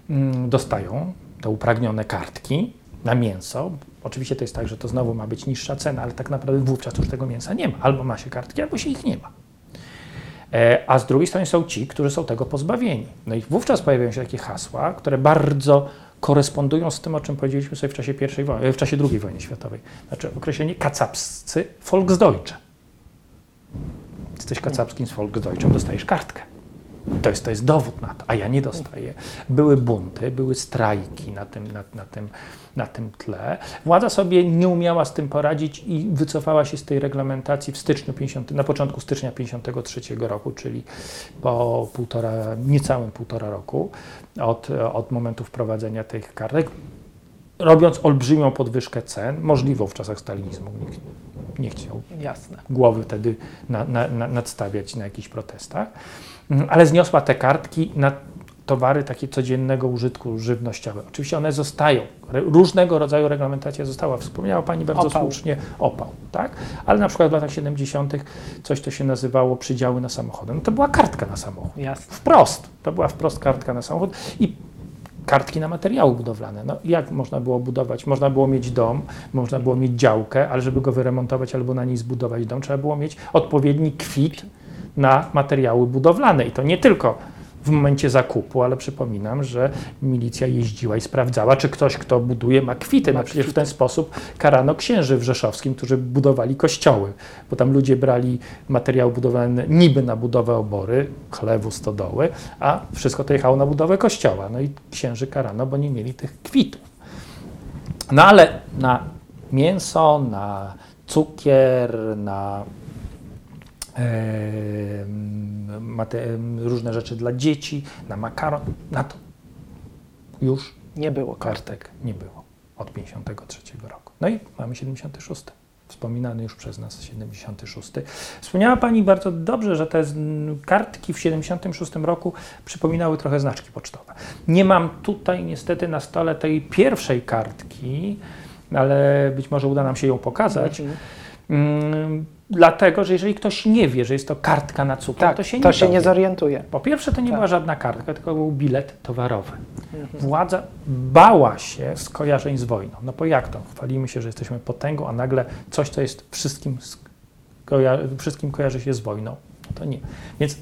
mm, 0.09 0.49
dostają 0.49 1.13
te 1.41 1.49
upragnione 1.49 2.05
kartki 2.05 2.73
na 3.05 3.15
mięso. 3.15 3.71
Oczywiście 4.03 4.35
to 4.35 4.43
jest 4.43 4.55
tak, 4.55 4.67
że 4.67 4.77
to 4.77 4.87
znowu 4.87 5.13
ma 5.13 5.27
być 5.27 5.45
niższa 5.45 5.75
cena, 5.75 6.01
ale 6.01 6.11
tak 6.11 6.29
naprawdę 6.29 6.63
wówczas 6.63 6.97
już 6.97 7.07
tego 7.07 7.25
mięsa 7.25 7.53
nie 7.53 7.67
ma. 7.67 7.77
Albo 7.81 8.03
ma 8.03 8.17
się 8.17 8.29
kartki, 8.29 8.61
albo 8.61 8.77
się 8.77 8.89
ich 8.89 9.03
nie 9.03 9.17
ma. 9.17 9.31
E, 10.53 10.83
A 10.87 10.99
z 10.99 11.05
drugiej 11.05 11.27
strony 11.27 11.45
są 11.45 11.63
ci, 11.63 11.87
którzy 11.87 12.11
są 12.11 12.25
tego 12.25 12.45
pozbawieni. 12.45 13.07
No 13.27 13.35
i 13.35 13.41
wówczas 13.41 13.81
pojawiają 13.81 14.11
się 14.11 14.21
takie 14.21 14.37
hasła, 14.37 14.93
które 14.93 15.17
bardzo 15.17 15.89
korespondują 16.23 16.91
z 16.91 17.01
tym, 17.01 17.15
o 17.15 17.19
czym 17.19 17.35
powiedzieliśmy 17.35 17.77
sobie 17.77 17.93
w 17.93 17.95
czasie, 17.95 18.13
pierwszej 18.13 18.45
wojny, 18.45 18.73
w 18.73 18.77
czasie 18.77 18.97
II 19.09 19.19
wojny 19.19 19.41
światowej. 19.41 19.79
Znaczy 20.07 20.29
określenie 20.37 20.75
kacapscy 20.75 21.67
Volksdeutsche. 21.91 22.55
Jesteś 24.35 24.59
kacapskim 24.59 25.07
z 25.07 25.11
Volksdeutschem, 25.11 25.71
dostajesz 25.71 26.05
kartkę. 26.05 26.52
To 27.21 27.29
jest, 27.29 27.43
to 27.43 27.49
jest 27.49 27.65
dowód 27.65 28.01
na 28.01 28.13
to, 28.13 28.25
a 28.27 28.35
ja 28.35 28.47
nie 28.47 28.61
dostaję. 28.61 29.13
Były 29.49 29.77
bunty, 29.77 30.31
były 30.31 30.55
strajki 30.55 31.31
na 31.31 31.45
tym, 31.45 31.71
na, 31.71 31.83
na, 31.93 32.05
tym, 32.05 32.29
na 32.75 32.87
tym 32.87 33.11
tle. 33.17 33.57
Władza 33.85 34.09
sobie 34.09 34.43
nie 34.43 34.67
umiała 34.67 35.05
z 35.05 35.13
tym 35.13 35.29
poradzić 35.29 35.83
i 35.87 36.09
wycofała 36.11 36.65
się 36.65 36.77
z 36.77 36.85
tej 36.85 36.99
reglamentacji 36.99 37.73
w 37.73 37.77
styczniu 37.77 38.13
50, 38.13 38.51
na 38.51 38.63
początku 38.63 39.01
stycznia 39.01 39.31
53 39.31 40.01
roku, 40.15 40.51
czyli 40.51 40.83
po 41.41 41.87
półtora, 41.93 42.33
niecałym 42.65 43.11
półtora 43.11 43.49
roku 43.49 43.91
od, 44.41 44.69
od 44.93 45.11
momentu 45.11 45.43
wprowadzenia 45.43 46.03
tych 46.03 46.33
kartek, 46.33 46.71
robiąc 47.59 47.99
olbrzymią 48.03 48.51
podwyżkę 48.51 49.01
cen, 49.01 49.41
możliwą 49.41 49.87
w 49.87 49.93
czasach 49.93 50.19
stalinizmu. 50.19 50.71
Nikt 50.79 50.99
nie 51.59 51.69
chciał 51.69 52.01
Jasne. 52.19 52.57
głowy 52.69 53.03
wtedy 53.03 53.35
na, 53.69 53.83
na, 53.83 54.07
na, 54.07 54.27
nadstawiać 54.27 54.95
na 54.95 55.03
jakichś 55.03 55.27
protestach, 55.27 55.87
ale 56.69 56.85
zniosła 56.85 57.21
te 57.21 57.35
kartki 57.35 57.91
na 57.95 58.11
towary 58.65 59.03
takie 59.03 59.27
codziennego 59.27 59.87
użytku 59.87 60.39
żywnościowe. 60.39 61.01
Oczywiście 61.07 61.37
one 61.37 61.51
zostają, 61.51 62.01
różnego 62.31 62.99
rodzaju 62.99 63.27
reglamentacja 63.27 63.85
została. 63.85 64.17
Wspomniała 64.17 64.61
Pani 64.61 64.85
bardzo 64.85 65.07
Opał. 65.07 65.21
słusznie 65.21 65.57
opał, 65.79 66.07
tak? 66.31 66.51
Ale 66.85 66.99
na 66.99 67.07
przykład 67.07 67.29
w 67.29 67.31
latach 67.31 67.51
70. 67.51 68.13
coś 68.63 68.81
to 68.81 68.91
się 68.91 69.03
nazywało 69.03 69.55
przydziały 69.55 70.01
na 70.01 70.09
samochody. 70.09 70.53
No 70.53 70.61
to 70.61 70.71
była 70.71 70.87
kartka 70.87 71.25
na 71.25 71.37
samochód. 71.37 71.77
Jasne. 71.77 72.15
Wprost. 72.15 72.69
To 72.83 72.91
była 72.91 73.07
wprost 73.07 73.39
kartka 73.39 73.73
na 73.73 73.81
samochód 73.81 74.13
i 74.39 74.55
kartki 75.25 75.59
na 75.59 75.67
materiały 75.67 76.15
budowlane. 76.15 76.63
No, 76.65 76.77
jak 76.85 77.11
można 77.11 77.39
było 77.39 77.59
budować? 77.59 78.07
Można 78.07 78.29
było 78.29 78.47
mieć 78.47 78.71
dom, 78.71 79.01
można 79.33 79.59
było 79.59 79.75
mieć 79.75 79.91
działkę, 79.91 80.49
ale 80.49 80.61
żeby 80.61 80.81
go 80.81 80.91
wyremontować 80.91 81.55
albo 81.55 81.73
na 81.73 81.85
niej 81.85 81.97
zbudować 81.97 82.45
dom, 82.45 82.61
trzeba 82.61 82.77
było 82.77 82.95
mieć 82.95 83.17
odpowiedni 83.33 83.91
kwit 83.91 84.45
na 84.97 85.29
materiały 85.33 85.87
budowlane. 85.87 86.45
I 86.45 86.51
to 86.51 86.63
nie 86.63 86.77
tylko 86.77 87.17
w 87.63 87.69
momencie 87.69 88.09
zakupu, 88.09 88.63
ale 88.63 88.77
przypominam, 88.77 89.43
że 89.43 89.69
milicja 90.01 90.47
jeździła 90.47 90.97
i 90.97 91.01
sprawdzała, 91.01 91.55
czy 91.55 91.69
ktoś, 91.69 91.97
kto 91.97 92.19
buduje, 92.19 92.61
ma 92.61 92.75
kwity. 92.75 93.13
No 93.13 93.23
przecież 93.23 93.47
w 93.47 93.53
ten 93.53 93.65
sposób 93.65 94.15
karano 94.37 94.75
księży 94.75 95.17
w 95.17 95.23
Rzeszowskim, 95.23 95.75
którzy 95.75 95.97
budowali 95.97 96.55
kościoły, 96.55 97.13
bo 97.49 97.55
tam 97.55 97.73
ludzie 97.73 97.95
brali 97.95 98.39
materiały 98.69 99.11
budowlane 99.11 99.65
niby 99.67 100.03
na 100.03 100.15
budowę 100.15 100.55
obory, 100.55 101.07
chlewu, 101.31 101.71
stodoły, 101.71 102.29
a 102.59 102.81
wszystko 102.95 103.23
to 103.23 103.33
jechało 103.33 103.55
na 103.55 103.65
budowę 103.65 103.97
kościoła. 103.97 104.49
No 104.49 104.61
i 104.61 104.69
księży 104.91 105.27
karano, 105.27 105.65
bo 105.65 105.77
nie 105.77 105.89
mieli 105.89 106.13
tych 106.13 106.41
kwitów. 106.41 106.81
No 108.11 108.23
ale 108.23 108.59
na 108.79 109.03
mięso, 109.51 110.25
na 110.31 110.73
cukier, 111.07 111.97
na 112.17 112.63
różne 116.57 116.93
rzeczy 116.93 117.15
dla 117.15 117.33
dzieci, 117.33 117.83
na 118.09 118.17
makaron, 118.17 118.61
na 118.91 119.03
to 119.03 119.15
już 120.41 120.75
Nie 120.95 121.11
było 121.11 121.35
kart. 121.35 121.55
kartek 121.65 121.89
nie 122.03 122.13
było 122.13 122.43
od 122.77 122.93
53 122.93 123.61
roku. 123.87 124.13
No 124.21 124.29
i 124.29 124.39
mamy 124.59 124.75
76. 124.75 125.43
Wspominany 125.87 126.43
już 126.43 126.55
przez 126.55 126.79
nas 126.79 127.01
76. 127.01 127.91
Wspomniała 128.41 128.77
Pani 128.77 129.03
bardzo 129.03 129.31
dobrze, 129.31 129.75
że 129.75 129.87
te 129.87 130.03
kartki 130.65 131.13
w 131.13 131.19
76 131.19 131.95
roku 131.95 132.33
przypominały 132.65 133.17
trochę 133.17 133.39
znaczki 133.39 133.71
pocztowe. 133.71 134.13
Nie 134.47 134.65
mam 134.65 134.89
tutaj 135.03 135.43
niestety 135.43 135.87
na 135.87 135.99
stole 135.99 136.35
tej 136.35 136.61
pierwszej 136.61 137.21
kartki, 137.21 138.19
ale 138.75 139.31
być 139.35 139.51
może 139.51 139.67
uda 139.67 139.83
nam 139.83 139.95
się 139.95 140.07
ją 140.07 140.17
pokazać. 140.17 140.81
Mhm. 141.49 142.25
Dlatego, 142.53 143.03
że 143.03 143.13
jeżeli 143.13 143.35
ktoś 143.35 143.65
nie 143.65 143.87
wie, 143.87 144.05
że 144.05 144.13
jest 144.13 144.27
to 144.27 144.35
kartka 144.35 144.85
na 144.85 144.97
cukier, 144.97 145.19
Tak, 145.19 145.37
to 145.37 145.43
się 145.43 145.57
nie, 145.57 145.63
to 145.63 145.71
się 145.71 145.85
dowie. 145.85 145.93
nie 145.97 146.01
zorientuje. 146.01 146.63
Po 146.71 146.79
pierwsze, 146.79 147.11
to 147.11 147.21
nie 147.21 147.27
Tak. 147.27 147.35
była 147.37 147.47
żadna 147.47 147.75
kartka, 147.75 148.13
tylko 148.13 148.33
był 148.33 148.51
bilet 148.51 149.01
towarowy. 149.03 149.51
Mhm. 149.93 150.07
Władza 150.23 150.63
bała 150.87 151.57
się 151.57 151.91
skojarzeń 151.95 152.57
z 152.57 152.63
wojną. 152.63 152.95
No 153.03 153.13
bo 153.17 153.25
jak 153.25 153.47
to? 153.47 153.59
Chwalimy 153.75 154.07
się, 154.07 154.21
że 154.21 154.27
jesteśmy 154.27 154.59
potęgą, 154.59 155.07
a 155.07 155.11
nagle 155.13 155.45
coś, 155.71 155.89
co 155.89 156.01
jest 156.01 156.25
wszystkim, 156.31 156.77
wszystkim 158.17 158.51
kojarzy 158.51 158.81
się 158.81 158.93
z 158.93 158.99
wojną. 158.99 159.31
No 159.65 159.71
to 159.75 159.85
nie. 159.85 159.99
Więc 160.39 160.57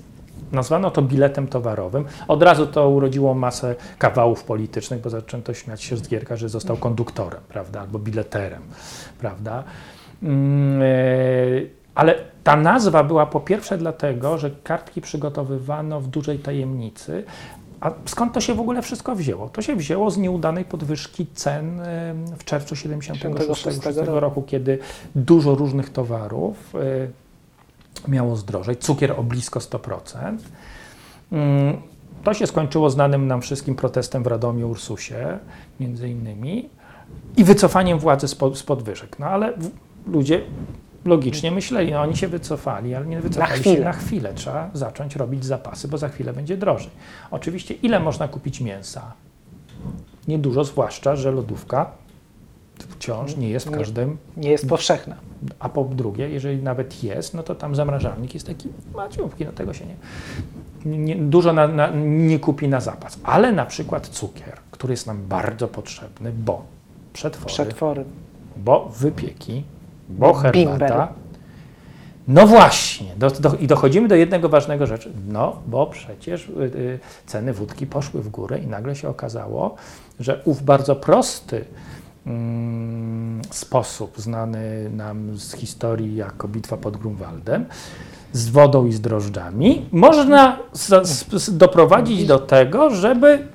nazwano 0.51 0.91
to 0.91 1.01
biletem 1.01 1.47
towarowym. 1.47 2.05
Od 2.27 2.43
razu 2.43 2.67
to 2.67 2.89
urodziło 2.89 3.33
masę 3.33 3.75
kawałów 3.97 4.43
politycznych, 4.43 5.01
bo 5.01 5.09
zaczęto 5.09 5.53
śmiać 5.53 5.83
się 5.83 5.97
z 5.97 6.09
Gierka, 6.09 6.35
że 6.35 6.49
został 6.49 6.77
konduktorem, 6.77 7.39
prawda, 7.49 7.81
albo 7.81 7.99
bileterem, 7.99 8.61
prawda. 9.19 9.63
Mm, 10.23 10.81
e, 10.81 10.85
Ale 11.95 12.15
ta 12.43 12.55
nazwa 12.55 13.03
była 13.03 13.25
po 13.25 13.39
pierwsze 13.39 13.77
dlatego, 13.77 14.37
że 14.37 14.51
kartki 14.63 15.01
przygotowywano 15.01 16.01
w 16.01 16.07
dużej 16.07 16.39
tajemnicy. 16.39 17.23
A 17.81 17.91
skąd 18.05 18.33
to 18.33 18.41
się 18.41 18.53
w 18.53 18.59
ogóle 18.59 18.81
wszystko 18.81 19.15
wzięło? 19.15 19.49
To 19.49 19.61
się 19.61 19.75
wzięło 19.75 20.11
z 20.11 20.17
nieudanej 20.17 20.65
podwyżki 20.65 21.27
cen 21.33 21.81
w 22.37 22.43
czerwcu 22.43 22.75
76 22.75 23.21
76 23.21 23.97
roku, 24.07 24.41
kiedy 24.41 24.79
dużo 25.15 25.55
różnych 25.55 25.89
towarów 25.89 26.75
e, 26.75 28.11
miało 28.11 28.35
zdrożeć. 28.35 28.79
Cukier 28.79 29.11
o 29.19 29.23
blisko 29.23 29.59
100%. 29.59 30.37
Mm, 31.31 31.77
To 32.23 32.33
się 32.33 32.47
skończyło 32.47 32.89
znanym 32.89 33.27
nam 33.27 33.41
wszystkim 33.41 33.75
protestem 33.75 34.23
w 34.23 34.27
Radomiu 34.27 34.69
Ursusie, 34.69 35.39
między 35.79 36.09
innymi, 36.09 36.69
i 37.37 37.43
wycofaniem 37.43 37.99
władzy 37.99 38.27
z, 38.27 38.35
po, 38.35 38.55
z 38.55 38.63
podwyżek. 38.63 39.19
No 39.19 39.25
ale 39.25 39.53
ludzie 40.07 40.41
logicznie 41.05 41.51
myśleli, 41.51 41.91
no 41.91 42.01
oni 42.01 42.17
się 42.17 42.27
wycofali, 42.27 42.95
ale 42.95 43.05
nie 43.05 43.21
wycofali 43.21 43.53
się 43.53 43.59
chwilę. 43.59 43.85
na 43.85 43.93
chwilę. 43.93 44.33
Trzeba 44.33 44.69
zacząć 44.73 45.15
robić 45.15 45.45
zapasy, 45.45 45.87
bo 45.87 45.97
za 45.97 46.09
chwilę 46.09 46.33
będzie 46.33 46.57
drożej. 46.57 46.89
Oczywiście, 47.31 47.73
ile 47.73 47.99
można 47.99 48.27
kupić 48.27 48.61
mięsa? 48.61 49.13
Niedużo, 50.27 50.63
zwłaszcza, 50.63 51.15
że 51.15 51.31
lodówka 51.31 51.91
wciąż 52.89 53.35
nie 53.37 53.49
jest 53.49 53.67
w 53.67 53.71
każdym 53.71 54.17
Nie 54.37 54.49
jest 54.49 54.69
powszechna. 54.69 55.15
a 55.59 55.69
po 55.69 55.83
drugie, 55.83 56.29
jeżeli 56.29 56.63
nawet 56.63 57.03
jest, 57.03 57.33
no 57.33 57.43
to 57.43 57.55
tam 57.55 57.75
zamrażalnik 57.75 58.33
jest 58.33 58.47
taki 58.47 58.69
maciupki, 58.95 59.45
no 59.45 59.51
tego 59.51 59.73
się 59.73 59.85
nie, 59.85 60.97
nie 60.97 61.15
dużo 61.15 61.53
na, 61.53 61.67
na, 61.67 61.89
nie 61.95 62.39
kupi 62.39 62.67
na 62.67 62.79
zapas. 62.79 63.19
Ale 63.23 63.51
na 63.51 63.65
przykład 63.65 64.07
cukier, 64.07 64.57
który 64.71 64.93
jest 64.93 65.07
nam 65.07 65.27
bardzo 65.27 65.67
potrzebny, 65.67 66.31
bo 66.31 66.65
przetwory, 67.13 67.53
Przetwory. 67.53 68.05
bo 68.57 68.89
wypieki, 68.99 69.63
bo 70.17 70.33
herbata. 70.33 70.69
Bimber. 70.71 71.07
No 72.27 72.47
właśnie, 72.47 73.15
do, 73.17 73.29
do, 73.29 73.55
i 73.55 73.67
dochodzimy 73.67 74.07
do 74.07 74.15
jednego 74.15 74.49
ważnego 74.49 74.87
rzeczy. 74.87 75.11
No, 75.27 75.59
bo 75.67 75.87
przecież 75.87 76.49
y, 76.49 76.51
y, 76.61 76.99
ceny 77.25 77.53
wódki 77.53 77.87
poszły 77.87 78.21
w 78.21 78.29
górę 78.29 78.59
i 78.59 78.67
nagle 78.67 78.95
się 78.95 79.09
okazało, 79.09 79.75
że 80.19 80.41
ów 80.45 80.63
bardzo 80.63 80.95
prosty 80.95 81.65
mm, 82.25 83.41
sposób, 83.51 84.13
znany 84.17 84.89
nam 84.89 85.37
z 85.37 85.53
historii 85.53 86.15
jako 86.15 86.47
bitwa 86.47 86.77
pod 86.77 86.97
Grunwaldem, 86.97 87.65
z 88.33 88.49
wodą 88.49 88.85
i 88.85 88.91
z 88.93 89.01
drożdżami, 89.01 89.85
można 89.91 90.59
za, 90.73 91.01
s, 91.01 91.57
doprowadzić 91.57 92.25
do 92.25 92.39
tego, 92.39 92.89
żeby 92.89 93.47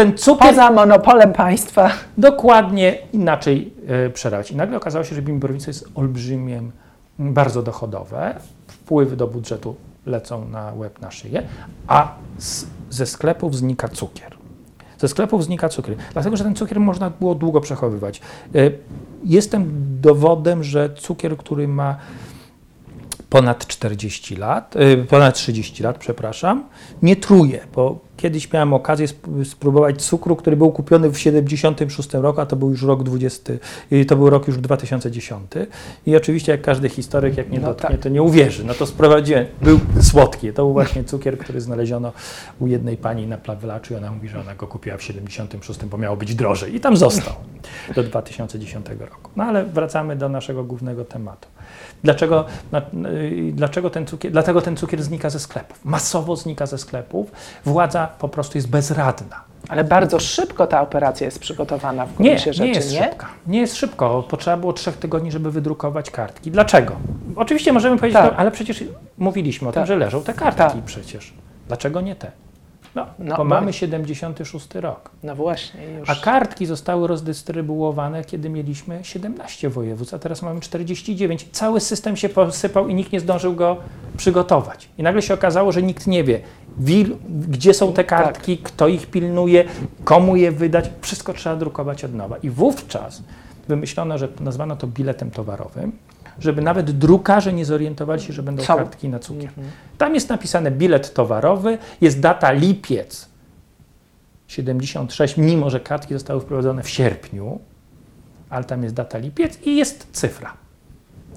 ten 0.00 0.16
cukier 0.18 0.48
Poza 0.48 0.70
monopolem 0.70 1.32
państwa. 1.32 1.90
dokładnie 2.18 2.98
inaczej 3.12 3.72
e, 4.06 4.10
przerabiać. 4.10 4.50
I 4.50 4.56
nagle 4.56 4.76
okazało 4.76 5.04
się, 5.04 5.14
że 5.14 5.22
bimborownica 5.22 5.66
jest 5.70 5.88
olbrzymiem, 5.94 6.72
bardzo 7.18 7.62
dochodowe. 7.62 8.34
Wpływy 8.66 9.16
do 9.16 9.26
budżetu 9.26 9.76
lecą 10.06 10.48
na 10.48 10.72
łeb, 10.76 11.00
na 11.00 11.10
szyję, 11.10 11.42
a 11.86 12.14
z, 12.38 12.66
ze 12.90 13.06
sklepów 13.06 13.56
znika 13.56 13.88
cukier. 13.88 14.36
Ze 14.98 15.08
sklepów 15.08 15.44
znika 15.44 15.68
cukier, 15.68 15.96
dlatego 16.12 16.36
że 16.36 16.44
ten 16.44 16.54
cukier 16.54 16.80
można 16.80 17.10
było 17.10 17.34
długo 17.34 17.60
przechowywać. 17.60 18.20
E, 18.54 18.58
Jestem 19.24 19.70
dowodem, 20.00 20.64
że 20.64 20.90
cukier, 20.94 21.36
który 21.36 21.68
ma 21.68 21.96
ponad 23.30 23.66
40 23.66 24.36
lat, 24.36 24.76
y, 24.76 25.04
ponad 25.08 25.34
30 25.34 25.82
lat, 25.82 25.98
przepraszam, 25.98 26.64
nie 27.02 27.16
truje, 27.16 27.60
bo 27.74 27.98
kiedyś 28.16 28.52
miałem 28.52 28.72
okazję 28.72 29.04
sp- 29.12 29.44
spróbować 29.44 30.02
cukru, 30.02 30.36
który 30.36 30.56
był 30.56 30.72
kupiony 30.72 31.10
w 31.10 31.18
76 31.18 32.14
roku, 32.14 32.40
a 32.40 32.46
to 32.46 32.56
był 32.56 32.70
już 32.70 32.82
rok 32.82 33.02
20, 33.02 33.52
y, 33.92 34.04
to 34.04 34.16
był 34.16 34.30
rok 34.30 34.46
już 34.48 34.58
2010 34.58 35.50
i 36.06 36.16
oczywiście 36.16 36.52
jak 36.52 36.62
każdy 36.62 36.88
historyk, 36.88 37.36
jak 37.36 37.50
nie 37.50 37.60
No 37.60 37.68
dotknie, 37.68 37.90
tak. 37.90 38.00
to 38.00 38.08
nie 38.08 38.22
uwierzy. 38.22 38.64
No 38.64 38.74
to 38.74 38.86
sprowadziłem, 38.86 39.46
był 39.62 39.80
słodki, 40.02 40.52
to 40.52 40.62
był 40.64 40.72
właśnie 40.72 41.04
cukier, 41.04 41.38
który 41.38 41.60
znaleziono 41.60 42.12
u 42.60 42.66
jednej 42.66 42.96
pani 42.96 43.26
na 43.26 43.36
Plawelaczu 43.38 43.94
i 43.94 43.96
ona 43.96 44.10
mówi, 44.12 44.28
że 44.28 44.40
ona 44.40 44.54
go 44.54 44.66
kupiła 44.66 44.96
w 44.96 45.02
76, 45.02 45.84
bo 45.84 45.98
miało 45.98 46.16
być 46.16 46.34
drożej 46.34 46.74
i 46.76 46.80
tam 46.80 46.96
został 46.96 47.34
do 47.94 48.02
2010 48.02 48.86
roku. 49.00 49.30
No 49.36 49.44
ale 49.44 49.64
wracamy 49.64 50.16
do 50.16 50.28
naszego 50.28 50.64
głównego 50.64 51.04
tematu. 51.04 51.48
Dlaczego, 52.04 52.44
y, 53.06 53.52
dlaczego 53.52 53.90
ten 53.90 54.06
cukier, 54.06 54.32
dlatego 54.32 54.62
ten 54.62 54.76
cukier 54.76 55.02
znika 55.02 55.30
ze 55.30 55.38
sklepów. 55.40 55.84
Masowo 55.84 56.36
znika 56.36 56.66
ze 56.66 56.78
sklepów. 56.78 57.32
Władza 57.64 58.08
po 58.18 58.28
prostu 58.28 58.58
jest 58.58 58.68
bezradna. 58.70 59.44
Ale 59.68 59.84
bardzo 59.84 60.20
szybko 60.20 60.66
ta 60.66 60.80
operacja 60.80 61.24
jest 61.24 61.38
przygotowana 61.38 62.06
w 62.06 62.20
Nie, 62.20 62.30
gruncie 62.30 62.52
rzeczy, 62.52 62.68
nie 62.68 62.74
jest 62.74 62.92
nie? 62.92 63.02
szybka. 63.04 63.26
Nie 63.46 63.60
jest 63.60 63.76
szybko. 63.76 64.22
Potrzeba 64.22 64.56
było 64.56 64.72
trzech 64.72 64.96
tygodni, 64.96 65.32
żeby 65.32 65.50
wydrukować 65.50 66.10
kartki. 66.10 66.50
Dlaczego? 66.50 66.92
Oczywiście 67.36 67.72
możemy 67.72 67.96
powiedzieć, 67.96 68.20
Tak. 68.22 68.32
no, 68.32 68.38
ale 68.38 68.50
przecież 68.50 68.84
mówiliśmy 69.18 69.68
o 69.68 69.72
tym, 69.72 69.80
Tak. 69.82 69.86
że 69.88 69.96
leżą 69.96 70.22
te 70.22 70.34
kartki 70.34 70.58
Tak. 70.62 70.76
przecież. 70.84 71.32
Dlaczego 71.68 72.00
nie 72.00 72.16
te? 72.16 72.30
No, 72.94 73.06
No, 73.18 73.36
bo 73.36 73.44
mamy 73.44 73.72
76 73.72 74.74
rok. 74.74 75.10
No 75.22 75.34
właśnie, 75.36 75.84
już. 75.84 76.10
A 76.10 76.14
kartki 76.14 76.66
zostały 76.66 77.08
rozdystrybuowane, 77.08 78.24
kiedy 78.24 78.50
mieliśmy 78.50 79.04
17 79.04 79.68
województw, 79.68 80.14
a 80.14 80.18
teraz 80.18 80.42
mamy 80.42 80.60
49. 80.60 81.48
Cały 81.52 81.80
system 81.80 82.16
się 82.16 82.28
posypał 82.28 82.88
i 82.88 82.94
nikt 82.94 83.12
nie 83.12 83.20
zdążył 83.20 83.54
go 83.54 83.76
przygotować. 84.16 84.88
I 84.98 85.02
nagle 85.02 85.22
się 85.22 85.34
okazało, 85.34 85.72
że 85.72 85.82
nikt 85.82 86.06
nie 86.06 86.24
wie, 86.24 86.40
wil, 86.78 87.16
gdzie 87.48 87.74
są 87.74 87.92
te 87.92 88.04
kartki, 88.04 88.58
kto 88.58 88.88
ich 88.88 89.06
pilnuje, 89.06 89.64
komu 90.04 90.36
je 90.36 90.52
wydać. 90.52 90.90
Wszystko 91.00 91.32
trzeba 91.32 91.56
drukować 91.56 92.04
od 92.04 92.14
nowa. 92.14 92.36
I 92.36 92.50
wówczas 92.50 93.22
wymyślono, 93.68 94.18
że 94.18 94.28
nazwano 94.40 94.76
to 94.76 94.86
biletem 94.86 95.30
towarowym, 95.30 95.92
żeby 96.38 96.62
nawet 96.62 96.90
drukarze 96.90 97.52
nie 97.52 97.64
zorientowali 97.64 98.22
się, 98.22 98.32
że 98.32 98.42
będą 98.42 98.62
Są. 98.62 98.76
kartki 98.76 99.08
na 99.08 99.18
cukier. 99.18 99.50
Tam 99.98 100.14
jest 100.14 100.28
napisane 100.28 100.70
bilet 100.70 101.14
towarowy, 101.14 101.78
jest 102.00 102.20
data 102.20 102.52
lipiec 102.52 103.28
76, 104.48 105.36
mimo 105.36 105.70
że 105.70 105.80
kartki 105.80 106.14
zostały 106.14 106.40
wprowadzone 106.40 106.82
w 106.82 106.88
sierpniu, 106.88 107.58
ale 108.50 108.64
tam 108.64 108.82
jest 108.82 108.94
data 108.94 109.18
lipiec 109.18 109.66
i 109.66 109.76
jest 109.76 110.06
cyfra. 110.12 110.52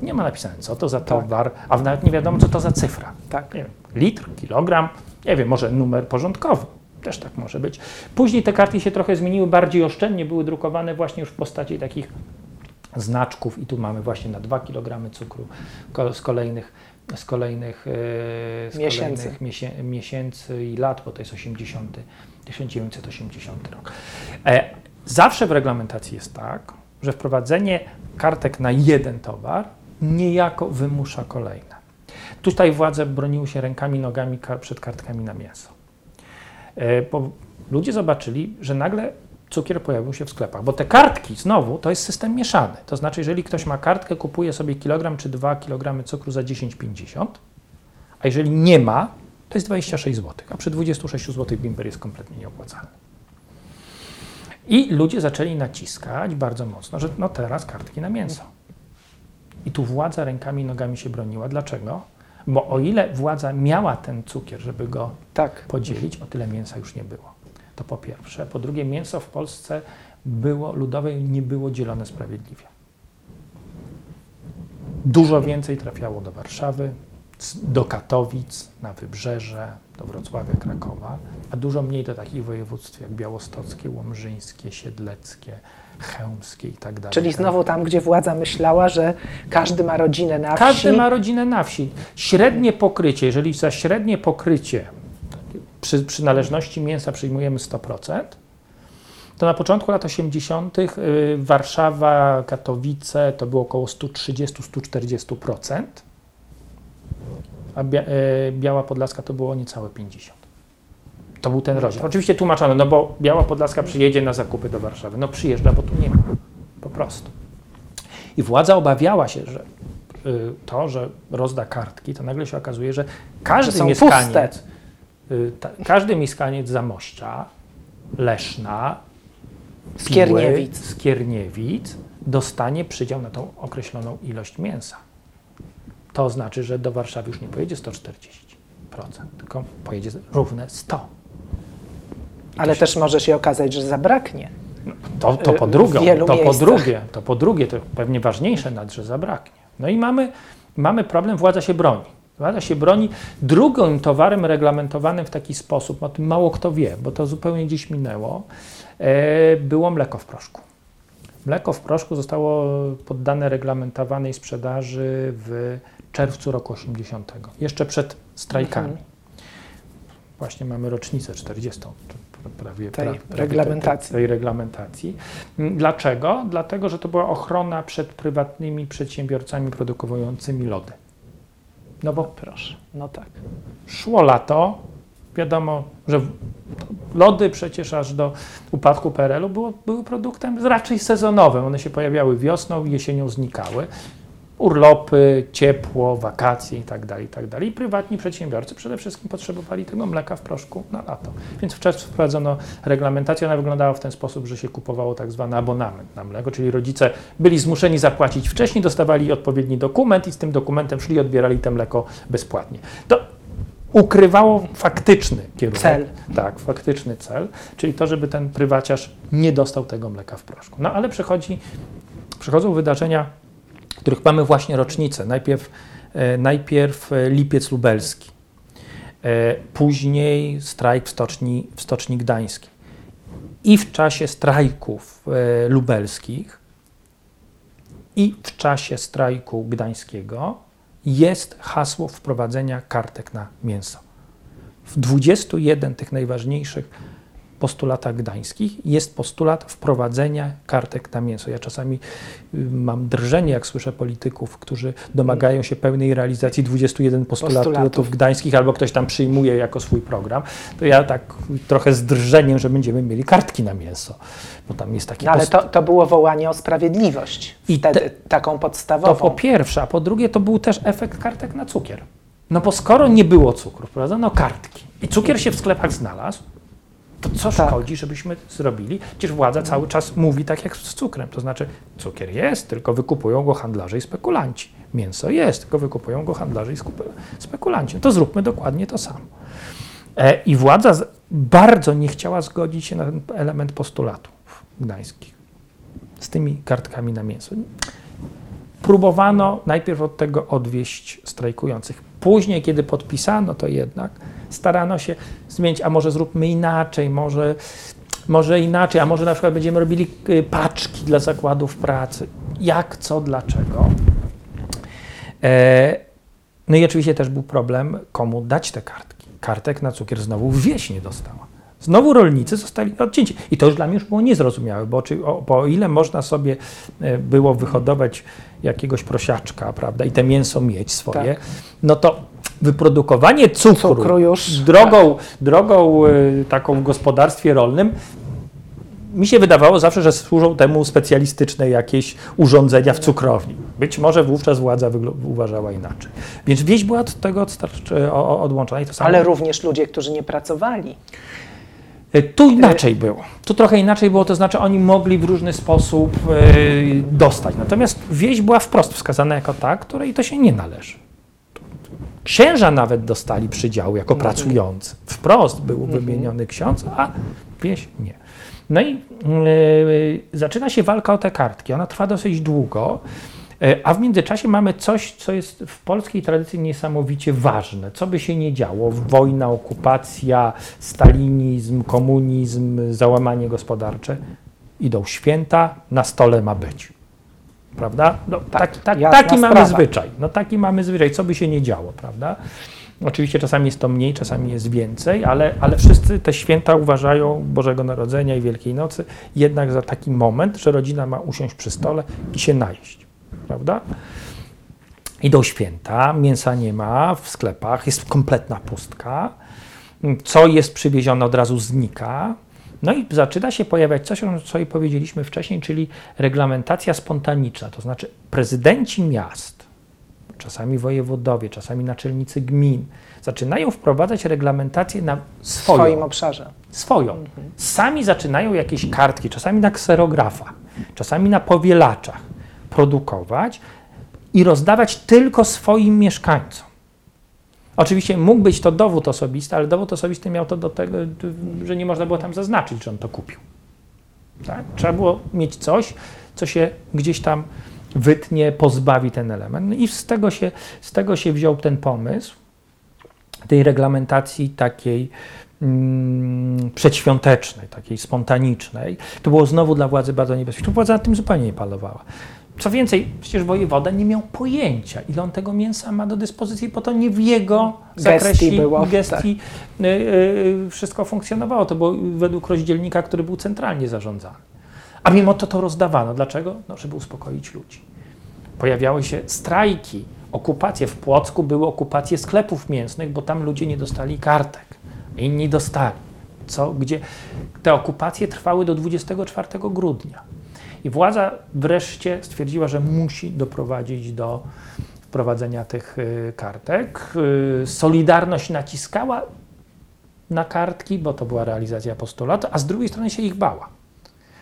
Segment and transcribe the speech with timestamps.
[0.01, 3.13] Nie ma napisane, co to za towar, a nawet nie wiadomo, co to za cyfra.
[3.29, 3.53] Tak.
[3.53, 4.89] Nie wiem, litr, kilogram,
[5.25, 6.65] nie wiem, może numer porządkowy.
[7.03, 7.79] Też tak może być.
[8.15, 12.08] Później te kartki się trochę zmieniły, bardziej oszczędnie były drukowane właśnie już w postaci takich
[12.95, 15.47] znaczków i tu mamy właśnie na 2 kg cukru
[16.13, 16.73] z kolejnych,
[17.15, 17.91] z kolejnych, e,
[18.71, 18.99] z Miesięcy.
[18.99, 21.99] kolejnych miesię, miesięcy i lat, bo to jest 80,
[22.45, 23.91] 1980 rok.
[24.45, 24.69] E,
[25.06, 27.79] zawsze w reglamentacji jest tak, że wprowadzenie
[28.17, 29.67] kartek na jeden towar
[30.01, 31.75] niejako wymusza kolejne.
[32.41, 35.69] Tutaj władze broniły się rękami, nogami przed kartkami na mięso.
[36.75, 37.29] E, Bo
[37.71, 39.12] ludzie zobaczyli, że nagle
[39.53, 42.77] cukier pojawił się w sklepach, bo te kartki znowu to jest system mieszany.
[42.85, 47.27] To znaczy, jeżeli ktoś ma kartkę, kupuje sobie kilogram czy 2 kg cukru za 10,50,
[48.19, 49.07] a jeżeli nie ma,
[49.49, 52.89] to jest 26 zł, a przy 26 zł bimber jest kompletnie nieopłacalny.
[54.67, 58.43] I ludzie zaczęli naciskać bardzo mocno, że no teraz kartki na mięso.
[59.65, 61.47] I tu władza rękami i nogami się broniła.
[61.49, 62.01] Dlaczego?
[62.47, 65.65] Bo o ile władza miała ten cukier, żeby go Tak.
[65.67, 67.42] podzielić, o tyle mięsa już nie było.
[67.75, 68.45] To po pierwsze.
[68.45, 69.81] Po drugie, mięso w Polsce
[70.25, 72.65] było ludowe i nie było dzielone sprawiedliwie.
[75.05, 76.91] Dużo więcej trafiało do Warszawy,
[77.63, 81.17] do Katowic, na Wybrzeże, do Wrocławia, Krakowa,
[81.51, 85.59] a dużo mniej do takich województw jak białostockie, łomżyńskie, siedleckie,
[85.99, 87.13] chełmskie i tak dalej.
[87.13, 89.13] Czyli Tak znowu tam, gdzie władza myślała, że
[89.49, 90.59] każdy ma rodzinę na wsi.
[90.59, 91.89] każdy ma rodzinę na wsi.
[92.15, 94.86] Średnie pokrycie, jeżeli za średnie pokrycie
[95.84, 98.24] przy przynależności mięsa przyjmujemy 100%,
[99.38, 100.80] to na początku lat 80.
[100.80, 100.88] y,
[101.38, 105.84] Warszawa, Katowice to było około 130-140%,
[107.76, 107.86] a y,
[108.52, 110.32] Biała Podlaska to było niecałe 50%.
[111.41, 112.06] To był ten rozdział.
[112.06, 115.17] Oczywiście tłumaczono, no bo Biała Podlaska przyjedzie na zakupy do Warszawy.
[115.17, 116.15] No przyjeżdża, bo tu nie ma.
[116.82, 117.30] Po prostu.
[118.38, 119.60] I władza obawiała się, że
[120.26, 123.06] y, to, że rozda kartki, to nagle się okazuje, że
[123.43, 124.72] każdy mieszkaniec, puste.
[125.34, 125.52] Y,
[125.86, 127.46] każdy mieszkaniec Zamościa,
[128.17, 128.98] Leszna,
[129.98, 130.80] Skierniewic.
[130.80, 134.98] Piły, Skierniewic dostanie przydział na tą określoną ilość mięsa.
[136.13, 137.89] To znaczy, że do Warszawy już nie pojedzie 140%,
[139.38, 141.00] tylko pojedzie równe 100%.
[142.58, 144.50] Ale też może się okazać, że zabraknie.
[145.19, 146.58] To, to po w drugie, to po miejscach.
[146.60, 149.62] drugie, to po drugie, to pewnie ważniejsze nawet, że zabraknie.
[149.80, 150.32] No i mamy,
[150.78, 152.04] mamy problem, władza się broni.
[152.39, 153.10] Władza się broni.
[153.41, 157.89] Drugim towarem reglamentowanym w taki sposób, o tym mało kto wie, bo to zupełnie gdzieś
[157.89, 158.43] minęło,
[159.00, 160.62] e, było mleko w proszku.
[161.46, 162.65] Mleko w proszku zostało
[163.06, 165.80] poddane reglamentowanej sprzedaży w
[166.12, 168.89] czerwcu roku 80, jeszcze przed strajkami.
[168.89, 169.06] Mhm.
[170.39, 171.82] Właśnie mamy rocznicę 40.
[171.82, 172.15] czy
[172.58, 174.12] Prawie, Tej prawie, prawie reglamentacji.
[174.12, 175.17] Tej, tej reglamentacji.
[175.60, 176.46] Mm, Dlaczego?
[176.50, 180.91] Dlatego, że to była ochrona przed prywatnymi przedsiębiorcami produkującymi lody.
[182.03, 183.27] No bo Proszę, no tak.
[183.87, 184.77] szło lato,
[185.35, 186.21] wiadomo, że
[187.15, 188.33] lody przecież aż do
[188.71, 191.65] upadku PRL-u były produktem raczej sezonowym.
[191.65, 193.87] One się pojawiały wiosną jesienią znikały.
[194.57, 197.63] Urlopy, ciepło, wakacje i tak dalej, i tak.
[197.63, 201.31] I prywatni przedsiębiorcy przede wszystkim potrzebowali tego mleka w proszku na lato.
[201.61, 203.47] Więc w czerwcu wprowadzono reglamentację.
[203.47, 207.09] Ona wyglądała w ten sposób, że się kupowało tak zwany abonament na mleko, czyli rodzice
[207.39, 211.71] byli zmuszeni zapłacić wcześniej, dostawali odpowiedni dokument i z tym dokumentem szli i odbierali to
[211.71, 212.79] mleko bezpłatnie.
[213.07, 213.19] To
[213.93, 215.81] ukrywało faktyczny kierunek.
[215.81, 216.05] Cel.
[216.35, 220.75] Tak, faktyczny cel, czyli to, żeby ten prywaciarz nie dostał tego mleka w proszku.
[220.79, 221.59] No ale przychodzi,
[222.39, 223.25] przychodzą wydarzenia,
[223.95, 225.25] których mamy właśnie rocznicę.
[225.25, 225.69] Najpierw,
[226.13, 228.32] e, najpierw e, lipiec lubelski,
[229.23, 232.69] e, później strajk w stoczni, w stoczni gdańskiej.
[233.63, 235.23] I w czasie strajków
[235.69, 236.60] lubelskich,
[238.15, 240.58] i w czasie strajku gdańskiego
[241.06, 243.99] jest hasło wprowadzenia kartek na mięso.
[244.86, 246.89] W 21 tych najważniejszych
[247.67, 251.52] postulatach gdańskich jest postulat wprowadzenia kartek na mięso.
[251.52, 251.95] Ja czasami
[252.54, 258.10] y, mam drżenie, jak słyszę polityków, którzy domagają się pełnej realizacji 21 postulatów, Postulatów.
[258.10, 260.43] gdańskich, albo ktoś tam przyjmuje jako swój program.
[260.80, 261.34] To ja tak
[261.67, 264.15] trochę z drżeniem, że będziemy mieli kartki na mięso,
[264.67, 267.56] bo tam jest taki No, ale to, to było wołanie o sprawiedliwość.
[267.67, 269.15] I Wtedy te- taką To podstawową.
[269.15, 272.02] po pierwsze, a po drugie to był też efekt kartek na cukier.
[272.49, 276.43] No bo skoro nie było cukru, wprowadzono kartki i cukier się w sklepach znalazł,
[277.23, 277.69] to co Tak.
[277.69, 278.99] szkodzi, żebyśmy zrobili?
[278.99, 283.43] Przecież władza cały czas mówi tak jak z cukrem, to znaczy cukier jest, tylko wykupują
[283.43, 284.69] go handlarze i spekulanci.
[284.93, 286.77] Mięso jest, tylko wykupują go handlarze i
[287.39, 287.99] spekulanci.
[287.99, 289.19] To zróbmy dokładnie to samo.
[290.17, 290.93] E, I władza
[291.31, 294.33] bardzo nie chciała zgodzić się na ten element postulatów
[294.79, 295.33] gdańskich
[296.19, 297.55] z tymi kartkami na mięso.
[298.81, 302.01] Próbowano najpierw od tego odwieść strajkujących.
[302.23, 304.12] Później, kiedy podpisano to jednak,
[304.49, 305.15] starano się
[305.49, 307.55] zmienić, a może zróbmy inaczej, może,
[308.27, 312.27] może inaczej, a może na przykład będziemy robili y, paczki dla zakładów pracy.
[312.59, 313.89] Jak, co, dlaczego.
[315.43, 315.95] E,
[316.67, 319.27] no i oczywiście też był problem, komu dać te kartki.
[319.39, 321.47] Kartek na cukier znowu wieś nie dostała.
[321.79, 323.36] Znowu rolnicy zostali odcięci.
[323.51, 326.21] I to już dla mnie już było niezrozumiałe, bo, czy, o, bo o ile można
[326.21, 326.55] sobie
[327.01, 328.23] e, było wyhodować
[328.63, 331.43] jakiegoś prosiaczka, prawda, i te mięso mieć swoje, Tak.
[331.84, 332.15] no to
[332.62, 337.93] wyprodukowanie cukru, Cukru już, drogą, drogą y, taką w gospodarstwie rolnym
[339.13, 343.56] mi się wydawało zawsze, że służą temu specjalistyczne jakieś urządzenia w cukrowni.
[343.80, 344.89] Być może wówczas władza
[345.26, 346.12] uważała inaczej.
[346.47, 347.45] Więc wieś była od tego
[348.41, 349.08] odłączona i to samo.
[349.08, 350.95] Ale również ludzie, którzy nie pracowali.
[352.15, 353.23] Y, Tu inaczej było.
[353.45, 357.55] Tu trochę inaczej było, to znaczy oni mogli w różny sposób y, dostać.
[357.55, 360.93] Natomiast wieś była wprost wskazana jako ta, której to się nie należy.
[362.23, 364.95] Księża nawet dostali przydział jako pracujący.
[365.05, 367.11] Wprost był wymieniony ksiądz, a
[367.61, 368.13] wieś nie.
[368.69, 369.01] No i
[369.87, 371.73] y, zaczyna się walka o te kartki.
[371.73, 372.99] Ona trwa dosyć długo.
[373.62, 377.91] Y, A w międzyczasie mamy coś, co jest w polskiej tradycji niesamowicie ważne.
[377.91, 384.17] Co by się nie działo, wojna, okupacja, stalinizm, komunizm, załamanie gospodarcze,
[384.79, 386.93] idą święta, na stole ma być.
[387.75, 388.17] Prawda?
[388.27, 389.65] No, tak, tak, taki mamy sprawa.
[389.65, 390.10] zwyczaj.
[390.19, 392.35] No taki mamy zwyczaj, co by się nie działo, prawda?
[393.06, 397.83] Oczywiście czasami jest to mniej, czasami jest więcej, ale, ale wszyscy te święta uważają Bożego
[397.83, 402.39] Narodzenia i Wielkiej Nocy jednak za taki moment, że rodzina ma usiąść przy stole i
[402.39, 403.02] się najeść,
[403.48, 403.81] prawda?
[405.23, 409.29] Idą święta, mięsa nie ma w sklepach, jest kompletna pustka.
[410.23, 412.36] Co jest przywiezione od razu znika.
[412.81, 418.10] No i zaczyna się pojawiać coś, o sobie powiedzieliśmy wcześniej, czyli reglamentacja spontaniczna, to znaczy
[418.31, 419.65] prezydenci miast,
[420.38, 422.86] czasami wojewodowie, czasami naczelnicy gmin,
[423.21, 425.77] zaczynają wprowadzać reglamentację na swoją.
[425.77, 426.52] swoim obszarze.
[426.69, 427.23] swoją.
[427.56, 430.54] Sami zaczynają jakieś kartki, czasami na kserografach,
[430.96, 432.33] czasami na powielaczach
[432.76, 433.62] produkować
[434.34, 436.67] i rozdawać tylko swoim mieszkańcom.
[437.78, 440.98] Oczywiście mógł być to dowód osobisty, ale dowód osobisty miał to do tego,
[441.65, 443.40] że nie można było tam zaznaczyć, że on to kupił.
[444.46, 444.63] Tak?
[444.76, 445.94] Trzeba było mieć coś,
[446.36, 447.44] co się gdzieś tam
[447.96, 449.69] wytnie, pozbawi ten element.
[449.69, 450.52] No I z tego, się,
[450.82, 452.36] z tego się wziął ten pomysł
[453.48, 455.10] tej reglamentacji takiej
[455.62, 458.98] mm, przedświątecznej, takiej spontanicznej.
[459.21, 460.74] To było znowu dla władzy bardzo niebezpieczne.
[460.74, 462.04] Władza nad tym zupełnie nie palowała.
[462.60, 466.81] Co więcej, przecież wojewoda nie miał pojęcia, ile on tego mięsa ma do dyspozycji, bo
[466.81, 468.89] to nie w jego zakresie było, tak.
[468.89, 469.39] gestii
[469.81, 471.65] y, y, wszystko funkcjonowało.
[471.65, 474.35] To było według rozdzielnika, który był centralnie zarządzany.
[475.04, 476.13] A mimo to to rozdawano.
[476.13, 476.56] Dlaczego?
[476.69, 477.81] No, żeby uspokoić ludzi.
[478.60, 480.87] Pojawiały się strajki, okupacje.
[480.87, 484.65] W Płocku były okupacje sklepów mięsnych, bo tam ludzie nie dostali kartek.
[485.17, 485.95] Inni dostali.
[486.47, 486.99] Co, gdzie
[487.63, 490.21] te okupacje trwały do 24 grudnia.
[490.84, 494.44] I władza wreszcie stwierdziła, że musi doprowadzić do
[495.02, 497.13] wprowadzenia tych y, kartek.
[497.63, 499.21] Y, Solidarność naciskała
[500.29, 503.69] na kartki, bo to była realizacja postulatu, a z drugiej strony się ich bała.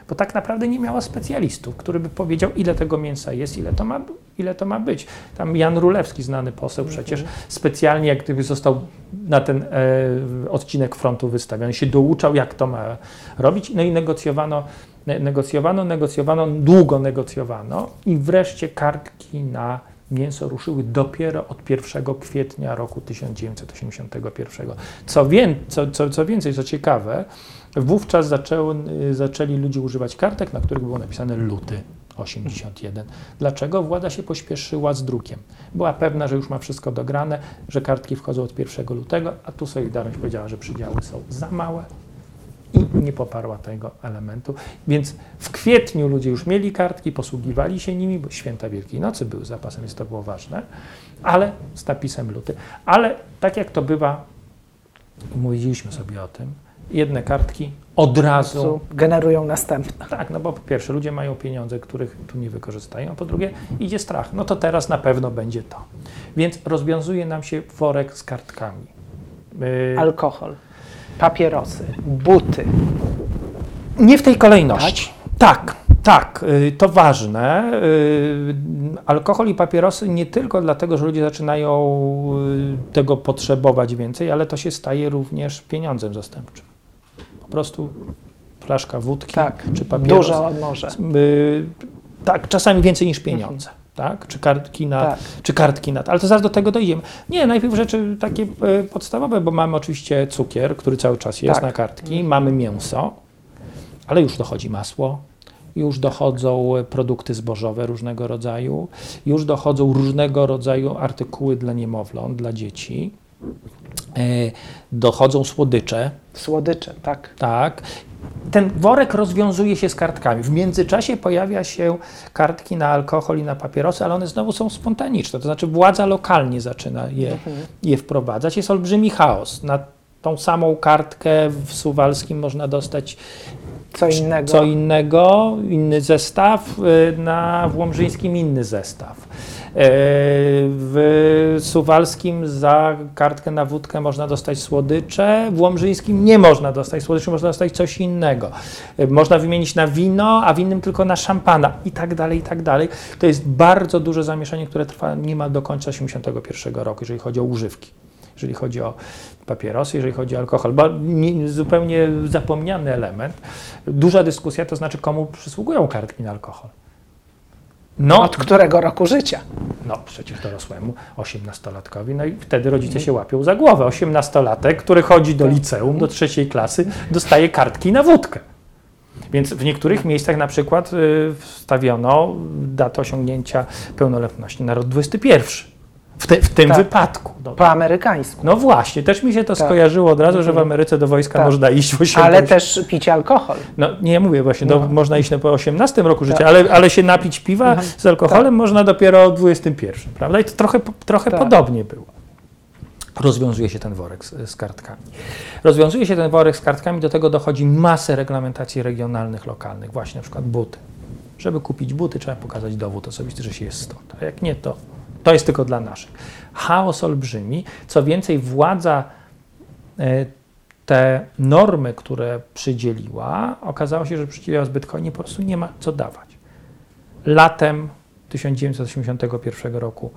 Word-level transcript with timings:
Bo 0.10 0.16
tak 0.16 0.36
naprawdę 0.36 0.68
nie 0.68 0.80
miała 0.80 1.02
specjalistów, 1.02 1.76
który 1.76 2.00
by 2.00 2.10
powiedział, 2.10 2.52
ile 2.56 2.76
tego 2.76 2.98
mięsa 2.98 3.34
jest, 3.34 3.58
ile 3.58 3.74
to 3.74 3.86
ma, 3.86 4.02
ile 4.38 4.56
to 4.56 4.66
ma 4.66 4.80
być. 4.80 5.08
Tam 5.38 5.56
Jan 5.56 5.78
Rulewski, 5.78 6.24
znany 6.24 6.52
poseł, 6.52 6.86
przecież 6.86 7.24
specjalnie, 7.48 8.08
jak 8.08 8.24
gdyby 8.24 8.44
został 8.44 8.82
na 9.28 9.42
ten 9.42 9.64
e, 9.64 10.50
odcinek 10.50 10.96
frontu 10.96 11.30
wystawiony, 11.30 11.74
się 11.74 11.86
douczał, 11.86 12.36
jak 12.36 12.54
to 12.54 12.68
ma 12.68 12.98
robić. 13.40 13.70
No 13.70 13.82
i 13.82 13.92
negocjowano, 13.92 14.64
ne, 14.64 14.66
negocjowano, 15.06 15.86
negocjowano, 15.86 16.48
długo 16.48 17.00
negocjowano 17.00 17.90
i 18.06 18.18
wreszcie 18.18 18.70
kartki 18.70 19.44
na 19.44 19.80
mięso 20.12 20.50
ruszyły 20.50 20.84
dopiero 20.84 21.48
od 21.48 21.70
1 21.70 22.06
kwietnia 22.20 22.76
roku 22.76 23.02
1981. 23.02 24.68
Co, 25.06 25.26
wię, 25.26 25.56
co, 25.68 25.92
co, 25.92 26.10
co 26.10 26.26
więcej, 26.26 26.54
co 26.54 26.64
ciekawe, 26.64 27.26
wówczas 27.76 28.28
zaczęły, 28.28 28.76
zaczęli 29.12 29.58
ludzie 29.58 29.82
używać 29.82 30.16
kartek, 30.16 30.54
na 30.54 30.62
których 30.62 30.84
było 30.84 31.00
napisane 31.00 31.36
luty 31.36 31.82
81. 32.18 33.06
Dlaczego? 33.40 33.84
Władza 33.84 34.10
się 34.10 34.24
pośpieszyła 34.24 34.94
z 34.94 35.06
drukiem. 35.06 35.40
Była 35.76 35.94
pewna, 35.94 36.28
że 36.28 36.36
już 36.36 36.50
ma 36.50 36.60
wszystko 36.60 36.92
dograne, 36.92 37.40
że 37.70 37.82
kartki 37.82 38.16
wchodzą 38.16 38.44
od 38.44 38.60
1 38.60 38.86
lutego, 38.98 39.34
a 39.44 39.52
tu 39.52 39.66
Solidarność 39.66 40.18
powiedziała, 40.18 40.48
że 40.48 40.58
przydziały 40.58 41.02
są 41.02 41.22
za 41.30 41.52
małe 41.52 41.86
i 42.74 42.86
nie 42.94 43.14
poparła 43.14 43.58
tego 43.58 43.92
elementu. 44.04 44.56
Więc 44.88 45.16
w 45.40 45.50
kwietniu 45.50 46.08
ludzie 46.08 46.30
już 46.30 46.46
mieli 46.46 46.72
kartki, 46.72 47.12
posługiwali 47.12 47.80
się 47.80 47.96
nimi, 47.96 48.20
bo 48.20 48.30
święta 48.30 48.70
Wielkiej 48.70 49.00
Nocy 49.00 49.26
były 49.26 49.46
zapasem, 49.46 49.82
więc 49.82 49.96
to 49.96 50.06
było 50.06 50.24
ważne, 50.24 50.62
ale 51.24 51.52
z 51.76 51.88
napisem 51.88 52.32
luty. 52.32 52.54
Ale 52.86 53.16
tak 53.40 53.58
jak 53.58 53.72
to 53.72 53.82
bywa, 53.82 54.26
mówiliśmy 55.36 55.92
sobie 55.92 56.24
o 56.24 56.28
tym, 56.28 56.54
jedne 56.92 57.24
kartki 57.24 57.72
od 57.96 58.18
razu 58.18 58.80
Generują 58.92 59.46
następne. 59.46 60.06
tak, 60.10 60.30
no 60.30 60.40
bo 60.40 60.54
po 60.54 60.60
pierwsze 60.60 60.94
ludzie 60.94 61.12
mają 61.12 61.36
pieniądze, 61.36 61.80
których 61.80 62.18
tu 62.28 62.38
nie 62.38 62.50
wykorzystają, 62.50 63.12
a 63.12 63.16
po 63.16 63.26
drugie 63.26 63.52
idzie 63.80 64.00
strach. 64.00 64.34
No 64.34 64.46
to 64.46 64.56
teraz 64.56 64.90
na 64.90 64.98
pewno 64.98 65.32
będzie 65.32 65.64
to. 65.64 65.78
Więc 66.38 66.60
rozwiązuje 66.66 67.26
nam 67.26 67.44
się 67.44 67.62
worek 67.62 68.18
z 68.18 68.24
kartkami. 68.24 68.86
Yy, 69.60 69.96
Alkohol, 70.00 70.56
papierosy, 71.22 71.84
buty. 72.06 72.66
nie 74.00 74.18
w 74.18 74.22
tej 74.24 74.36
kolejności. 74.36 75.10
Tak, 75.38 75.76
tak, 76.04 76.46
yy, 76.48 76.72
to 76.72 76.90
ważne. 76.90 77.72
Yy, 77.82 78.56
Alkohol 79.06 79.48
i 79.48 79.56
papierosy 79.56 80.10
nie 80.10 80.26
tylko 80.26 80.62
dlatego, 80.62 80.98
że 80.98 81.06
ludzie 81.06 81.22
zaczynają 81.22 81.72
yy, 82.58 82.94
tego 82.94 83.18
potrzebować 83.18 83.96
więcej, 83.96 84.32
ale 84.32 84.46
to 84.46 84.58
się 84.58 84.72
staje 84.72 85.10
również 85.10 85.62
pieniądzem 85.62 86.14
zastępczym. 86.14 86.66
Po 87.42 87.48
prostu 87.48 87.90
flaszka 88.60 89.00
wódki 89.00 89.34
Tak, 89.34 89.64
czy 89.74 89.86
papieros. 89.86 90.28
dużo 90.28 90.52
może. 90.62 90.88
Y, 91.16 91.66
tak, 92.26 92.48
czasami 92.48 92.82
więcej 92.82 93.08
niż 93.08 93.20
pieniądze. 93.20 93.70
Tak? 93.96 94.28
Czy 94.28 94.40
kartki 94.40 94.88
na, 94.88 95.06
Tak. 95.06 95.20
czy 95.44 95.54
kartki 95.54 95.94
na. 95.94 96.04
Ale 96.04 96.20
to 96.20 96.28
zaraz 96.28 96.42
do 96.42 96.50
tego 96.50 96.72
dojdziemy. 96.72 97.02
Nie, 97.30 97.48
najpierw 97.48 97.76
rzeczy 97.76 98.18
takie 98.20 98.44
e, 98.44 98.84
podstawowe, 98.84 99.42
bo 99.42 99.52
mamy 99.52 99.76
oczywiście 99.78 100.28
cukier, 100.28 100.78
który 100.78 100.98
cały 100.98 101.18
czas 101.18 101.42
jest 101.42 101.56
Tak. 101.56 101.64
na 101.64 101.72
kartki, 101.72 102.24
mamy 102.24 102.52
mięso, 102.52 103.14
ale 104.08 104.22
już 104.22 104.38
dochodzi 104.38 104.70
masło, 104.70 105.22
już 105.76 106.00
dochodzą 106.00 106.74
produkty 106.90 107.34
zbożowe 107.34 107.86
różnego 107.86 108.28
rodzaju, 108.28 108.88
już 109.26 109.46
dochodzą 109.46 109.94
różnego 109.94 110.48
rodzaju 110.48 110.98
artykuły 110.98 111.56
dla 111.56 111.74
niemowląt, 111.74 112.36
dla 112.36 112.54
dzieci. 112.54 113.12
E, 114.18 114.22
dochodzą 114.92 115.44
słodycze, 115.44 116.12
Słodycze, 116.34 116.94
tak. 117.02 117.30
tak. 117.38 117.82
Ten 118.52 118.70
worek 118.76 119.14
rozwiązuje 119.14 119.76
się 119.76 119.90
z 119.90 119.96
kartkami. 119.96 120.44
W 120.44 120.50
międzyczasie 120.50 121.18
pojawia 121.18 121.64
się 121.64 121.98
kartki 122.34 122.76
na 122.78 122.88
alkohol 122.88 123.40
i 123.40 123.44
na 123.44 123.56
papierosy, 123.56 124.06
ale 124.06 124.14
one 124.14 124.28
znowu 124.28 124.52
są 124.52 124.70
spontaniczne. 124.70 125.40
To 125.40 125.44
znaczy 125.44 125.68
władza 125.68 126.06
lokalnie 126.06 126.62
zaczyna 126.62 127.08
je, 127.10 127.38
je 127.84 127.98
wprowadzać. 127.98 128.58
Jest 128.58 128.72
olbrzymi 128.72 129.10
chaos. 129.10 129.64
Na 129.64 129.80
tą 130.22 130.38
samą 130.38 130.76
kartkę 130.76 131.50
w 131.50 131.74
Suwalskim 131.74 132.40
można 132.40 132.68
dostać 132.68 133.18
Co 133.94 134.08
innego. 134.08 134.48
co 134.48 134.64
innego, 134.64 135.58
inny 135.70 136.02
zestaw, 136.02 136.80
y, 137.14 137.18
na 137.18 137.70
Włomżyńskim 137.70 138.38
inny 138.38 138.64
zestaw. 138.64 139.28
E, 139.76 139.90
W 140.68 141.58
Suwalskim 141.60 142.48
za 142.48 142.98
kartkę 143.16 143.52
na 143.52 143.66
wódkę 143.66 144.02
można 144.02 144.28
dostać 144.28 144.60
słodycze, 144.60 145.52
w 145.54 145.62
Łomżyńskim 145.62 146.26
nie 146.26 146.40
można 146.40 146.72
dostać 146.72 147.04
słodyczy, 147.04 147.32
można 147.32 147.50
dostać 147.50 147.72
coś 147.72 147.98
innego. 147.98 148.52
E, 148.98 149.08
Można 149.08 149.40
wymienić 149.40 149.76
na 149.76 149.88
wino, 149.88 150.42
a 150.46 150.54
w 150.54 150.60
innym 150.60 150.82
tylko 150.82 151.06
na 151.06 151.16
szampana 151.16 151.74
i 151.86 151.92
tak 151.92 152.16
dalej, 152.16 152.40
i 152.40 152.42
tak 152.42 152.62
dalej. 152.62 152.90
To 153.20 153.28
jest 153.28 153.48
bardzo 153.48 154.00
duże 154.00 154.24
zamieszanie, 154.24 154.68
które 154.68 154.86
trwa 154.86 155.16
niemal 155.16 155.52
do 155.52 155.62
końca 155.62 155.92
1981 155.92 156.84
roku, 156.84 157.00
jeżeli 157.02 157.20
chodzi 157.20 157.40
o 157.40 157.44
używki 157.44 157.92
jeżeli 158.36 158.54
chodzi 158.54 158.82
o 158.82 158.94
papierosy, 159.46 159.98
jeżeli 159.98 160.14
chodzi 160.14 160.36
o 160.36 160.40
alkohol. 160.40 160.74
Bo 160.74 160.88
nie, 161.02 161.50
zupełnie 161.50 162.10
zapomniany 162.26 162.94
element. 162.94 163.42
Duża 163.88 164.24
dyskusja 164.24 164.66
to 164.66 164.76
znaczy, 164.76 164.98
komu 164.98 165.26
przysługują 165.26 165.88
kartki 165.88 166.24
na 166.24 166.32
alkohol. 166.32 166.70
No, 168.02 168.22
Od 168.22 168.38
którego 168.38 168.82
roku 168.82 169.06
życia? 169.06 169.40
no 169.86 169.98
przecież 170.06 170.40
dorosłemu, 170.40 170.94
18-latkowi, 171.18 172.16
no 172.16 172.26
i 172.26 172.36
wtedy 172.40 172.70
rodzice 172.70 173.00
się 173.00 173.14
łapią 173.14 173.44
za 173.44 173.56
głowę. 173.56 173.86
18-latek, 173.86 174.76
który 174.76 175.02
chodzi 175.02 175.36
do 175.36 175.48
liceum, 175.48 175.98
do 175.98 176.08
trzeciej 176.08 176.48
klasy, 176.48 176.86
dostaje 177.12 177.50
kartki 177.50 177.92
na 177.92 178.04
wódkę. 178.04 178.40
Więc 179.32 179.54
w 179.54 179.64
niektórych 179.64 180.06
miejscach 180.06 180.38
na 180.38 180.48
przykład 180.48 180.94
y, 180.94 181.34
wstawiono 181.40 182.36
datę 182.62 183.02
osiągnięcia 183.02 183.66
pełnoletności 183.96 184.64
na 184.64 184.74
rok 184.74 184.86
21. 184.86 185.42
W, 186.18 186.28
te, 186.28 186.42
w 186.42 186.50
tym 186.50 186.68
Tak. 186.70 186.78
wypadku. 186.78 187.32
No, 187.46 187.52
Po 187.52 187.68
amerykańsku. 187.70 188.42
no 188.46 188.56
właśnie, 188.56 189.04
też 189.04 189.24
mi 189.24 189.34
się 189.34 189.44
to 189.44 189.56
Tak. 189.56 189.68
skojarzyło 189.68 190.12
od 190.12 190.20
razu, 190.20 190.38
że 190.38 190.44
w 190.44 190.50
Mhm. 190.50 190.68
Ameryce 190.68 190.98
do 190.98 191.08
wojska 191.08 191.34
Tak. 191.40 191.46
można 191.46 191.70
iść 191.70 191.96
w 191.96 192.02
18 192.02 192.38
Ale 192.38 192.48
też 192.48 192.80
pić 192.88 193.10
alkohol. 193.10 193.58
No 193.78 193.88
nie 194.02 194.20
mówię 194.20 194.44
właśnie, 194.44 194.68
No. 194.68 194.80
do, 194.80 194.88
można 194.88 195.18
iść 195.18 195.30
po 195.42 195.52
18 195.52 196.02
roku 196.02 196.26
życia, 196.26 196.38
Tak. 196.38 196.48
ale, 196.48 196.72
ale 196.72 196.90
się 196.90 197.04
napić 197.04 197.40
piwa 197.40 197.70
Mhm. 197.70 197.88
z 197.98 198.06
alkoholem 198.06 198.54
można 198.56 198.84
dopiero 198.84 199.24
o 199.24 199.32
21, 199.32 200.14
prawda? 200.14 200.40
I 200.40 200.44
to 200.44 200.52
trochę, 200.52 200.80
trochę 201.06 201.32
Tak. 201.32 201.40
podobnie 201.40 201.84
było. 201.84 202.06
Rozwiązuje 203.20 203.70
się 203.70 203.80
ten 203.80 203.94
worek 203.94 204.26
z, 204.26 204.50
z 204.50 204.56
kartkami. 204.56 205.02
Rozwiązuje 205.64 206.06
się 206.06 206.16
ten 206.16 206.32
worek 206.32 206.58
z 206.58 206.62
kartkami, 206.62 207.00
do 207.02 207.10
tego 207.10 207.30
dochodzi 207.30 207.66
masę 207.66 208.16
reglamentacji 208.16 208.84
regionalnych, 208.84 209.46
lokalnych, 209.46 209.92
właśnie 209.92 210.18
na 210.20 210.22
przykład 210.24 210.46
buty. 210.46 210.78
Żeby 211.38 211.60
kupić 211.60 211.94
buty, 211.94 212.20
trzeba 212.20 212.36
pokazać 212.38 212.76
dowód 212.76 213.08
osobisty, 213.08 213.44
że 213.44 213.54
się 213.54 213.66
jest 213.66 213.82
stąd. 213.82 214.02
A 214.22 214.26
jak 214.26 214.42
nie, 214.42 214.56
to, 214.56 214.76
to 215.24 215.34
jest 215.34 215.46
tylko 215.46 215.66
dla 215.66 215.80
naszych. 215.80 216.12
Chaos 216.54 217.04
olbrzymi. 217.04 217.66
Co 217.88 218.04
więcej, 218.04 218.38
władza 218.40 219.04
e, 220.00 220.26
te 220.86 221.26
normy, 221.40 221.94
które 221.94 222.42
przydzieliła, 222.54 223.56
okazało 223.62 224.06
się, 224.06 224.18
że 224.18 224.28
przydzieliła 224.28 224.66
zbyt 224.66 224.86
hojnie, 224.88 225.12
po 225.12 225.20
prostu 225.24 225.42
nie 225.42 225.58
ma 225.58 225.70
co 225.80 225.92
dawać. 225.92 226.38
Latem 227.26 227.90
1981 228.30 229.76
roku 229.76 230.12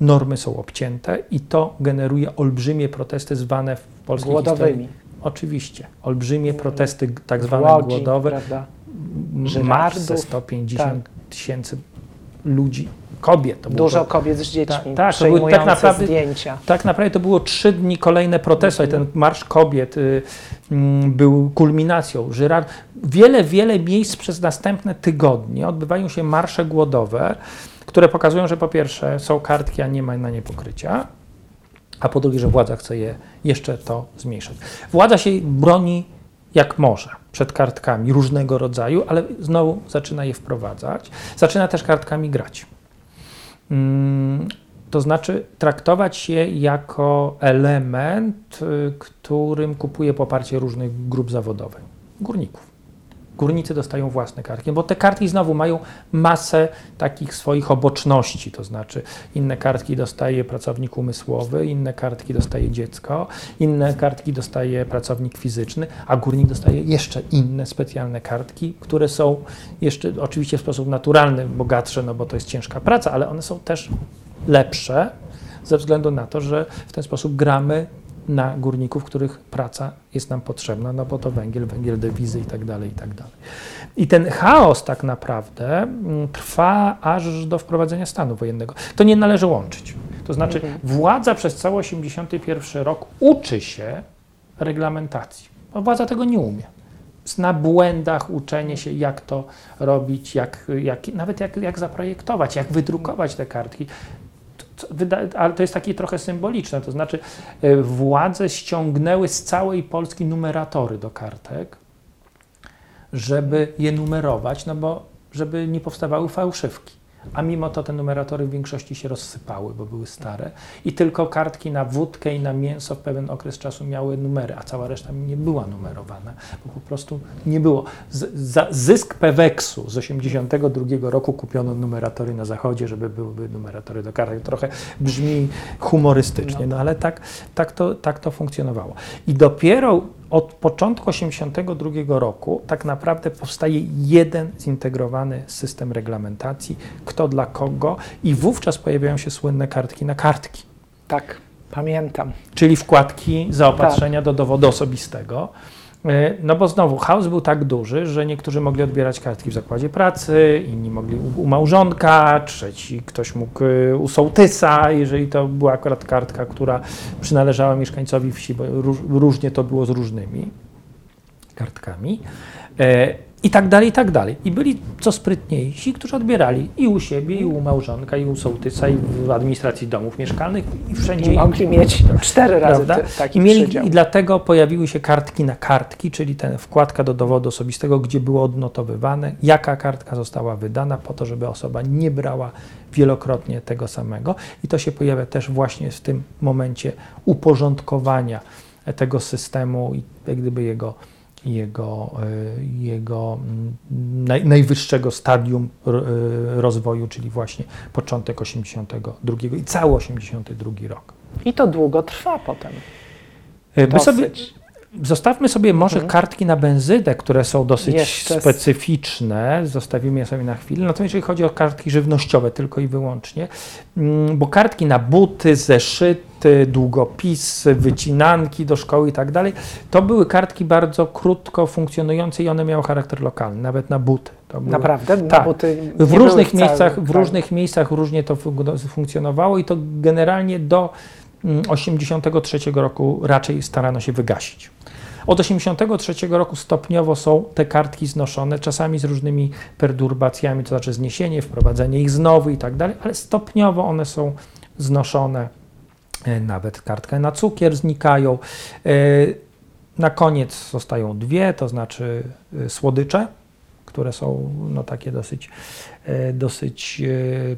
normy 0.00 0.36
są 0.36 0.56
obcięte 0.56 1.18
i 1.30 1.40
to 1.40 1.76
generuje 1.80 2.36
olbrzymie 2.36 2.88
protesty 2.88 3.36
zwane 3.36 3.76
w 3.76 3.80
polskiej 4.06 4.32
Głodowymi. 4.32 4.68
historii. 4.68 4.88
Oczywiście. 5.22 5.86
Olbrzymie 6.02 6.54
protesty 6.54 7.08
tak 7.26 7.42
zwane 7.44 7.62
Łodzi, 7.66 7.88
głodowe. 7.88 8.30
prawda? 8.30 8.66
M- 9.34 9.46
Żyrardów. 9.46 9.68
Marsz 9.68 9.96
ze 9.98 10.16
150 10.18 11.08
tysięcy 11.30 11.78
ludzi, 12.44 12.88
kobiet. 13.20 13.60
To 13.60 13.70
było 13.70 13.78
Dużo 13.88 13.98
to- 14.00 14.06
kobiet 14.06 14.38
z 14.38 14.42
dziećmi, 14.50 14.94
Tak, 14.94 14.96
tak, 14.96 15.16
to 15.16 15.24
były 15.24 15.50
tak 15.50 15.66
naprawdę- 15.66 16.04
zdjęcia. 16.06 16.58
tak 16.66 16.84
naprawdę 16.84 17.10
to 17.10 17.20
było 17.20 17.40
trzy 17.40 17.72
dni 17.72 17.98
kolejne 17.98 18.38
protesty. 18.38 18.84
i 18.84 18.88
Ten 18.88 19.06
Marsz 19.14 19.44
Kobiet 19.44 19.96
y, 19.96 20.22
mm, 20.72 21.12
był 21.12 21.50
kulminacją. 21.54 22.32
Żyrard, 22.32 22.68
wiele, 23.04 23.44
wiele 23.44 23.78
miejsc 23.78 24.16
przez 24.16 24.40
następne 24.40 24.94
tygodnie 24.94 25.68
odbywają 25.68 26.08
się 26.08 26.22
marsze 26.22 26.64
głodowe, 26.64 27.34
które 27.86 28.08
pokazują, 28.08 28.46
że 28.46 28.56
po 28.56 28.68
pierwsze 28.68 29.20
są 29.20 29.40
kartki, 29.40 29.82
a 29.82 29.86
nie 29.86 30.02
ma 30.02 30.16
na 30.16 30.30
nie 30.30 30.42
pokrycia, 30.42 31.06
a 32.00 32.08
po 32.08 32.20
drugie, 32.20 32.38
że 32.38 32.48
władza 32.48 32.76
chce 32.76 32.96
je 32.96 33.14
jeszcze 33.44 33.78
to 33.78 34.06
zmniejszyć. 34.18 34.58
Władza 34.92 35.18
się 35.18 35.30
broni 35.42 36.06
jak 36.54 36.78
może 36.78 37.10
przed 37.32 37.52
kartkami 37.52 38.12
różnego 38.12 38.58
rodzaju, 38.58 39.04
ale 39.08 39.22
znowu 39.40 39.82
zaczyna 39.88 40.24
je 40.24 40.34
wprowadzać. 40.34 41.10
Zaczyna 41.36 41.68
też 41.68 41.82
kartkami 41.82 42.30
grać. 42.30 42.66
Mm, 43.70 44.48
to 44.90 45.00
znaczy 45.00 45.46
traktować 45.58 46.28
je 46.28 46.50
jako 46.50 47.36
element, 47.40 48.58
y, 48.62 48.92
którym 48.98 49.74
kupuje 49.74 50.14
poparcie 50.14 50.58
różnych 50.58 51.08
grup 51.08 51.30
zawodowych, 51.30 51.82
górników. 52.20 52.75
Górnicy 53.38 53.74
dostają 53.74 54.10
własne 54.10 54.42
kartki, 54.42 54.72
bo 54.72 54.82
te 54.82 54.96
kartki 54.96 55.28
znowu 55.28 55.54
mają 55.54 55.78
masę 56.12 56.68
takich 56.98 57.34
swoich 57.34 57.70
oboczności, 57.70 58.50
to 58.50 58.64
znaczy 58.64 59.02
inne 59.34 59.56
kartki 59.56 59.96
dostaje 59.96 60.44
pracownik 60.44 60.96
umysłowy, 60.96 61.66
inne 61.66 61.92
kartki 61.92 62.34
dostaje 62.34 62.70
dziecko, 62.70 63.26
inne 63.60 63.94
kartki 63.94 64.32
dostaje 64.32 64.84
pracownik 64.84 65.38
fizyczny, 65.38 65.86
a 66.06 66.16
górnik 66.16 66.46
dostaje 66.46 66.82
jeszcze 66.82 67.22
inne 67.32 67.66
specjalne 67.66 68.20
kartki, 68.20 68.74
które 68.80 69.08
są 69.08 69.44
jeszcze 69.80 70.12
oczywiście 70.20 70.58
w 70.58 70.60
sposób 70.60 70.88
naturalny 70.88 71.46
bogatsze, 71.46 72.02
no 72.02 72.14
bo 72.14 72.26
to 72.26 72.36
jest 72.36 72.48
ciężka 72.48 72.80
praca, 72.80 73.12
ale 73.12 73.28
one 73.28 73.42
są 73.42 73.58
też 73.58 73.88
lepsze 74.48 75.10
ze 75.64 75.78
względu 75.78 76.10
na 76.10 76.26
to, 76.26 76.40
że 76.40 76.66
w 76.86 76.92
ten 76.92 77.04
sposób 77.04 77.36
gramy 77.36 77.86
na 78.28 78.56
górników, 78.56 79.04
których 79.04 79.38
praca 79.38 79.92
jest 80.14 80.30
nam 80.30 80.40
potrzebna, 80.40 80.92
no 80.92 81.04
bo 81.04 81.18
to 81.18 81.30
węgiel, 81.30 81.66
węgiel, 81.66 81.98
dewizy 81.98 82.40
i 82.40 82.44
tak 82.44 82.64
dalej, 82.64 82.90
i 82.90 82.94
tak 82.94 83.14
dalej. 83.14 83.32
I 83.96 84.06
ten 84.06 84.28
chaos 84.30 84.84
tak 84.84 85.02
naprawdę 85.02 85.82
mm, 85.82 86.28
trwa 86.28 86.96
aż 87.00 87.46
do 87.46 87.58
wprowadzenia 87.58 88.06
stanu 88.06 88.36
wojennego. 88.36 88.74
To 88.96 89.04
nie 89.04 89.16
należy 89.16 89.46
łączyć. 89.46 89.94
To 90.24 90.34
znaczy 90.34 90.56
Mhm. 90.62 90.78
władza 90.84 91.34
przez 91.34 91.56
cały 91.56 91.76
81 91.76 92.82
rok 92.82 93.06
uczy 93.20 93.60
się 93.60 94.02
reglamentacji. 94.60 95.48
Bo 95.74 95.82
władza 95.82 96.06
tego 96.06 96.24
nie 96.24 96.38
umie. 96.38 96.62
Na 97.38 97.52
błędach 97.52 98.30
uczenie 98.30 98.76
się, 98.76 98.92
jak 98.92 99.20
to 99.20 99.44
robić, 99.80 100.34
jak, 100.34 100.66
jak, 100.82 101.08
nawet 101.08 101.40
jak, 101.40 101.56
jak 101.56 101.78
zaprojektować, 101.78 102.56
jak 102.56 102.72
wydrukować 102.72 103.34
te 103.34 103.46
kartki. 103.46 103.86
Ale 105.36 105.54
to 105.54 105.62
jest 105.62 105.74
takie 105.74 105.94
trochę 105.94 106.18
symboliczne, 106.18 106.80
to 106.80 106.92
znaczy 106.92 107.18
e, 107.62 107.76
władze 107.76 108.48
ściągnęły 108.48 109.28
z 109.28 109.42
całej 109.42 109.82
Polski 109.82 110.24
numeratory 110.24 110.98
do 110.98 111.10
kartek, 111.10 111.76
żeby 113.12 113.72
je 113.78 113.92
numerować, 113.92 114.66
no 114.66 114.74
bo 114.74 115.06
żeby 115.32 115.68
nie 115.68 115.80
powstawały 115.80 116.28
fałszywki. 116.28 116.95
A 117.34 117.42
mimo 117.42 117.70
to 117.70 117.82
te 117.82 117.92
numeratory 117.92 118.46
w 118.46 118.50
większości 118.50 118.94
się 118.94 119.08
rozsypały, 119.08 119.74
bo 119.74 119.86
były 119.86 120.06
stare 120.06 120.50
i 120.84 120.92
tylko 120.92 121.26
kartki 121.26 121.70
na 121.70 121.84
wódkę 121.84 122.34
i 122.34 122.40
na 122.40 122.52
mięso 122.52 122.94
w 122.94 122.98
pewien 122.98 123.30
okres 123.30 123.58
czasu 123.58 123.84
miały 123.84 124.16
numery, 124.16 124.54
a 124.54 124.62
cała 124.62 124.88
reszta 124.88 125.12
nie 125.12 125.36
była 125.36 125.66
numerowana, 125.66 126.34
bo 126.66 126.72
po 126.72 126.80
prostu 126.80 127.20
nie 127.46 127.60
było. 127.60 127.84
Z, 128.10 128.34
za 128.34 128.66
zysk 128.70 129.14
Peweksu 129.14 129.90
z 129.90 129.96
82 129.96 131.10
roku 131.10 131.32
kupiono 131.32 131.74
numeratory 131.74 132.34
na 132.34 132.44
zachodzie, 132.44 132.88
żeby 132.88 133.08
były 133.08 133.48
numeratory 133.48 134.02
do 134.02 134.12
kartek. 134.12 134.42
Trochę 134.42 134.68
brzmi 135.00 135.48
humorystycznie, 135.78 136.66
no 136.66 136.78
ale 136.78 136.94
tak, 136.94 137.20
tak, 137.54 137.72
to, 137.72 137.94
tak 137.94 138.18
to 138.18 138.30
funkcjonowało. 138.30 138.94
I 139.26 139.34
dopiero 139.34 140.02
od 140.30 140.52
początku 140.52 141.10
82 141.10 142.18
roku 142.18 142.62
tak 142.66 142.84
naprawdę 142.84 143.30
powstaje 143.30 143.80
jeden 143.96 144.50
zintegrowany 144.60 145.42
system 145.46 145.92
reglamentacji, 145.92 146.76
kto 147.04 147.28
dla 147.28 147.46
kogo 147.46 147.96
i 148.24 148.34
wówczas 148.34 148.78
pojawiają 148.78 149.16
się 149.16 149.30
słynne 149.30 149.68
kartki 149.68 150.04
na 150.04 150.14
kartki, 150.14 150.62
Tak, 151.08 151.36
pamiętam. 151.70 152.32
czyli 152.54 152.76
wkładki 152.76 153.46
zaopatrzenia 153.50 154.22
do 154.22 154.32
dowodu 154.32 154.68
osobistego. 154.68 155.48
E, 156.04 156.34
No 156.42 156.56
bo 156.56 156.68
znowu 156.68 156.96
chaos 156.96 157.26
był 157.26 157.40
tak 157.40 157.64
duży, 157.64 158.06
że 158.06 158.26
niektórzy 158.26 158.60
mogli 158.60 158.82
odbierać 158.82 159.20
kartki 159.20 159.50
w 159.50 159.54
zakładzie 159.54 159.88
pracy, 159.88 160.64
inni 160.68 160.90
mogli 160.90 161.18
u, 161.36 161.46
małżonka, 161.46 162.40
trzeci 162.40 163.02
ktoś 163.06 163.34
mógł 163.34 163.64
e, 163.64 163.96
u 163.96 164.08
sołtysa, 164.08 164.90
jeżeli 164.90 165.26
to 165.26 165.48
była 165.48 165.72
akurat 165.72 166.04
kartka, 166.04 166.46
która 166.46 166.80
przynależała 167.20 167.76
mieszkańcowi 167.76 168.32
wsi, 168.32 168.54
bo 168.54 168.64
róż, 168.66 168.96
różnie 169.08 169.50
to 169.50 169.64
było 169.64 169.86
z 169.86 169.90
różnymi 169.90 170.50
kartkami. 171.54 172.20
I 173.46 173.50
tak 173.50 173.68
dalej, 173.68 173.88
i 173.88 173.92
tak 173.92 174.10
dalej. 174.10 174.36
I 174.44 174.50
byli 174.50 174.78
co 175.00 175.12
sprytniejsi, 175.12 175.92
którzy 175.92 176.16
odbierali 176.16 176.68
i 176.76 176.88
u 176.88 177.00
siebie, 177.00 177.36
i 177.36 177.44
u 177.44 177.60
małżonka, 177.60 178.16
i 178.16 178.24
u 178.24 178.36
sołtysa, 178.36 178.88
i 178.88 178.96
w 179.26 179.30
administracji 179.30 179.88
domów 179.88 180.18
mieszkalnych, 180.18 180.64
i 180.88 180.94
wszędzie. 180.94 181.32
I 181.32 181.36
mogli 181.36 181.68
mieć 181.68 182.04
cztery 182.20 182.60
razy 182.60 182.86
ty- 182.86 183.18
taki 183.18 183.38
I, 183.38 183.42
mieli, 183.42 183.62
przydział. 183.62 183.84
I 183.86 183.90
dlatego 183.90 184.40
pojawiły 184.40 184.88
się 184.88 185.00
kartki 185.00 185.44
na 185.44 185.56
kartki, 185.56 186.10
czyli 186.10 186.34
ten 186.36 186.58
wkładka 186.58 187.04
do 187.04 187.14
dowodu 187.14 187.48
osobistego, 187.48 187.98
gdzie 187.98 188.20
było 188.20 188.42
odnotowywane, 188.42 189.32
jaka 189.42 189.76
kartka 189.76 190.16
została 190.16 190.56
wydana, 190.56 190.96
po 190.98 191.14
to, 191.14 191.26
żeby 191.26 191.48
osoba 191.48 191.82
nie 191.82 192.10
brała 192.10 192.50
wielokrotnie 192.92 193.60
tego 193.60 193.88
samego. 193.88 194.34
I 194.64 194.68
to 194.68 194.78
się 194.78 194.92
pojawia 194.92 195.26
też 195.26 195.50
właśnie 195.50 195.90
w 195.90 196.00
tym 196.00 196.22
momencie 196.40 196.92
uporządkowania 197.24 198.40
tego 198.96 199.20
systemu 199.20 199.92
i 199.94 200.02
jak 200.26 200.40
gdyby 200.40 200.62
jego, 200.62 200.94
jego, 201.46 202.10
y, 202.58 202.64
jego 202.78 203.38
mm, 203.42 203.76
naj, 204.24 204.44
najwyższego 204.44 205.10
stadium 205.10 205.64
y, 205.64 205.90
rozwoju, 206.60 207.08
czyli 207.08 207.30
właśnie 207.30 207.64
początek 207.92 208.40
82 208.42 209.56
i 209.56 209.64
cały 209.64 209.94
82 209.94 210.88
rok. 210.88 211.12
I 211.44 211.54
to 211.54 211.66
długo 211.66 212.02
trwa 212.02 212.38
potem. 212.38 212.72
Y, 213.78 213.88
My 213.92 214.00
sobie, 214.00 214.28
Dosyć. 214.28 214.54
Zostawmy 215.02 215.48
sobie 215.48 215.74
może 215.74 215.96
Mhm. 215.96 216.10
kartki 216.10 216.46
na 216.46 216.56
benzynę, 216.56 217.14
które 217.14 217.44
są 217.44 217.66
dosyć 217.66 217.94
Jeszcze 217.94 218.40
specyficzne. 218.40 219.60
Zostawimy 219.66 220.20
je 220.20 220.26
sobie 220.26 220.44
na 220.44 220.54
chwilę. 220.54 220.86
Natomiast 220.86 221.14
jeżeli 221.14 221.22
chodzi 221.22 221.44
o 221.44 221.50
kartki 221.50 221.90
żywnościowe 221.90 222.50
tylko 222.50 222.80
i 222.80 222.86
wyłącznie, 222.86 223.48
mm, 223.96 224.38
bo 224.38 224.46
kartki 224.46 224.86
na 224.86 224.98
buty, 224.98 225.56
zeszyty, 225.56 226.66
długopisy, 226.66 227.74
wycinanki 227.74 228.66
do 228.66 228.76
szkoły 228.76 229.08
i 229.08 229.12
tak 229.12 229.30
dalej, 229.30 229.52
to 229.90 230.02
były 230.02 230.26
kartki 230.26 230.64
bardzo 230.64 231.06
krótko 231.06 231.66
funkcjonujące 231.66 232.42
i 232.42 232.48
one 232.48 232.64
miały 232.64 232.82
charakter 232.82 233.20
lokalny, 233.20 233.62
nawet 233.62 233.90
na 233.90 233.98
buty. 233.98 234.30
Były, 234.52 234.66
Naprawdę? 234.70 235.18
tak. 235.18 235.44
Bo 235.44 235.54
ty 235.54 235.92
w 235.98 236.12
różnych, 236.12 236.54
miejscach, 236.54 236.92
w 237.00 237.04
kraju. 237.04 237.12
różnych 237.20 237.52
miejscach 237.52 237.90
różnie 237.90 238.22
to 238.24 238.34
fun- 238.36 238.78
funkcjonowało 238.88 239.58
i 239.58 239.64
to 239.64 239.76
generalnie 240.00 240.58
do 240.58 240.90
83 241.68 242.58
roku 242.74 243.20
raczej 243.22 243.62
starano 243.62 244.00
się 244.00 244.12
wygasić. 244.12 244.70
Od 245.26 245.40
83 245.40 246.28
roku 246.28 246.56
stopniowo 246.56 247.16
są 247.16 247.44
te 247.54 247.66
kartki 247.66 248.06
znoszone, 248.06 248.58
czasami 248.58 248.98
z 248.98 249.04
różnymi 249.04 249.50
perturbacjami, 249.78 250.62
to 250.62 250.68
znaczy 250.68 250.92
zniesienie, 250.92 251.42
wprowadzenie 251.42 252.00
ich 252.00 252.10
znowu 252.10 252.50
i 252.50 252.56
tak 252.56 252.76
dalej, 252.76 252.96
ale 253.02 253.14
stopniowo 253.14 253.84
one 253.84 254.04
są 254.04 254.32
znoszone, 254.78 255.48
e, 256.24 256.40
nawet 256.40 256.82
kartka 256.82 257.18
na 257.18 257.32
cukier 257.32 257.76
znikają. 257.76 258.38
E, 258.86 258.90
Na 259.98 260.10
koniec 260.10 260.70
zostają 260.70 261.18
dwie, 261.18 261.54
to 261.54 261.68
znaczy 261.68 262.22
e, 262.64 262.68
słodycze, 262.68 263.26
które 263.86 264.12
są 264.12 264.50
no, 264.70 264.84
takie 264.84 265.12
dosyć, 265.12 265.50
dosyć 266.34 267.02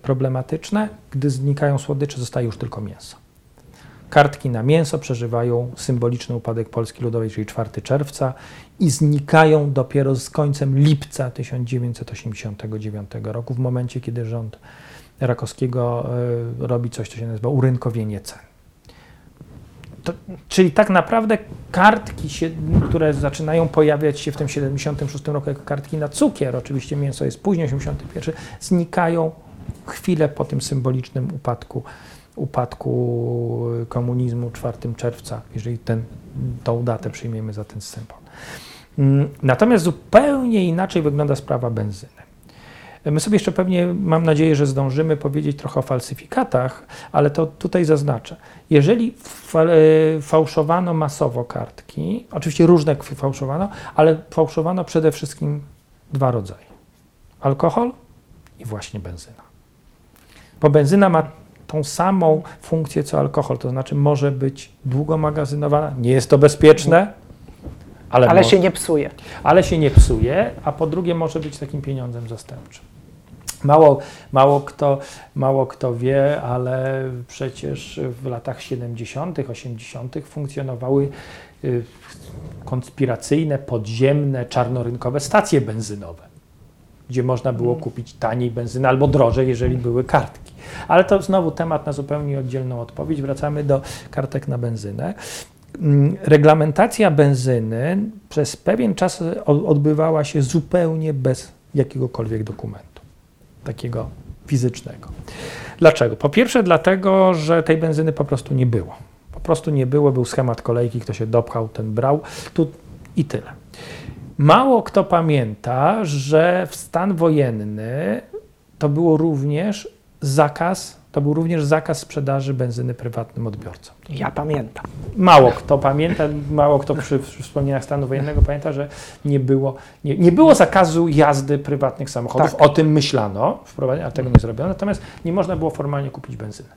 problematyczne. 0.03 0.89
Gdy 1.11 1.31
znikają 1.31 1.79
słodycze, 1.79 2.19
zostaje 2.19 2.47
już 2.47 2.57
tylko 2.57 2.81
mięso. 2.81 3.28
Kartki 4.11 4.51
na 4.51 4.63
mięso 4.63 4.99
przeżywają 4.99 5.71
symboliczny 5.77 6.37
upadek 6.37 6.69
Polski 6.69 7.03
Ludowej, 7.03 7.31
czyli 7.31 7.47
4 7.47 7.83
czerwca 7.83 8.35
i 8.81 8.91
znikają 8.91 9.73
dopiero 9.73 10.17
z 10.17 10.31
końcem 10.31 10.79
lipca 10.79 11.31
1989 11.31 13.11
roku, 13.23 13.55
w 13.55 13.59
momencie, 13.59 14.01
kiedy 14.01 14.25
rząd 14.25 14.59
Rakowskiego 15.21 16.11
e, 16.63 16.67
robi 16.67 16.91
coś, 16.91 17.09
co 17.09 17.17
się 17.17 17.27
nazywa 17.27 17.49
urynkowienie 17.49 18.21
cen. 18.21 18.39
To, 20.05 20.13
czyli 20.49 20.71
tak 20.71 20.91
naprawdę 20.91 21.39
kartki, 21.71 22.29
się, 22.29 22.51
które 22.89 23.15
zaczynają 23.15 23.69
pojawiać 23.69 24.21
się 24.21 24.33
w 24.33 24.37
tym 24.37 24.49
76 24.49 25.27
roku 25.27 25.51
jako 25.51 25.63
kartki 25.63 25.97
na 25.97 26.09
cukier, 26.09 26.57
oczywiście 26.57 26.97
mięso 26.97 27.25
jest 27.25 27.43
później, 27.43 27.67
81, 27.67 28.35
znikają 28.61 29.31
chwilę 29.87 30.29
po 30.29 30.45
tym 30.45 30.61
symbolicznym 30.61 31.29
upadku, 31.35 31.83
upadku 32.39 33.71
komunizmu 33.89 34.51
4 34.51 34.79
czerwca, 34.97 35.41
jeżeli 35.55 35.79
ten, 35.79 36.03
tą 36.65 36.85
datę 36.85 37.11
przyjmiemy 37.11 37.53
za 37.53 37.65
ten 37.65 37.81
symbol. 37.81 38.19
Mm, 38.99 39.29
Natomiast 39.43 39.85
zupełnie 39.85 40.65
inaczej 40.65 41.03
wygląda 41.03 41.37
sprawa 41.37 41.71
benzyny. 41.71 42.29
My 43.05 43.21
sobie 43.21 43.35
jeszcze 43.35 43.53
pewnie, 43.53 43.87
mam 43.87 44.23
nadzieję, 44.23 44.57
że 44.57 44.67
zdążymy 44.67 45.17
powiedzieć 45.17 45.59
trochę 45.59 45.81
o 45.81 45.83
falsyfikatach, 45.83 46.87
ale 47.13 47.31
to 47.31 47.47
tutaj 47.47 47.85
zaznaczę. 47.85 48.37
Jeżeli 48.71 49.15
e, 49.55 50.21
fałszowano 50.23 50.95
masowo 50.95 51.45
kartki, 51.45 52.27
oczywiście 52.31 52.67
różne 52.67 52.97
fałszowano, 52.97 53.69
ale 53.95 54.19
fałszowano 54.31 54.85
przede 54.85 55.13
wszystkim 55.13 55.63
dwa 56.13 56.31
rodzaje: 56.31 56.67
alkohol 57.41 57.93
i 58.59 58.65
właśnie 58.65 59.01
benzyna. 59.01 59.43
Bo 60.61 60.71
benzyna 60.71 61.09
ma 61.09 61.31
tą 61.69 61.85
samą 61.85 62.43
funkcję 62.61 63.05
co 63.05 63.19
alkohol, 63.21 63.59
to 63.59 63.71
znaczy 63.71 63.95
może 63.95 64.31
być 64.33 64.73
długo 64.85 65.19
magazynowana, 65.19 65.93
nie 66.01 66.11
jest 66.11 66.31
to 66.31 66.39
bezpieczne, 66.39 67.13
ale, 68.11 68.29
Ale 68.29 68.41
mo- 68.41 68.49
się 68.49 68.59
nie 68.59 68.71
psuje. 68.71 69.11
ale 69.43 69.63
się 69.63 69.79
nie 69.79 69.91
psuje, 69.91 70.51
a 70.65 70.73
po 70.73 70.87
drugie 70.87 71.15
może 71.15 71.41
być 71.41 71.59
takim 71.59 71.83
pieniądzem 71.83 72.29
zastępczym. 72.29 72.85
Mało, 73.65 73.99
mało, 74.33 74.61
kto, 74.61 74.99
mało 75.35 75.67
kto 75.67 75.95
wie, 75.95 76.43
ale 76.43 77.05
przecież 77.29 78.01
w 78.23 78.27
latach 78.27 78.63
70., 78.63 79.39
80. 79.51 80.17
funkcjonowały 80.25 81.09
y, 81.65 81.85
konspiracyjne, 82.65 83.59
podziemne, 83.59 84.47
czarnorynkowe 84.47 85.21
stacje 85.21 85.61
benzynowe, 85.61 86.23
gdzie 87.11 87.23
można 87.23 87.53
było 87.53 87.75
kupić 87.75 88.13
taniej 88.13 88.51
benzynę 88.51 88.89
albo 88.89 89.09
drożej, 89.09 89.49
jeżeli 89.49 89.77
były 89.77 90.05
kartki. 90.05 90.53
Ale 90.89 91.05
to 91.05 91.23
znowu 91.23 91.51
temat 91.51 91.87
na 91.87 91.93
zupełnie 91.93 92.39
oddzielną 92.39 92.81
odpowiedź. 92.81 93.23
Wracamy 93.23 93.65
do 93.65 93.81
kartek 94.11 94.49
na 94.49 94.59
benzynę. 94.59 95.15
Mm, 95.81 96.17
Reglamentacja 96.23 97.11
benzyny 97.11 97.99
przez 98.29 98.57
pewien 98.57 98.95
czas 98.95 99.25
odbywała 99.47 100.25
się 100.25 100.43
zupełnie 100.43 101.15
bez 101.15 101.53
jakiegokolwiek 101.75 102.45
dokumentu, 102.45 103.03
takiego 103.65 104.09
fizycznego. 104.47 105.09
Dlaczego? 105.79 106.17
Po 106.17 106.29
pierwsze, 106.29 106.63
dlatego, 106.63 107.35
że 107.35 107.63
tej 107.63 107.77
benzyny 107.77 108.13
po 108.13 108.25
prostu 108.25 108.55
nie 108.55 108.67
było. 108.67 108.97
Po 109.33 109.41
prostu 109.41 109.71
nie 109.71 109.87
było, 109.87 110.13
był 110.13 110.25
schemat 110.25 110.63
kolejki, 110.63 111.01
kto 111.01 111.13
się 111.13 111.27
dopchał, 111.27 111.69
ten 111.69 111.95
brał. 111.95 112.21
Tu 112.55 112.71
i 113.17 113.25
tyle. 113.25 113.53
Mało 114.39 114.83
kto 114.83 115.05
pamięta, 115.05 116.05
że 116.05 116.67
w 116.71 116.77
stan 116.77 117.17
wojenny 117.17 118.23
to 118.79 118.89
było 118.89 119.17
również 119.17 119.89
zakaz, 120.21 120.99
to 121.13 121.21
był 121.21 121.35
również 121.35 121.65
zakaz 121.65 121.99
sprzedaży 121.99 122.55
benzyny 122.55 122.95
prywatnym 122.95 123.47
odbiorcom. 123.47 123.95
Ja 124.09 124.31
pamiętam. 124.31 124.85
Mało 125.17 125.51
kto 125.51 125.79
pamięta, 125.79 126.25
mało 126.51 126.79
kto 126.79 126.95
przy, 126.95 127.19
wspomnieniach 127.19 127.85
stanu 127.85 128.07
wojennego 128.07 128.43
pamięta, 128.43 128.73
że 128.73 128.89
nie 129.25 129.41
było, 129.41 129.75
nie, 130.05 130.19
nie 130.19 130.33
było 130.33 130.55
zakazu 130.55 131.09
jazdy 131.09 131.59
prywatnych 131.59 132.11
samochodów. 132.11 132.51
Tak. 132.51 132.63
O 132.63 132.69
tym 132.69 132.93
myślano, 132.93 133.59
a 134.05 134.11
tego 134.11 134.31
nie 134.31 134.41
zrobiono. 134.41 134.69
Natomiast 134.69 135.03
nie 135.25 135.33
można 135.33 135.57
było 135.57 135.71
formalnie 135.71 136.11
kupić 136.11 136.37
benzyny. 136.37 136.69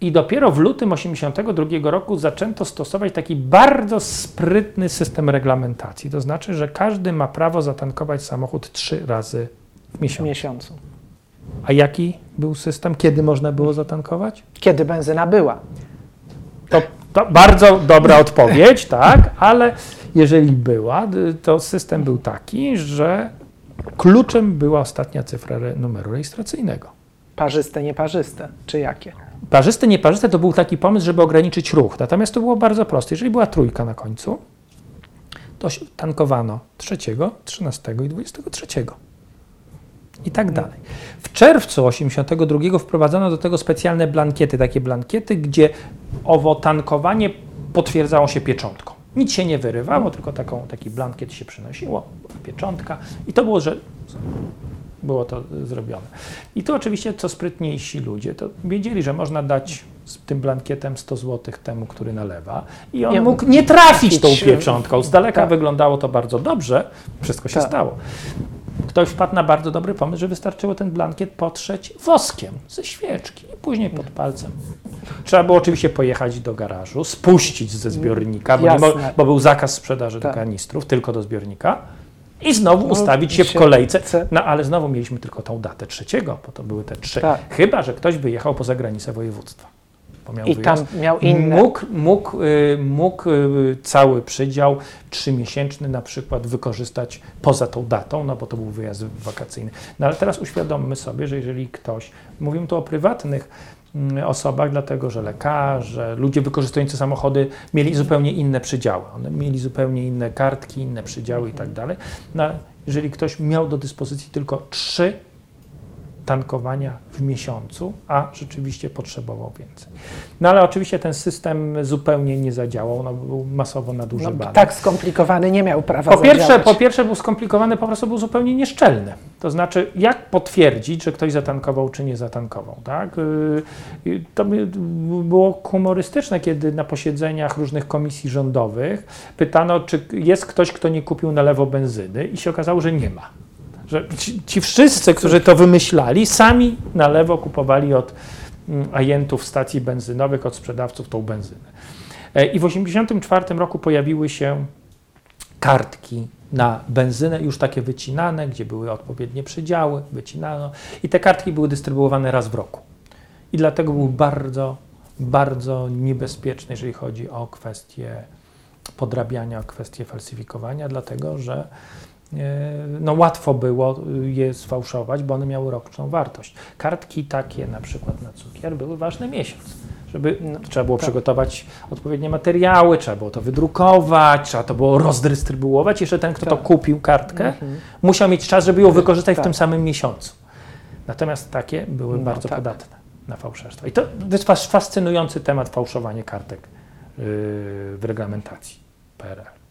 I 0.00 0.12
dopiero 0.12 0.50
w 0.50 0.58
lutym 0.58 0.90
1982 0.90 1.90
roku 1.90 2.18
zaczęto 2.18 2.64
stosować 2.64 3.12
taki 3.12 3.36
bardzo 3.36 4.00
sprytny 4.00 4.88
system 4.88 5.30
reglamentacji. 5.30 6.10
To 6.10 6.20
znaczy, 6.20 6.54
że 6.54 6.68
każdy 6.68 7.12
ma 7.12 7.28
prawo 7.28 7.62
zatankować 7.62 8.22
samochód 8.22 8.72
trzy 8.72 9.06
razy 9.06 9.48
w 9.94 10.00
W 10.24 10.28
miesiącu. 10.28 10.74
A 11.64 11.72
jaki 11.72 12.18
był 12.38 12.54
system? 12.54 12.94
Kiedy 12.94 13.22
można 13.22 13.52
było 13.52 13.72
zatankować? 13.72 14.42
Kiedy 14.54 14.84
benzyna 14.84 15.26
była. 15.26 15.58
To, 16.68 16.82
to 17.12 17.26
bardzo 17.26 17.78
dobra 17.78 18.18
odpowiedź, 18.18 18.84
tak, 19.00 19.30
ale 19.38 19.74
jeżeli 20.14 20.52
była, 20.52 21.04
y, 21.04 21.34
to 21.34 21.60
system 21.60 22.04
był 22.04 22.18
taki, 22.18 22.76
że 22.76 23.30
kluczem 23.96 24.58
była 24.58 24.80
ostatnia 24.80 25.22
cyfra 25.22 25.58
numeru 25.76 26.12
rejestracyjnego. 26.12 26.88
Parzyste, 27.36 27.82
nieparzyste, 27.82 28.48
czy 28.66 28.78
jakie? 28.78 29.12
Parzyste, 29.50 29.86
nieparzyste 29.86 30.28
to 30.28 30.38
był 30.38 30.52
taki 30.52 30.78
pomysł, 30.78 31.06
żeby 31.06 31.22
ograniczyć 31.22 31.72
ruch. 31.72 31.98
Natomiast 31.98 32.34
to 32.34 32.40
było 32.40 32.56
bardzo 32.56 32.84
proste. 32.84 33.14
Jeżeli 33.14 33.30
była 33.30 33.46
trójka 33.46 33.84
na 33.84 33.94
końcu, 33.94 34.38
to 35.58 35.68
tankowano 35.96 36.60
3, 36.78 36.96
13 37.44 37.94
i 38.04 38.08
23. 38.08 38.66
I 40.24 40.30
tak 40.30 40.52
dalej. 40.52 40.78
W 41.22 41.32
czerwcu 41.32 41.86
82 41.86 42.78
wprowadzono 42.78 43.30
do 43.30 43.38
tego 43.38 43.58
specjalne 43.58 44.06
blankiety, 44.06 44.58
takie 44.58 44.80
blankiety, 44.80 45.36
gdzie 45.36 45.68
owo 46.24 46.54
tankowanie 46.54 47.30
potwierdzało 47.72 48.28
się 48.28 48.40
pieczątką. 48.40 48.94
Nic 49.16 49.32
się 49.32 49.44
nie 49.44 49.58
wyrywało, 49.58 50.10
tylko 50.10 50.32
taką, 50.32 50.66
taki 50.68 50.90
blankiet 50.90 51.32
się 51.32 51.44
przynosiło, 51.44 52.06
pieczątka 52.42 52.98
i 53.26 53.32
to 53.32 53.44
było, 53.44 53.60
że 53.60 53.76
było 55.02 55.24
to 55.24 55.42
zrobione. 55.64 56.06
I 56.54 56.62
tu 56.62 56.74
oczywiście 56.74 57.14
co 57.14 57.28
sprytniejsi 57.28 58.00
ludzie, 58.00 58.34
to 58.34 58.48
wiedzieli, 58.64 59.02
że 59.02 59.12
można 59.12 59.42
dać 59.42 59.84
z 60.04 60.18
tym 60.18 60.40
blankietem 60.40 60.96
100 60.96 61.16
zł 61.16 61.54
temu, 61.64 61.86
który 61.86 62.12
nalewa 62.12 62.64
i 62.92 63.04
on 63.04 63.12
Nie 63.12 63.20
mógł 63.20 63.46
nie 63.46 63.62
trafić 63.62 64.20
tą 64.20 64.28
pieczątką. 64.44 65.02
Z 65.02 65.10
daleka 65.10 65.40
tak. 65.40 65.50
wyglądało 65.50 65.98
to 65.98 66.08
bardzo 66.08 66.38
dobrze, 66.38 66.90
wszystko 67.22 67.48
się 67.48 67.54
Tak. 67.60 67.68
stało. 67.68 67.96
Ktoś 68.94 69.08
wpadł 69.08 69.34
na 69.34 69.44
bardzo 69.44 69.70
dobry 69.70 69.94
pomysł, 69.94 70.20
że 70.20 70.28
wystarczyło 70.28 70.74
ten 70.74 70.90
blankiet 70.90 71.30
potrzeć 71.30 71.94
woskiem 72.04 72.54
ze 72.68 72.84
świeczki 72.84 73.46
i 73.54 73.56
później 73.56 73.90
pod 73.90 74.06
palcem. 74.06 74.50
Trzeba 75.24 75.44
było 75.44 75.58
oczywiście 75.58 75.88
pojechać 75.88 76.40
do 76.40 76.54
garażu, 76.54 77.04
spuścić 77.04 77.72
ze 77.72 77.90
zbiornika, 77.90 78.58
bo, 78.58 78.94
bo 79.16 79.24
był 79.24 79.38
zakaz 79.38 79.74
sprzedaży 79.74 80.20
do 80.20 80.22
Tak. 80.28 80.34
kanistrów, 80.34 80.86
tylko 80.86 81.12
do 81.12 81.22
zbiornika. 81.22 81.78
I 82.42 82.54
znowu 82.54 82.86
No, 82.86 82.92
ustawić 82.92 83.32
się 83.32 83.44
w 83.44 83.54
kolejce. 83.54 84.26
No 84.30 84.44
ale 84.44 84.64
znowu 84.64 84.88
mieliśmy 84.88 85.18
tylko 85.18 85.42
tą 85.42 85.60
datę 85.60 85.86
trzeciego, 85.86 86.38
bo 86.46 86.52
to 86.52 86.62
były 86.62 86.84
te 86.84 86.96
trzy. 86.96 87.20
Tak. 87.20 87.40
Chyba, 87.50 87.82
że 87.82 87.94
ktoś 87.94 88.18
wyjechał 88.18 88.54
poza 88.54 88.74
granicę 88.74 89.12
województwa. 89.12 89.73
Bo 90.26 90.32
miał 90.32 90.46
I 90.46 90.56
tam 90.56 90.76
wyjazd. 90.76 91.00
miał 91.00 91.18
inne. 91.18 91.56
Mógł, 91.56 91.80
mógł, 91.90 92.42
y, 92.42 92.78
mógł 92.84 93.30
y, 93.30 93.76
cały 93.82 94.22
przydział 94.22 94.76
trzymiesięczny 95.10 95.88
na 95.88 96.02
przykład 96.02 96.46
wykorzystać 96.46 97.20
poza 97.42 97.66
tą 97.66 97.86
datą, 97.86 98.24
no 98.24 98.36
bo 98.36 98.46
to 98.46 98.56
był 98.56 98.66
wyjazd 98.66 99.04
wakacyjny. 99.04 99.70
No 99.98 100.06
ale 100.06 100.16
teraz 100.16 100.38
uświadommy 100.38 100.96
sobie, 100.96 101.26
że 101.26 101.36
jeżeli 101.36 101.68
ktoś, 101.68 102.10
mówimy 102.40 102.66
tu 102.66 102.76
o 102.76 102.82
prywatnych 102.82 103.48
mm, 103.94 104.24
osobach, 104.26 104.70
dlatego 104.70 105.10
że 105.10 105.22
lekarze, 105.22 106.14
ludzie 106.18 106.40
wykorzystujący 106.40 106.96
samochody 106.96 107.46
mieli 107.74 107.94
zupełnie 107.94 108.32
inne 108.32 108.60
przydziały. 108.60 109.04
One 109.16 109.30
mieli 109.30 109.58
zupełnie 109.58 110.06
inne 110.06 110.30
kartki, 110.30 110.80
inne 110.80 111.02
przydziały 111.02 111.50
i 111.50 111.52
tak 111.52 111.72
dalej. 111.72 111.96
No, 112.34 112.44
jeżeli 112.86 113.10
ktoś 113.10 113.40
miał 113.40 113.68
do 113.68 113.78
dyspozycji 113.78 114.28
tylko 114.32 114.66
trzy 114.70 115.12
tankowania 116.26 116.92
w 117.10 117.20
miesiącu, 117.22 117.92
a 118.08 118.28
rzeczywiście 118.32 118.90
potrzebował 118.90 119.52
więcej. 119.58 119.92
No 120.40 120.48
ale 120.48 120.62
oczywiście 120.62 120.98
ten 120.98 121.14
system 121.14 121.84
zupełnie 121.84 122.36
nie 122.36 122.52
zadziałał, 122.52 123.02
no, 123.02 123.14
był 123.14 123.44
masowo 123.44 123.92
No, 123.92 123.98
nadużywany. 123.98 124.52
tak 124.52 124.74
skomplikowany 124.74 125.50
nie 125.50 125.62
miał 125.62 125.82
prawa 125.82 126.10
Po 126.10 126.18
pierwsze, 126.18 126.58
po 126.58 126.74
pierwsze 126.74 127.04
był 127.04 127.14
skomplikowany, 127.14 127.76
po 127.76 127.86
prostu 127.86 128.06
był 128.06 128.18
zupełnie 128.18 128.54
nieszczelny. 128.54 129.14
To 129.40 129.50
znaczy, 129.50 129.90
jak 129.96 130.30
potwierdzić, 130.30 131.04
że 131.04 131.12
ktoś 131.12 131.32
zatankował 131.32 131.88
czy 131.88 132.04
nie 132.04 132.16
zatankował, 132.16 132.76
tak? 132.84 133.16
Yy, 133.16 133.62
yy, 134.04 134.24
To 134.34 134.44
by- 134.44 134.66
było 135.24 135.60
humorystyczne, 135.64 136.40
kiedy 136.40 136.72
na 136.72 136.84
posiedzeniach 136.84 137.58
różnych 137.58 137.88
komisji 137.88 138.30
rządowych 138.30 139.06
pytano, 139.36 139.80
czy 139.80 140.00
jest 140.12 140.46
ktoś, 140.46 140.72
kto 140.72 140.88
nie 140.88 141.02
kupił 141.02 141.32
na 141.32 141.42
lewo 141.42 141.66
benzyny 141.66 142.24
i 142.26 142.36
się 142.36 142.50
okazało, 142.50 142.80
że 142.80 142.92
nie 142.92 143.10
ma. 143.10 143.30
Że 143.94 144.08
ci, 144.18 144.42
ci 144.46 144.60
wszyscy, 144.60 145.14
którzy 145.14 145.40
to 145.40 145.56
wymyślali, 145.56 146.26
sami 146.26 146.76
na 146.94 147.08
lewo 147.08 147.38
kupowali 147.38 147.94
od 147.94 148.14
mm, 148.68 148.88
agentów 148.92 149.44
stacji 149.44 149.80
benzynowych 149.80 150.46
od 150.46 150.56
sprzedawców 150.56 151.08
tą 151.08 151.22
benzynę. 151.22 151.70
E, 152.34 152.46
I 152.46 152.58
w 152.58 152.62
1984 152.62 153.60
roku 153.60 153.78
pojawiły 153.78 154.28
się 154.28 154.66
kartki 155.60 156.26
na 156.52 156.80
benzynę, 156.88 157.42
już 157.42 157.58
takie 157.58 157.82
wycinane, 157.82 158.48
gdzie 158.48 158.64
były 158.64 158.92
odpowiednie 158.92 159.42
przydziały, 159.42 160.02
wycinano 160.12 160.70
i 161.02 161.08
te 161.08 161.20
kartki 161.20 161.52
były 161.52 161.68
dystrybuowane 161.68 162.30
raz 162.30 162.48
w 162.48 162.54
roku. 162.54 162.80
I 163.52 163.56
dlatego 163.56 163.92
były 163.92 164.08
bardzo, 164.08 164.76
bardzo 165.20 165.88
niebezpieczne, 165.88 166.72
jeżeli 166.72 166.92
chodzi 166.92 167.30
o 167.30 167.46
kwestie 167.46 168.24
podrabiania, 168.96 169.60
o 169.60 169.62
kwestie 169.62 170.04
falsyfikowania, 170.04 170.88
dlatego 170.88 171.38
że 171.38 171.68
no, 173.00 173.12
łatwo 173.12 173.54
było 173.54 174.00
je 174.22 174.54
sfałszować, 174.54 175.22
bo 175.22 175.34
one 175.34 175.46
miały 175.46 175.70
roczną 175.70 176.08
wartość. 176.08 176.54
Kartki 176.78 177.24
takie 177.24 177.66
na 177.66 177.80
przykład 177.80 178.22
na 178.22 178.32
cukier 178.32 178.76
były 178.76 178.96
ważne 178.96 179.28
miesiąc. 179.28 179.62
Żeby, 180.08 180.38
no, 180.40 180.58
trzeba 180.68 180.84
było 180.84 180.98
tak. 180.98 181.02
przygotować 181.02 181.66
odpowiednie 181.90 182.30
materiały, 182.30 182.98
trzeba 182.98 183.16
było 183.16 183.30
to 183.30 183.40
wydrukować, 183.40 184.48
trzeba 184.48 184.62
to 184.64 184.74
było 184.74 184.98
rozdystrybuować. 184.98 186.00
Jeszcze 186.00 186.18
ten, 186.18 186.34
kto 186.34 186.46
to 186.46 186.56
Tak. 186.56 186.64
kupił 186.64 187.00
kartkę, 187.00 187.46
Mhm. 187.46 187.76
musiał 188.02 188.28
mieć 188.28 188.48
czas, 188.48 188.64
żeby 188.64 188.82
ją 188.82 188.90
wykorzystać 188.90 189.34
w 189.34 189.36
Tak. 189.36 189.44
tym 189.44 189.54
samym 189.54 189.84
miesiącu. 189.84 190.32
Natomiast 191.06 191.50
takie 191.50 191.86
były 191.88 192.18
No, 192.18 192.24
bardzo 192.24 192.48
tak. 192.48 192.58
podatne 192.58 192.96
na 193.28 193.36
fałszerstwo. 193.36 193.86
I 193.86 193.92
to, 193.92 194.02
to 194.02 194.08
jest 194.32 194.44
fas- 194.46 194.66
fascynujący 194.66 195.40
temat 195.40 195.68
fałszowanie 195.68 196.24
kartek 196.24 196.60
yy, 197.18 197.24
w 197.96 198.00
reglamentacji 198.02 198.80
PRL. 199.18 199.63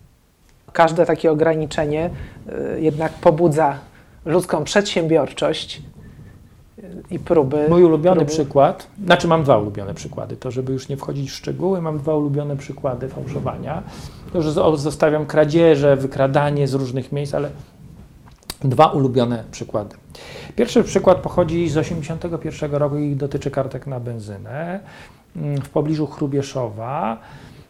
Każde 0.74 1.06
takie 1.06 1.32
ograniczenie 1.32 2.10
y, 2.76 2.82
jednak 2.82 3.14
pobudza 3.14 3.78
ludzką 4.26 4.64
przedsiębiorczość 4.64 5.82
y, 6.80 7.04
i 7.12 7.20
próby. 7.20 7.66
Mój 7.70 7.84
ulubiony 7.84 8.22
próby- 8.22 8.26
przykład, 8.26 8.88
znaczy 9.06 9.28
mam 9.28 9.44
dwa 9.44 9.58
ulubione 9.58 9.94
przykłady, 9.94 10.36
to 10.38 10.52
żeby 10.52 10.74
już 10.74 10.90
nie 10.90 10.98
wchodzić 10.98 11.32
w 11.32 11.34
szczegóły, 11.34 11.82
mam 11.82 11.98
dwa 12.00 12.16
ulubione 12.16 12.58
przykłady 12.58 13.10
fałszowania. 13.10 13.84
To 14.32 14.38
już 14.38 14.48
zo- 14.48 14.78
zostawiam 14.78 15.26
kradzieże, 15.26 15.96
wykradanie 15.96 16.68
z 16.68 16.74
różnych 16.74 17.12
miejsc, 17.12 17.34
ale 17.34 17.50
dwa 18.62 18.88
ulubione 18.88 19.44
przykłady. 19.52 19.96
Pierwszy 20.56 20.84
przykład 20.84 21.18
pochodzi 21.18 21.70
z 21.70 21.74
1981 21.74 22.72
roku 22.80 22.98
i 22.98 23.16
dotyczy 23.16 23.52
kartek 23.52 23.88
na 23.88 24.00
benzynę. 24.00 24.80
Mm, 25.36 25.62
W 25.62 25.70
pobliżu 25.70 26.08
Chrubieszowa 26.08 27.18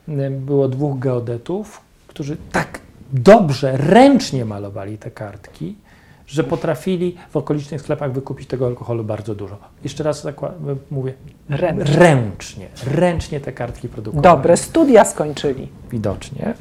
mm, 0.08 0.46
było 0.46 0.68
dwóch 0.68 1.00
geodetów, 1.00 1.82
którzy 2.08 2.38
tak 2.52 2.80
dobrze, 3.12 3.78
ręcznie 3.78 4.46
malowali 4.46 4.98
te 4.98 5.12
kartki, 5.12 5.76
że 6.28 6.44
potrafili 6.44 7.16
w 7.30 7.38
okolicznych 7.38 7.82
sklepach 7.82 8.12
wykupić 8.12 8.48
tego 8.48 8.66
alkoholu 8.66 9.04
bardzo 9.04 9.36
dużo. 9.36 9.58
Jeszcze 9.84 10.04
raz 10.04 10.26
zakła- 10.26 10.52
mówię, 10.92 11.14
Ręcznie. 11.50 11.96
ręcznie, 11.98 12.68
ręcznie 12.88 13.40
te 13.40 13.52
kartki 13.52 13.90
produkowali 13.90 14.24
Dobre 14.38 14.58
studia 14.58 15.06
skończyli. 15.06 15.68
widocznie. 15.92 16.54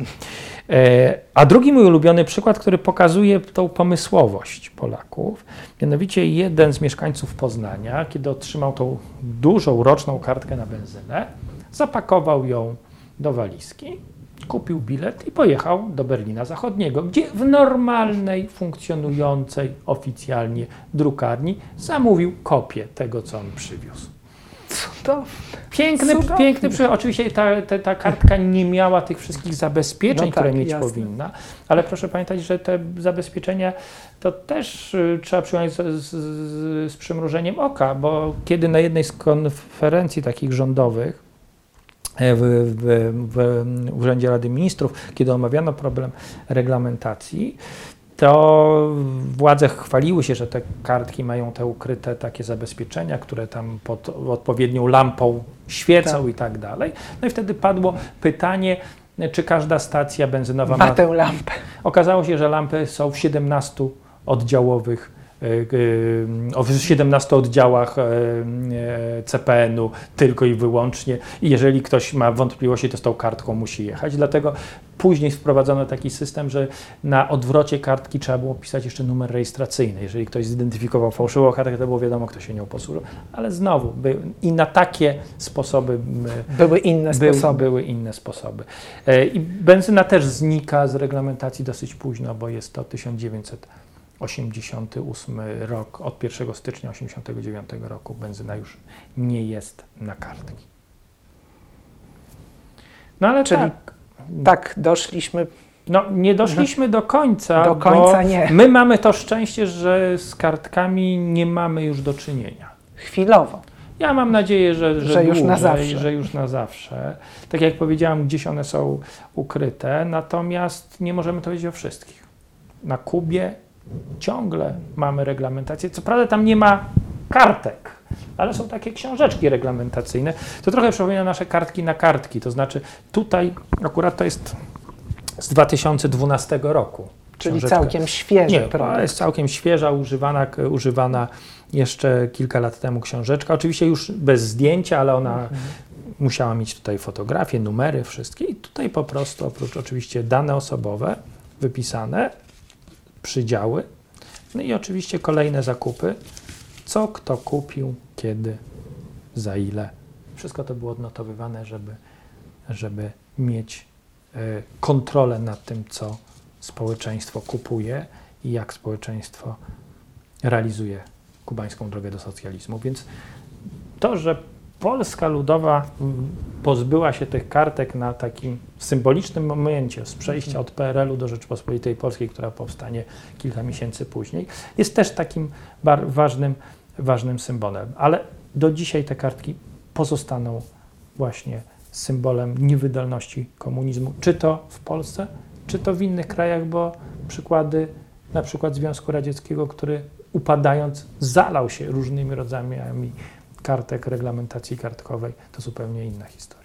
E, 0.70 1.18
A 1.34 1.46
drugi 1.46 1.72
mój 1.72 1.84
ulubiony 1.84 2.24
przykład, 2.24 2.58
który 2.58 2.78
pokazuje 2.78 3.40
tą 3.40 3.68
pomysłowość 3.68 4.70
Polaków, 4.70 5.44
mianowicie 5.82 6.26
jeden 6.26 6.72
z 6.72 6.80
mieszkańców 6.80 7.34
Poznania, 7.34 8.04
kiedy 8.04 8.30
otrzymał 8.30 8.72
tą 8.72 8.98
dużą 9.22 9.82
roczną 9.82 10.18
kartkę 10.18 10.56
na 10.56 10.66
benzynę, 10.66 11.26
zapakował 11.72 12.46
ją 12.46 12.76
do 13.20 13.32
walizki, 13.32 14.00
kupił 14.46 14.80
bilet 14.80 15.26
i 15.28 15.30
pojechał 15.30 15.88
do 15.88 16.04
Berlina 16.04 16.44
Zachodniego, 16.44 17.02
gdzie 17.02 17.26
w 17.26 17.44
normalnej, 17.44 18.48
funkcjonującej 18.48 19.72
oficjalnie 19.86 20.66
drukarni 20.94 21.58
zamówił 21.76 22.32
kopię 22.42 22.88
tego, 22.94 23.22
co 23.22 23.38
on 23.38 23.46
przywiózł. 23.56 24.06
To 25.02 25.24
Piękny, 25.70 26.14
Cudownie. 26.14 26.36
piękny 26.36 26.68
przykład. 26.68 26.90
Oczywiście 26.92 27.30
ta, 27.30 27.62
ta, 27.62 27.78
ta 27.78 27.94
kartka 27.94 28.36
nie 28.36 28.64
miała 28.64 29.02
tych 29.02 29.20
wszystkich 29.20 29.54
zabezpieczeń, 29.54 30.26
No 30.28 30.32
tak, 30.32 30.44
które 30.44 30.58
mieć 30.58 30.70
jasne. 30.70 30.88
powinna, 30.88 31.30
ale 31.68 31.82
proszę 31.84 32.08
pamiętać, 32.08 32.42
że 32.42 32.58
te 32.58 32.78
zabezpieczenia 32.98 33.72
to 34.20 34.32
też 34.32 34.94
y, 34.94 35.20
trzeba 35.22 35.42
przyjąć 35.42 35.72
z, 35.72 35.76
z, 36.02 36.10
z 36.92 36.96
przymrużeniem 36.96 37.58
oka, 37.58 37.94
bo 37.94 38.34
kiedy 38.44 38.68
na 38.68 38.78
jednej 38.78 39.04
z 39.04 39.12
konferencji 39.12 40.22
takich 40.22 40.52
rządowych 40.52 41.22
w, 42.18 42.74
w, 42.76 43.12
w 43.32 43.98
Urzędzie 43.98 44.30
Rady 44.30 44.48
Ministrów, 44.48 44.92
kiedy 45.14 45.32
omawiano 45.32 45.72
problem 45.72 46.10
reglamentacji, 46.48 47.56
to 48.16 48.90
władze 49.36 49.68
chwaliły 49.68 50.22
się, 50.22 50.34
że 50.34 50.46
te 50.46 50.60
kartki 50.82 51.24
mają 51.24 51.52
te 51.52 51.66
ukryte 51.66 52.16
takie 52.16 52.44
zabezpieczenia, 52.44 53.18
które 53.18 53.46
tam 53.46 53.78
pod 53.84 54.08
odpowiednią 54.08 54.86
lampą 54.86 55.44
świecą 55.68 56.10
Tak. 56.10 56.28
i 56.28 56.34
tak 56.34 56.58
dalej. 56.58 56.92
No 57.22 57.28
i 57.28 57.30
wtedy 57.30 57.54
padło 57.54 57.94
pytanie, 58.20 58.76
czy 59.32 59.42
każda 59.42 59.78
stacja 59.78 60.26
benzynowa 60.26 60.76
ma 60.76 60.86
ma 60.86 60.94
tę 60.94 61.14
lampę. 61.14 61.52
Okazało 61.84 62.24
się, 62.24 62.38
że 62.38 62.48
lampy 62.48 62.86
są 62.86 63.10
w 63.10 63.18
17 63.18 63.88
oddziałowych, 64.26 65.10
e, 65.10 65.18
e, 65.18 65.21
o- 66.54 66.62
w 66.64 66.70
17 66.72 67.36
oddziałach 67.36 67.98
e, 67.98 68.02
CPN-u 69.24 69.90
tylko 70.16 70.44
i 70.44 70.54
wyłącznie. 70.54 71.18
I 71.42 71.50
jeżeli 71.50 71.82
ktoś 71.82 72.14
ma 72.14 72.32
wątpliwości, 72.32 72.88
to 72.88 72.96
z 72.96 73.00
tą 73.00 73.14
kartką 73.14 73.54
musi 73.54 73.86
jechać. 73.86 74.16
Dlatego 74.16 74.52
później 74.98 75.30
wprowadzono 75.30 75.86
taki 75.86 76.10
system, 76.10 76.50
że 76.50 76.68
na 77.04 77.28
odwrocie 77.28 77.78
kartki 77.78 78.18
trzeba 78.18 78.38
było 78.38 78.54
pisać 78.54 78.84
jeszcze 78.84 79.04
numer 79.04 79.30
rejestracyjny. 79.30 80.02
Jeżeli 80.02 80.26
ktoś 80.26 80.46
zidentyfikował 80.46 81.10
fałszywą 81.10 81.52
kartkę, 81.52 81.78
to 81.78 81.86
było 81.86 81.98
wiadomo, 82.00 82.26
kto 82.26 82.40
się 82.40 82.54
nią 82.54 82.66
posłużył. 82.66 83.02
Ale 83.32 83.50
znowu, 83.52 83.92
by, 83.92 84.16
i 84.42 84.52
na 84.52 84.66
takie 84.66 85.14
sposoby 85.38 85.98
Były 86.58 86.78
inne 86.78 87.10
był, 87.10 87.32
sposoby. 87.34 87.64
były 87.64 87.82
inne 87.82 88.12
sposoby. 88.12 88.64
I 89.32 89.40
benzyna 89.40 90.04
też 90.04 90.24
znika 90.24 90.86
z 90.86 90.94
reglamentacji 90.94 91.64
dosyć 91.64 91.94
późno, 91.94 92.34
bo 92.34 92.48
jest 92.48 92.72
to 92.72 92.84
1988 94.26 95.40
rok. 95.70 96.00
Od 96.00 96.22
1 96.22 96.54
stycznia 96.54 96.92
1989 96.92 97.88
roku 97.90 98.14
benzyna 98.14 98.56
już 98.56 98.76
nie 99.16 99.46
jest 99.46 99.84
na 100.00 100.14
kartki. 100.14 100.64
No 103.20 103.28
ale 103.28 103.44
Czyli 103.44 103.60
tak, 103.60 103.94
Tak, 104.44 104.74
doszliśmy. 104.76 105.46
no, 105.88 106.10
nie 106.10 106.34
doszliśmy 106.34 106.88
do 106.88 107.02
końca. 107.02 107.64
Do 107.64 107.76
końca 107.76 108.22
bo 108.22 108.28
nie. 108.28 108.48
My 108.50 108.68
mamy 108.68 108.98
to 108.98 109.12
szczęście, 109.12 109.66
że 109.66 110.18
z 110.18 110.34
kartkami 110.34 111.18
nie 111.18 111.46
mamy 111.46 111.84
już 111.84 112.00
do 112.02 112.14
czynienia. 112.14 112.70
Chwilowo. 112.94 113.62
Ja 113.98 114.14
mam 114.14 114.32
nadzieję, 114.32 114.74
że, 114.74 115.00
że, 115.00 115.12
Że 115.12 115.24
już 115.24 115.42
na 115.42 115.56
zawsze. 115.56 115.98
że 115.98 116.12
już 116.12 116.32
na 116.34 116.48
zawsze. 116.48 117.16
Tak 117.48 117.60
jak 117.60 117.78
powiedziałam, 117.78 118.24
gdzieś 118.24 118.46
one 118.46 118.64
są 118.64 119.00
ukryte, 119.34 120.04
natomiast 120.04 121.00
nie 121.00 121.14
możemy 121.14 121.40
to 121.40 121.50
wiedzieć 121.50 121.66
o 121.66 121.72
wszystkich. 121.72 122.22
Na 122.84 122.98
Kubie 122.98 123.54
ciągle 124.20 124.74
mamy 124.96 125.24
reglamentację. 125.24 125.90
Co 125.90 126.02
prawda 126.02 126.26
tam 126.26 126.44
nie 126.44 126.56
ma 126.56 126.84
kartek, 127.30 127.90
ale 128.36 128.54
są 128.54 128.68
takie 128.68 128.92
książeczki 128.92 129.48
reglamentacyjne. 129.48 130.34
To 130.62 130.70
trochę 130.70 130.90
przypomina 130.90 131.24
nasze 131.24 131.46
kartki 131.46 131.82
na 131.82 131.94
kartki. 131.94 132.40
To 132.40 132.50
znaczy 132.50 132.80
tutaj 133.12 133.54
akurat 133.84 134.16
to 134.16 134.24
jest 134.24 134.56
z 135.38 135.48
2012 135.48 136.58
roku. 136.62 137.08
Czyli 137.38 137.52
książeczka. 137.58 137.76
całkiem 137.76 138.06
świeży 138.06 138.52
Nie, 138.54 138.60
produkt. 138.60 139.00
jest 139.00 139.16
całkiem 139.16 139.48
świeża, 139.48 139.90
używana, 139.90 140.46
używana 140.70 141.28
jeszcze 141.72 142.28
kilka 142.32 142.60
lat 142.60 142.80
temu 142.80 143.00
książeczka. 143.00 143.54
Oczywiście 143.54 143.86
już 143.86 144.10
bez 144.12 144.40
zdjęcia, 144.42 144.98
ale 144.98 145.14
ona 145.14 145.32
Mhm. 145.38 145.60
musiała 146.20 146.54
mieć 146.54 146.74
tutaj 146.74 146.98
fotografie, 146.98 147.60
numery, 147.60 148.04
wszystkie. 148.04 148.44
I 148.44 148.54
tutaj 148.54 148.90
po 148.90 149.04
prostu, 149.04 149.46
oprócz 149.46 149.76
oczywiście 149.76 150.22
dane 150.22 150.56
osobowe 150.56 151.16
wypisane, 151.60 152.30
przydziały, 153.22 153.82
no 154.54 154.62
i 154.62 154.72
oczywiście 154.72 155.18
kolejne 155.18 155.62
zakupy, 155.62 156.14
co 156.84 157.08
kto 157.08 157.36
kupił, 157.36 157.94
kiedy, 158.16 158.56
za 159.34 159.56
ile. 159.56 159.90
Wszystko 160.36 160.64
to 160.64 160.74
było 160.74 160.92
odnotowywane, 160.92 161.64
żeby, 161.64 161.96
żeby 162.68 163.10
mieć 163.38 163.86
e, 164.34 164.62
kontrolę 164.80 165.38
nad 165.38 165.64
tym, 165.64 165.84
co 165.88 166.16
społeczeństwo 166.60 167.40
kupuje 167.40 168.06
i 168.44 168.52
jak 168.52 168.72
społeczeństwo 168.72 169.56
realizuje 170.42 171.00
kubańską 171.46 171.90
drogę 171.90 172.10
do 172.10 172.18
socjalizmu. 172.18 172.78
Więc 172.78 173.04
to, 174.00 174.16
że 174.16 174.42
Polska 174.82 175.28
Ludowa 175.28 175.86
pozbyła 176.62 177.12
się 177.12 177.26
tych 177.26 177.48
kartek 177.48 177.94
na 177.94 178.14
takim 178.14 178.58
symbolicznym 178.78 179.46
momencie 179.46 180.06
z 180.06 180.14
przejścia 180.14 180.60
od 180.60 180.70
PRL-u 180.70 181.16
do 181.16 181.28
Rzeczypospolitej 181.28 181.96
Polskiej, 181.96 182.28
która 182.28 182.50
powstanie 182.50 183.04
kilka 183.38 183.62
miesięcy 183.62 184.06
później, 184.06 184.46
jest 184.78 184.96
też 184.96 185.10
takim 185.10 185.50
ważnym, 186.02 186.54
ważnym 186.98 187.38
symbolem. 187.38 187.92
Ale 187.96 188.20
do 188.54 188.72
dzisiaj 188.72 189.04
te 189.04 189.16
kartki 189.16 189.54
pozostaną 189.94 190.62
właśnie 191.16 191.60
symbolem 191.90 192.54
niewydolności 192.58 193.50
komunizmu, 193.58 194.12
czy 194.20 194.34
to 194.34 194.66
w 194.68 194.80
Polsce, 194.80 195.26
czy 195.66 195.78
to 195.78 195.94
w 195.94 196.02
innych 196.02 196.26
krajach, 196.26 196.66
bo 196.66 196.92
przykłady 197.28 197.88
na 198.34 198.42
przykład 198.42 198.74
Związku 198.74 199.12
Radzieckiego, 199.12 199.66
który 199.66 200.02
upadając 200.32 201.06
zalał 201.18 201.70
się 201.70 201.86
różnymi 201.86 202.34
rodzajami 202.34 203.12
kartek, 203.62 204.06
reglamentacji 204.06 204.76
kartkowej, 204.78 205.32
to 205.52 205.62
zupełnie 205.62 206.04
inna 206.04 206.24
historia. 206.24 206.62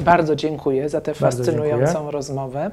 Bardzo 0.00 0.36
dziękuję 0.36 0.88
za 0.88 1.00
tę 1.00 1.14
fascynującą 1.14 2.10
rozmowę. 2.10 2.70